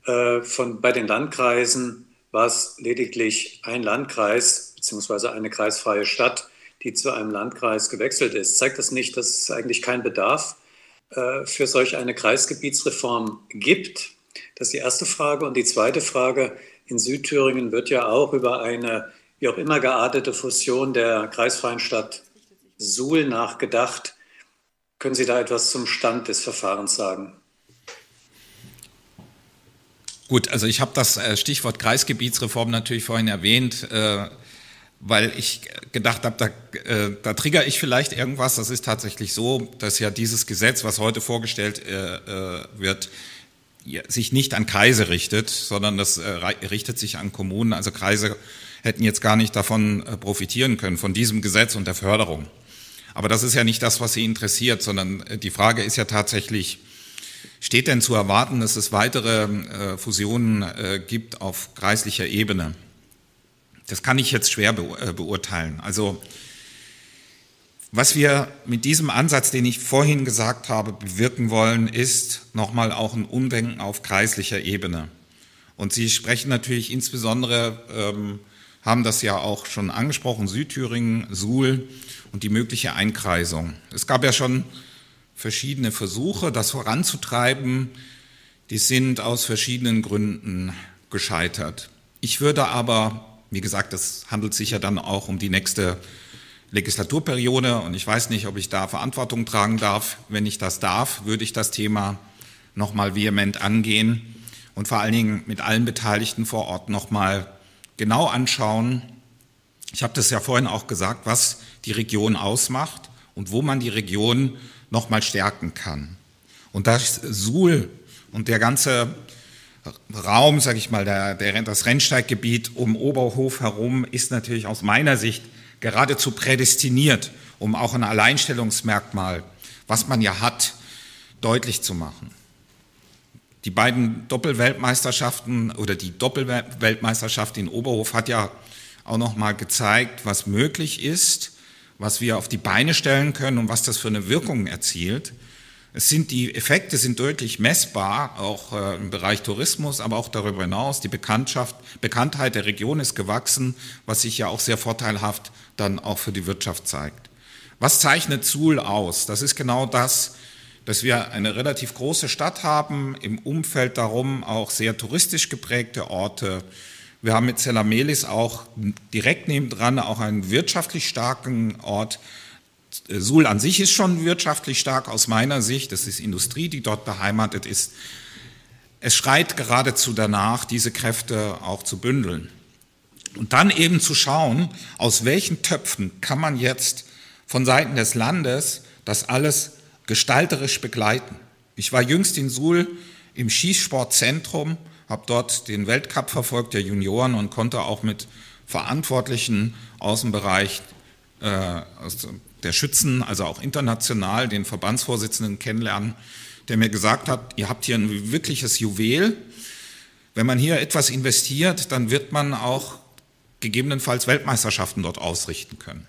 Äh, 0.07 0.43
von, 0.43 0.81
bei 0.81 0.93
den 0.93 1.09
Landkreisen 1.09 2.07
war 2.33 2.47
es 2.47 2.76
lediglich 2.78 3.61
ein 3.62 3.83
Landkreis 3.83 4.74
bzw. 4.76 5.28
eine 5.28 5.51
kreisfreie 5.51 6.05
Stadt, 6.05 6.49
die 6.83 6.95
zu 6.95 7.12
einem 7.12 7.30
Landkreis 7.30 7.89
gewechselt 7.91 8.35
ist. 8.35 8.59
Zeigt 8.59 8.78
das 8.78 8.91
nicht, 8.91 9.16
dass 9.16 9.28
es 9.28 9.51
eigentlich 9.51 9.83
keinen 9.83 10.03
Bedarf 10.03 10.57
äh, 11.11 11.47
für 11.47 11.66
solch 11.66 11.97
eine 11.97 12.14
Kreisgebietsreform 12.14 13.47
gibt? 13.51 14.11
Das 14.57 14.68
ist 14.68 14.72
die 14.72 14.78
erste 14.78 15.07
Frage. 15.07 15.47
Und 15.47 15.57
die 15.57 15.64
zweite 15.64 16.01
Frage, 16.01 16.57
in 16.87 16.99
Südthüringen 16.99 17.70
wird 17.70 17.91
ja 17.91 18.09
auch 18.09 18.33
über 18.33 18.62
eine 18.62 19.12
wie 19.39 19.49
auch 19.49 19.59
immer 19.59 19.80
geartete 19.80 20.33
Fusion 20.33 20.93
der 20.95 21.26
kreisfreien 21.26 21.80
Stadt 21.80 22.22
Suhl 22.76 23.24
nachgedacht. 23.26 24.14
Können 25.01 25.16
Sie 25.16 25.26
da 25.26 25.41
etwas 25.41 25.72
zum 25.72 25.85
Stand 25.87 26.28
des 26.28 26.45
Verfahrens 26.45 26.95
sagen? 26.95 27.41
Gut, 30.33 30.49
also 30.49 30.66
ich 30.66 30.80
habe 30.80 30.93
das 30.95 31.18
äh, 31.18 31.37
Stichwort 31.37 31.78
Kreisgebietsreform 31.78 32.70
natürlich 32.70 33.05
vorhin 33.05 33.28
erwähnt, 33.28 33.93
äh, 33.93 34.30
weil 34.99 35.30
ich 35.37 35.61
gedacht 35.93 36.24
habe, 36.24 36.37
da, 36.39 36.47
äh, 36.91 37.11
da 37.22 37.35
trigger 37.35 37.66
ich 37.66 37.78
vielleicht 37.78 38.14
irgendwas. 38.14 38.55
Das 38.55 38.70
ist 38.70 38.87
tatsächlich 38.87 39.35
so, 39.35 39.70
dass 39.78 39.99
ja 39.99 40.09
dieses 40.09 40.47
Gesetz, 40.47 40.85
was 40.85 40.99
heute 41.01 41.20
vorgestellt 41.20 41.83
wird, 42.78 43.11
sich 44.09 44.33
nicht 44.33 44.55
an 44.55 44.64
Kreise 44.64 45.11
richtet, 45.11 45.51
sondern 45.51 45.99
das 45.99 46.18
richtet 46.18 46.99
sich 46.99 47.18
an 47.18 47.30
Kommunen. 47.33 47.74
Also 47.74 47.91
Kreise 47.91 48.35
hätten 48.83 49.05
jetzt 49.05 49.20
gar 49.20 49.37
nicht 49.37 49.55
davon 49.55 50.03
profitieren 50.20 50.78
können, 50.78 50.97
von 50.97 51.12
diesem 51.12 51.43
Gesetz 51.43 51.74
und 51.74 51.87
der 51.87 51.95
Förderung. 51.95 52.47
Aber 53.12 53.28
das 53.28 53.43
ist 53.43 53.53
ja 53.53 53.64
nicht 53.64 53.83
das, 53.83 54.01
was 54.01 54.14
Sie 54.14 54.24
interessiert, 54.24 54.83
sondern 54.83 55.22
die 55.43 55.51
Frage 55.51 55.83
ist 55.83 55.97
ja 55.97 56.07
tatsächlich, 56.07 56.78
steht 57.63 57.87
denn 57.89 58.03
zu 58.03 58.15
erwarten, 58.15 58.61
dass 58.61 58.77
es 58.77 58.93
weitere 58.93 59.45
äh, 59.45 59.97
Fusionen 59.97 60.65
gibt 61.07 61.41
auf 61.41 61.75
kreislicher 61.75 62.27
Ebene? 62.27 62.75
Das 63.87 64.03
kann 64.03 64.19
ich 64.19 64.33
jetzt 64.33 64.53
schwer 64.53 64.75
beurteilen. 64.75 65.81
Also 65.81 66.23
was 67.95 68.17
wir 68.17 68.51
mit 68.65 68.87
diesem 68.87 69.11
Ansatz, 69.11 69.51
den 69.51 69.67
ich 69.67 69.79
vorhin 69.79 70.25
gesagt 70.25 70.71
habe, 70.71 70.95
bewirken 70.95 71.51
wollen, 71.51 71.89
ist 71.89 72.47
nochmal 72.55 72.91
auch 72.91 73.13
ein 73.13 73.27
Umdenken 73.27 73.83
auf 73.83 74.03
kreislicher 74.03 74.63
Ebene. 74.63 75.09
Und 75.77 75.93
Sie 75.93 76.09
sprechen 76.09 76.49
natürlich 76.49 76.91
insbesondere, 76.91 77.83
ähm, 77.95 78.41
haben 78.81 79.05
das 79.05 79.21
ja 79.21 79.37
auch 79.37 79.67
schon 79.67 79.91
angesprochen, 79.91 80.49
Südthüringen, 80.49 81.27
Suhl 81.31 81.87
und 82.33 82.43
die 82.45 82.49
mögliche 82.49 82.95
Einkreisung. 82.95 83.75
Es 83.93 84.07
gab 84.07 84.25
ja 84.25 84.33
schon 84.33 84.65
verschiedene 85.35 85.93
Versuche, 85.93 86.53
das 86.53 86.70
voranzutreiben. 86.70 87.91
Die 88.70 88.78
sind 88.78 89.20
aus 89.20 89.45
verschiedenen 89.45 90.03
Gründen 90.03 90.72
gescheitert. 91.11 91.91
Ich 92.20 92.41
würde 92.41 92.68
aber, 92.68 93.24
wie 93.51 93.61
gesagt, 93.61 93.93
es 93.93 94.26
handelt 94.30 94.55
sich 94.55 94.70
ja 94.70 94.78
dann 94.78 94.99
auch 94.99 95.28
um 95.28 95.39
die 95.39 95.51
nächste 95.51 95.99
Legislaturperiode 96.70 97.80
und 97.80 97.95
ich 97.95 98.07
weiß 98.07 98.30
nicht, 98.30 98.47
ob 98.47 98.57
ich 98.57 98.70
da 98.70 98.89
Verantwortung 98.89 99.45
tragen 99.45 99.76
darf. 99.76 100.16
Wenn 100.28 100.47
ich 100.47 100.57
das 100.57 100.80
darf, 100.80 101.24
würde 101.26 101.45
ich 101.45 101.53
das 101.53 101.70
Thema 101.70 102.18
nochmal 102.74 103.14
vehement 103.14 103.61
angehen 103.61 104.35
und 104.74 104.89
vor 104.89 105.01
allen 105.01 105.12
Dingen 105.12 105.43
mit 105.47 105.61
allen 105.61 105.85
Beteiligten 105.85 106.47
vor 106.47 106.66
Ort 106.66 106.89
nochmal 106.89 107.47
genau 107.99 108.26
anschauen. 108.26 109.03
Ich 109.93 110.03
habe 110.03 110.14
das 110.14 110.30
ja 110.30 110.41
vorhin 110.41 110.66
auch 110.66 110.87
gesagt, 110.87 111.26
was 111.26 111.61
die 111.85 111.93
Region 111.93 112.37
ausmacht 112.37 113.11
und 113.35 113.51
wo 113.51 113.61
man 113.61 113.80
die 113.80 113.91
Region 113.91 114.57
nochmal 114.93 115.22
stärken 115.22 115.74
kann. 115.74 116.16
Und 116.70 116.86
das 116.86 117.16
Suhl 117.16 117.90
und 118.30 118.47
der 118.49 118.59
ganze 118.59 119.14
Raum, 120.14 120.61
sage 120.61 120.78
ich 120.78 120.90
mal, 120.90 121.05
der, 121.05 121.34
der, 121.34 121.62
das 121.62 121.86
Rennsteiggebiet 121.86 122.76
um 122.76 122.95
Oberhof 122.95 123.61
herum 123.61 124.07
ist 124.11 124.30
natürlich 124.30 124.66
aus 124.66 124.82
meiner 124.82 125.16
Sicht 125.16 125.43
geradezu 125.80 126.30
prädestiniert, 126.30 127.32
um 127.59 127.74
auch 127.74 127.95
ein 127.95 128.05
Alleinstellungsmerkmal, 128.05 129.43
was 129.88 130.07
man 130.07 130.20
ja 130.20 130.40
hat, 130.40 130.74
deutlich 131.40 131.82
zu 131.82 131.95
machen. 131.95 132.30
Die 133.64 133.70
beiden 133.70 134.28
Doppelweltmeisterschaften 134.28 135.72
oder 135.72 135.95
die 135.95 136.16
Doppelweltmeisterschaft 136.16 137.57
in 137.57 137.68
Oberhof 137.68 138.14
hat 138.14 138.28
ja 138.28 138.51
auch 139.05 139.18
noch 139.18 139.36
mal 139.36 139.53
gezeigt, 139.53 140.24
was 140.24 140.47
möglich 140.47 141.03
ist, 141.03 141.53
was 141.99 142.20
wir 142.20 142.38
auf 142.38 142.49
die 142.49 142.57
Beine 142.57 142.95
stellen 142.95 143.32
können 143.32 143.59
und 143.59 143.68
was 143.68 143.82
das 143.82 143.99
für 143.99 144.09
eine 144.09 144.28
Wirkung 144.28 144.66
erzielt. 144.66 145.32
Es 145.95 146.09
sind 146.09 146.30
die 146.30 146.55
Effekte 146.55 146.97
sind 146.97 147.20
deutlich 147.20 147.59
messbar, 147.59 148.40
auch 148.40 148.72
äh, 148.72 148.97
im 148.97 149.11
Bereich 149.11 149.43
Tourismus, 149.43 150.01
aber 150.01 150.16
auch 150.16 150.28
darüber 150.28 150.62
hinaus. 150.62 151.01
Die 151.01 151.09
Bekanntschaft, 151.09 151.76
Bekanntheit 152.01 152.55
der 152.55 152.64
Region 152.64 152.99
ist 152.99 153.14
gewachsen, 153.14 153.74
was 154.07 154.22
sich 154.22 154.38
ja 154.38 154.49
auch 154.49 154.61
sehr 154.61 154.78
vorteilhaft 154.78 155.53
dann 155.76 155.99
auch 155.99 156.18
für 156.18 156.32
die 156.32 156.47
Wirtschaft 156.47 156.88
zeigt. 156.88 157.28
Was 157.78 158.01
zeichnet 158.01 158.45
Suhl 158.45 158.78
aus? 158.78 159.26
Das 159.26 159.43
ist 159.43 159.55
genau 159.55 159.84
das, 159.84 160.36
dass 160.86 161.03
wir 161.03 161.30
eine 161.32 161.57
relativ 161.57 161.95
große 161.95 162.28
Stadt 162.28 162.62
haben, 162.62 163.14
im 163.20 163.38
Umfeld 163.38 163.99
darum 163.99 164.45
auch 164.45 164.70
sehr 164.70 164.97
touristisch 164.97 165.49
geprägte 165.49 166.11
Orte. 166.11 166.64
Wir 167.23 167.35
haben 167.35 167.47
mit 167.47 167.61
Zelamelis 167.61 168.25
auch 168.25 168.64
direkt 169.14 169.47
nebendran 169.47 170.01
auch 170.01 170.18
einen 170.18 170.51
wirtschaftlich 170.51 171.09
starken 171.09 171.81
Ort, 171.81 172.18
Suhl 173.09 173.47
an 173.47 173.59
sich 173.59 173.81
ist 173.81 173.93
schon 173.93 174.25
wirtschaftlich 174.25 174.79
stark 174.79 175.09
aus 175.09 175.27
meiner 175.27 175.62
Sicht. 175.62 175.93
Das 175.93 176.07
ist 176.07 176.20
Industrie, 176.20 176.68
die 176.68 176.83
dort 176.83 177.07
beheimatet 177.07 177.64
ist. 177.64 177.93
Es 179.01 179.14
schreit 179.14 179.57
geradezu 179.57 180.12
danach, 180.12 180.64
diese 180.64 180.91
Kräfte 180.91 181.57
auch 181.62 181.85
zu 181.85 181.99
bündeln. 181.99 182.51
Und 183.37 183.55
dann 183.55 183.70
eben 183.70 183.99
zu 183.99 184.14
schauen, 184.14 184.68
aus 184.99 185.25
welchen 185.25 185.62
Töpfen 185.62 186.20
kann 186.20 186.39
man 186.39 186.59
jetzt 186.59 187.07
von 187.47 187.64
Seiten 187.64 187.97
des 187.97 188.14
Landes 188.14 188.83
das 189.05 189.29
alles 189.29 189.73
gestalterisch 190.07 190.81
begleiten. 190.81 191.37
Ich 191.77 191.93
war 191.93 192.03
jüngst 192.03 192.37
in 192.37 192.51
Suhl 192.51 192.89
im 193.35 193.49
Schießsportzentrum, 193.49 194.77
habe 195.13 195.25
dort 195.27 195.69
den 195.69 195.87
Weltcup 195.87 196.31
verfolgt 196.31 196.73
der 196.75 196.81
Junioren 196.81 197.35
und 197.35 197.51
konnte 197.51 197.83
auch 197.83 198.03
mit 198.03 198.27
Verantwortlichen 198.67 199.75
aus 199.99 200.23
dem 200.23 200.33
Bereich 200.33 200.81
äh, 201.41 201.83
aus 202.03 202.27
der 202.63 202.73
Schützen, 202.73 203.23
also 203.23 203.45
auch 203.45 203.61
international, 203.61 204.49
den 204.49 204.65
Verbandsvorsitzenden 204.65 205.59
kennenlernen, 205.59 206.15
der 206.69 206.79
mir 206.79 206.89
gesagt 206.89 207.29
hat, 207.29 207.53
ihr 207.57 207.69
habt 207.69 207.85
hier 207.85 207.97
ein 207.97 208.33
wirkliches 208.33 208.79
Juwel. 208.79 209.37
Wenn 210.35 210.47
man 210.47 210.59
hier 210.59 210.81
etwas 210.81 211.11
investiert, 211.11 211.93
dann 211.93 212.11
wird 212.11 212.33
man 212.33 212.55
auch 212.55 212.95
gegebenenfalls 213.61 214.27
Weltmeisterschaften 214.27 215.03
dort 215.03 215.19
ausrichten 215.19 215.79
können. 215.79 216.07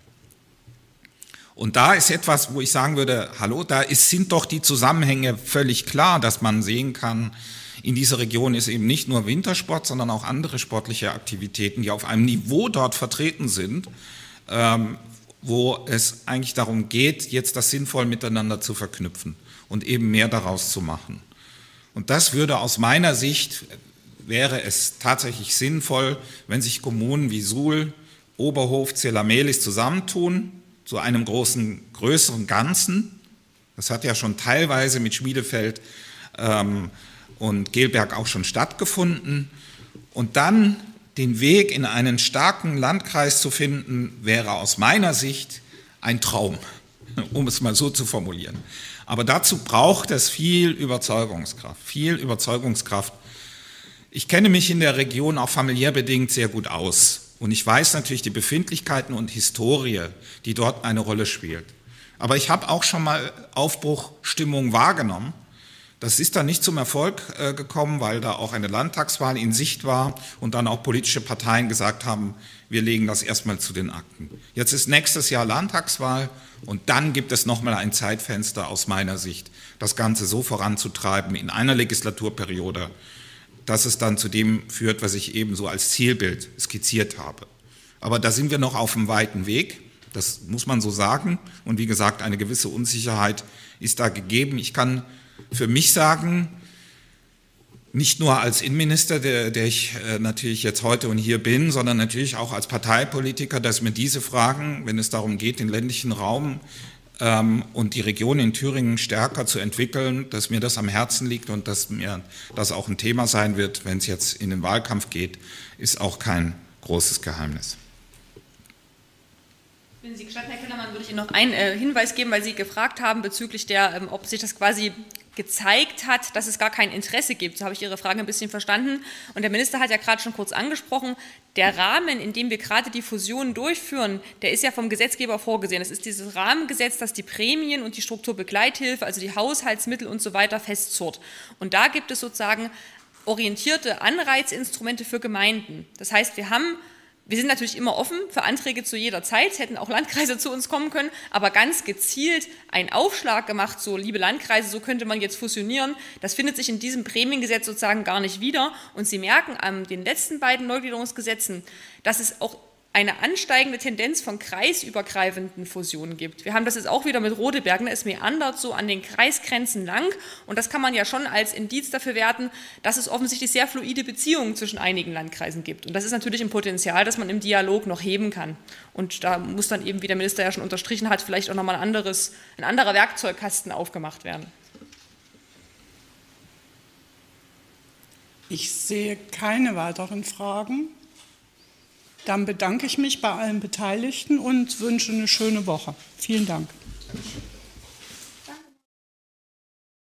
Und 1.55 1.75
da 1.75 1.93
ist 1.93 2.09
etwas, 2.09 2.53
wo 2.53 2.61
ich 2.61 2.71
sagen 2.71 2.95
würde, 2.95 3.29
hallo, 3.39 3.63
da 3.63 3.81
ist, 3.81 4.09
sind 4.09 4.31
doch 4.31 4.45
die 4.45 4.61
Zusammenhänge 4.61 5.37
völlig 5.37 5.85
klar, 5.85 6.21
dass 6.21 6.41
man 6.41 6.63
sehen 6.63 6.93
kann, 6.93 7.35
in 7.81 7.95
dieser 7.95 8.19
Region 8.19 8.53
ist 8.53 8.67
eben 8.67 8.85
nicht 8.85 9.07
nur 9.07 9.25
Wintersport, 9.25 9.87
sondern 9.87 10.09
auch 10.09 10.23
andere 10.23 10.59
sportliche 10.59 11.11
Aktivitäten, 11.11 11.81
die 11.81 11.91
auf 11.91 12.05
einem 12.05 12.25
Niveau 12.25 12.69
dort 12.69 12.95
vertreten 12.95 13.49
sind, 13.49 13.87
ähm, 14.49 14.97
wo 15.41 15.85
es 15.87 16.27
eigentlich 16.27 16.53
darum 16.53 16.89
geht, 16.89 17.31
jetzt 17.31 17.55
das 17.55 17.69
sinnvoll 17.69 18.05
miteinander 18.05 18.61
zu 18.61 18.73
verknüpfen 18.73 19.35
und 19.69 19.83
eben 19.83 20.11
mehr 20.11 20.27
daraus 20.27 20.71
zu 20.71 20.81
machen. 20.81 21.21
Und 21.93 22.09
das 22.09 22.33
würde 22.33 22.57
aus 22.59 22.77
meiner 22.77 23.15
Sicht, 23.15 23.65
wäre 24.25 24.61
es 24.63 24.99
tatsächlich 24.99 25.55
sinnvoll, 25.55 26.17
wenn 26.47 26.61
sich 26.61 26.81
Kommunen 26.81 27.29
wie 27.29 27.41
Suhl, 27.41 27.93
Oberhof, 28.37 28.93
Zelamelis 28.93 29.61
zusammentun 29.61 30.51
zu 30.85 30.97
einem 30.97 31.25
großen, 31.25 31.81
größeren 31.93 32.47
Ganzen. 32.47 33.19
Das 33.75 33.89
hat 33.89 34.03
ja 34.03 34.15
schon 34.15 34.37
teilweise 34.37 34.99
mit 34.99 35.13
Schmiedefeld 35.13 35.81
ähm, 36.37 36.89
und 37.43 37.73
Gelberg 37.73 38.15
auch 38.17 38.25
schon 38.25 38.45
stattgefunden. 38.45 39.51
Und 40.13 40.37
dann 40.37 40.77
den 41.17 41.41
Weg 41.41 41.71
in 41.71 41.83
einen 41.83 42.17
starken 42.17 42.77
Landkreis 42.77 43.41
zu 43.41 43.51
finden, 43.51 44.17
wäre 44.21 44.51
aus 44.51 44.77
meiner 44.77 45.13
Sicht 45.13 45.61
ein 45.99 46.21
Traum, 46.21 46.57
um 47.33 47.45
es 47.49 47.59
mal 47.59 47.75
so 47.75 47.89
zu 47.89 48.05
formulieren. 48.05 48.55
Aber 49.05 49.25
dazu 49.25 49.57
braucht 49.57 50.09
es 50.11 50.29
viel 50.29 50.69
Überzeugungskraft, 50.69 51.83
viel 51.83 52.15
Überzeugungskraft. 52.15 53.11
Ich 54.09 54.29
kenne 54.29 54.47
mich 54.47 54.71
in 54.71 54.79
der 54.79 54.95
Region 54.95 55.37
auch 55.37 55.49
familiär 55.49 55.91
bedingt 55.91 56.31
sehr 56.31 56.47
gut 56.47 56.67
aus. 56.67 57.33
Und 57.39 57.51
ich 57.51 57.65
weiß 57.65 57.93
natürlich 57.93 58.21
die 58.21 58.29
Befindlichkeiten 58.29 59.13
und 59.13 59.29
Historie, 59.29 60.03
die 60.45 60.53
dort 60.53 60.85
eine 60.85 61.01
Rolle 61.01 61.25
spielt. 61.25 61.65
Aber 62.19 62.37
ich 62.37 62.49
habe 62.49 62.69
auch 62.69 62.83
schon 62.83 63.03
mal 63.03 63.33
Aufbruchstimmung 63.53 64.71
wahrgenommen. 64.71 65.33
Das 66.03 66.19
ist 66.19 66.35
dann 66.35 66.47
nicht 66.47 66.65
zum 66.65 66.75
Erfolg 66.75 67.21
äh, 67.39 67.53
gekommen, 67.53 68.01
weil 68.01 68.19
da 68.19 68.33
auch 68.33 68.51
eine 68.51 68.67
Landtagswahl 68.67 69.37
in 69.37 69.53
Sicht 69.53 69.85
war 69.85 70.15
und 70.41 70.53
dann 70.53 70.67
auch 70.67 70.83
politische 70.83 71.21
Parteien 71.21 71.69
gesagt 71.69 72.03
haben, 72.03 72.35
wir 72.67 72.81
legen 72.81 73.07
das 73.07 73.23
erstmal 73.23 73.57
zu 73.57 73.71
den 73.71 73.89
Akten. 73.89 74.29
Jetzt 74.53 74.73
ist 74.73 74.89
nächstes 74.89 75.29
Jahr 75.29 75.45
Landtagswahl 75.45 76.29
und 76.65 76.81
dann 76.87 77.13
gibt 77.13 77.31
es 77.31 77.45
nochmal 77.45 77.75
ein 77.75 77.93
Zeitfenster 77.93 78.67
aus 78.67 78.87
meiner 78.87 79.17
Sicht, 79.17 79.49
das 79.79 79.95
Ganze 79.95 80.25
so 80.25 80.43
voranzutreiben 80.43 81.35
in 81.35 81.49
einer 81.49 81.73
Legislaturperiode, 81.73 82.89
dass 83.65 83.85
es 83.85 83.97
dann 83.97 84.17
zu 84.17 84.27
dem 84.27 84.69
führt, 84.69 85.01
was 85.03 85.13
ich 85.13 85.35
eben 85.35 85.55
so 85.55 85.69
als 85.69 85.91
Zielbild 85.91 86.49
skizziert 86.59 87.17
habe. 87.17 87.47
Aber 88.01 88.19
da 88.19 88.31
sind 88.31 88.51
wir 88.51 88.57
noch 88.57 88.75
auf 88.75 88.97
einem 88.97 89.07
weiten 89.07 89.45
Weg. 89.45 89.79
Das 90.11 90.41
muss 90.49 90.67
man 90.67 90.81
so 90.81 90.91
sagen. 90.91 91.39
Und 91.63 91.77
wie 91.77 91.85
gesagt, 91.85 92.21
eine 92.21 92.37
gewisse 92.37 92.67
Unsicherheit 92.67 93.45
ist 93.79 94.01
da 94.01 94.09
gegeben. 94.09 94.57
Ich 94.57 94.73
kann 94.73 95.05
für 95.53 95.67
mich 95.67 95.93
sagen, 95.93 96.49
nicht 97.93 98.19
nur 98.19 98.41
als 98.41 98.61
Innenminister, 98.61 99.19
der, 99.19 99.51
der 99.51 99.65
ich 99.65 99.93
äh, 100.07 100.17
natürlich 100.17 100.63
jetzt 100.63 100.81
heute 100.81 101.09
und 101.09 101.19
hier 101.19 101.41
bin, 101.41 101.71
sondern 101.71 101.95
natürlich 101.95 102.35
auch 102.35 102.51
als 102.51 102.67
Parteipolitiker, 102.67 103.59
dass 103.59 103.81
mir 103.81 103.91
diese 103.91 104.19
Fragen, 104.19 104.81
wenn 104.85 104.97
es 104.97 105.11
darum 105.11 105.37
geht, 105.37 105.59
den 105.59 105.69
ländlichen 105.69 106.11
Raum 106.11 106.59
ähm, 107.19 107.63
und 107.73 107.93
die 107.93 108.01
Region 108.01 108.39
in 108.39 108.51
Thüringen 108.51 108.97
stärker 108.97 109.45
zu 109.45 109.59
entwickeln, 109.59 110.27
dass 110.31 110.49
mir 110.49 110.59
das 110.59 110.79
am 110.79 110.87
Herzen 110.87 111.27
liegt 111.27 111.51
und 111.51 111.67
dass 111.67 111.91
mir 111.91 112.21
das 112.55 112.71
auch 112.71 112.87
ein 112.87 112.97
Thema 112.97 113.27
sein 113.27 113.57
wird, 113.57 113.85
wenn 113.85 113.99
es 113.99 114.07
jetzt 114.07 114.41
in 114.41 114.49
den 114.49 114.63
Wahlkampf 114.63 115.11
geht, 115.11 115.37
ist 115.77 116.01
auch 116.01 116.17
kein 116.17 116.55
großes 116.81 117.21
Geheimnis. 117.21 117.77
Wenn 120.01 120.17
Sie 120.17 120.25
gestatten, 120.25 120.51
Herr 120.51 120.59
Kellermann, 120.59 120.91
würde 120.91 121.03
ich 121.03 121.09
Ihnen 121.11 121.17
noch 121.17 121.29
einen 121.29 121.53
äh, 121.53 121.77
Hinweis 121.77 122.15
geben, 122.15 122.31
weil 122.31 122.43
Sie 122.43 122.53
gefragt 122.53 122.99
haben 122.99 123.21
bezüglich 123.21 123.67
der, 123.67 123.93
ähm, 123.93 124.07
ob 124.09 124.25
sich 124.25 124.41
das 124.41 124.55
quasi 124.55 124.91
gezeigt 125.35 126.05
hat, 126.05 126.35
dass 126.35 126.47
es 126.47 126.59
gar 126.59 126.69
kein 126.69 126.91
Interesse 126.91 127.35
gibt. 127.35 127.57
So 127.57 127.65
habe 127.65 127.73
ich 127.73 127.81
Ihre 127.81 127.97
Frage 127.97 128.19
ein 128.19 128.25
bisschen 128.25 128.49
verstanden. 128.49 129.03
Und 129.33 129.41
der 129.41 129.49
Minister 129.49 129.79
hat 129.79 129.89
ja 129.89 129.97
gerade 129.97 130.21
schon 130.21 130.33
kurz 130.33 130.51
angesprochen, 130.51 131.15
der 131.55 131.77
Rahmen, 131.77 132.19
in 132.19 132.33
dem 132.33 132.49
wir 132.49 132.57
gerade 132.57 132.89
die 132.89 133.01
Fusionen 133.01 133.53
durchführen, 133.53 134.21
der 134.41 134.51
ist 134.51 134.63
ja 134.63 134.71
vom 134.71 134.89
Gesetzgeber 134.89 135.39
vorgesehen. 135.39 135.81
Es 135.81 135.91
ist 135.91 136.05
dieses 136.05 136.35
Rahmengesetz, 136.35 136.97
das 136.97 137.13
die 137.13 137.23
Prämien 137.23 137.83
und 137.83 137.97
die 137.97 138.01
Strukturbegleithilfe, 138.01 139.05
also 139.05 139.19
die 139.19 139.35
Haushaltsmittel 139.35 140.07
und 140.07 140.21
so 140.21 140.33
weiter 140.33 140.59
festzurrt. 140.59 141.19
Und 141.59 141.73
da 141.73 141.87
gibt 141.87 142.11
es 142.11 142.19
sozusagen 142.19 142.69
orientierte 143.25 144.01
Anreizinstrumente 144.01 145.05
für 145.05 145.19
Gemeinden. 145.19 145.87
Das 145.97 146.11
heißt, 146.11 146.37
wir 146.37 146.49
haben 146.49 146.77
wir 147.25 147.37
sind 147.37 147.47
natürlich 147.47 147.77
immer 147.77 147.95
offen 147.95 148.19
für 148.29 148.43
Anträge 148.43 148.83
zu 148.83 148.97
jeder 148.97 149.23
Zeit, 149.23 149.57
hätten 149.57 149.77
auch 149.77 149.89
Landkreise 149.89 150.37
zu 150.39 150.51
uns 150.51 150.67
kommen 150.67 150.89
können, 150.89 151.09
aber 151.31 151.51
ganz 151.51 151.85
gezielt 151.85 152.47
einen 152.69 152.91
Aufschlag 152.91 153.47
gemacht, 153.47 153.79
so 153.79 153.95
liebe 153.95 154.17
Landkreise, 154.17 154.69
so 154.69 154.79
könnte 154.79 155.05
man 155.05 155.21
jetzt 155.21 155.37
fusionieren, 155.37 155.95
das 156.21 156.33
findet 156.33 156.57
sich 156.57 156.69
in 156.69 156.79
diesem 156.79 157.03
Prämiengesetz 157.03 157.65
sozusagen 157.65 158.03
gar 158.03 158.19
nicht 158.19 158.41
wieder. 158.41 158.73
Und 158.93 159.07
Sie 159.07 159.17
merken 159.17 159.55
an 159.55 159.85
den 159.85 160.03
letzten 160.03 160.39
beiden 160.39 160.67
Neugliederungsgesetzen, 160.67 161.63
dass 162.03 162.19
es 162.19 162.41
auch 162.41 162.57
eine 162.95 163.23
ansteigende 163.23 163.79
Tendenz 163.79 164.21
von 164.21 164.37
kreisübergreifenden 164.37 165.65
Fusionen 165.65 166.15
gibt. 166.15 166.45
Wir 166.45 166.53
haben 166.53 166.63
das 166.63 166.75
jetzt 166.75 166.87
auch 166.87 167.05
wieder 167.05 167.19
mit 167.19 167.35
Rodebergen, 167.35 167.87
es 167.87 168.05
meandert 168.05 168.59
so 168.59 168.71
an 168.71 168.87
den 168.87 169.01
Kreisgrenzen 169.01 169.83
lang 169.83 170.05
und 170.45 170.59
das 170.59 170.69
kann 170.69 170.79
man 170.79 170.93
ja 170.93 171.03
schon 171.03 171.25
als 171.25 171.53
Indiz 171.53 171.89
dafür 171.89 172.13
werten, 172.13 172.51
dass 172.83 172.97
es 172.97 173.09
offensichtlich 173.09 173.51
sehr 173.51 173.67
fluide 173.67 174.03
Beziehungen 174.03 174.55
zwischen 174.55 174.77
einigen 174.77 175.11
Landkreisen 175.11 175.63
gibt. 175.63 175.87
Und 175.87 175.93
das 175.93 176.05
ist 176.05 176.11
natürlich 176.11 176.41
ein 176.41 176.51
Potenzial, 176.51 177.03
das 177.03 177.17
man 177.17 177.31
im 177.31 177.39
Dialog 177.39 177.87
noch 177.87 177.99
heben 177.99 178.29
kann. 178.29 178.57
Und 178.93 179.23
da 179.23 179.39
muss 179.39 179.67
dann 179.67 179.83
eben, 179.83 180.03
wie 180.03 180.07
der 180.07 180.15
Minister 180.15 180.43
ja 180.43 180.51
schon 180.51 180.63
unterstrichen 180.63 181.09
hat, 181.09 181.23
vielleicht 181.23 181.49
auch 181.49 181.55
nochmal 181.55 181.75
ein, 181.75 181.81
anderes, 181.81 182.33
ein 182.57 182.63
anderer 182.63 182.93
Werkzeugkasten 182.93 183.71
aufgemacht 183.71 184.23
werden. 184.23 184.45
Ich 188.49 188.71
sehe 188.71 189.17
keine 189.31 189.75
weiteren 189.75 190.23
Fragen. 190.23 190.89
Dann 192.25 192.45
bedanke 192.45 192.85
ich 192.85 192.97
mich 192.97 193.21
bei 193.21 193.31
allen 193.31 193.59
Beteiligten 193.59 194.39
und 194.39 194.79
wünsche 194.79 195.11
eine 195.11 195.27
schöne 195.27 195.65
Woche. 195.65 195.93
Vielen 196.17 196.45
Dank. 196.45 196.69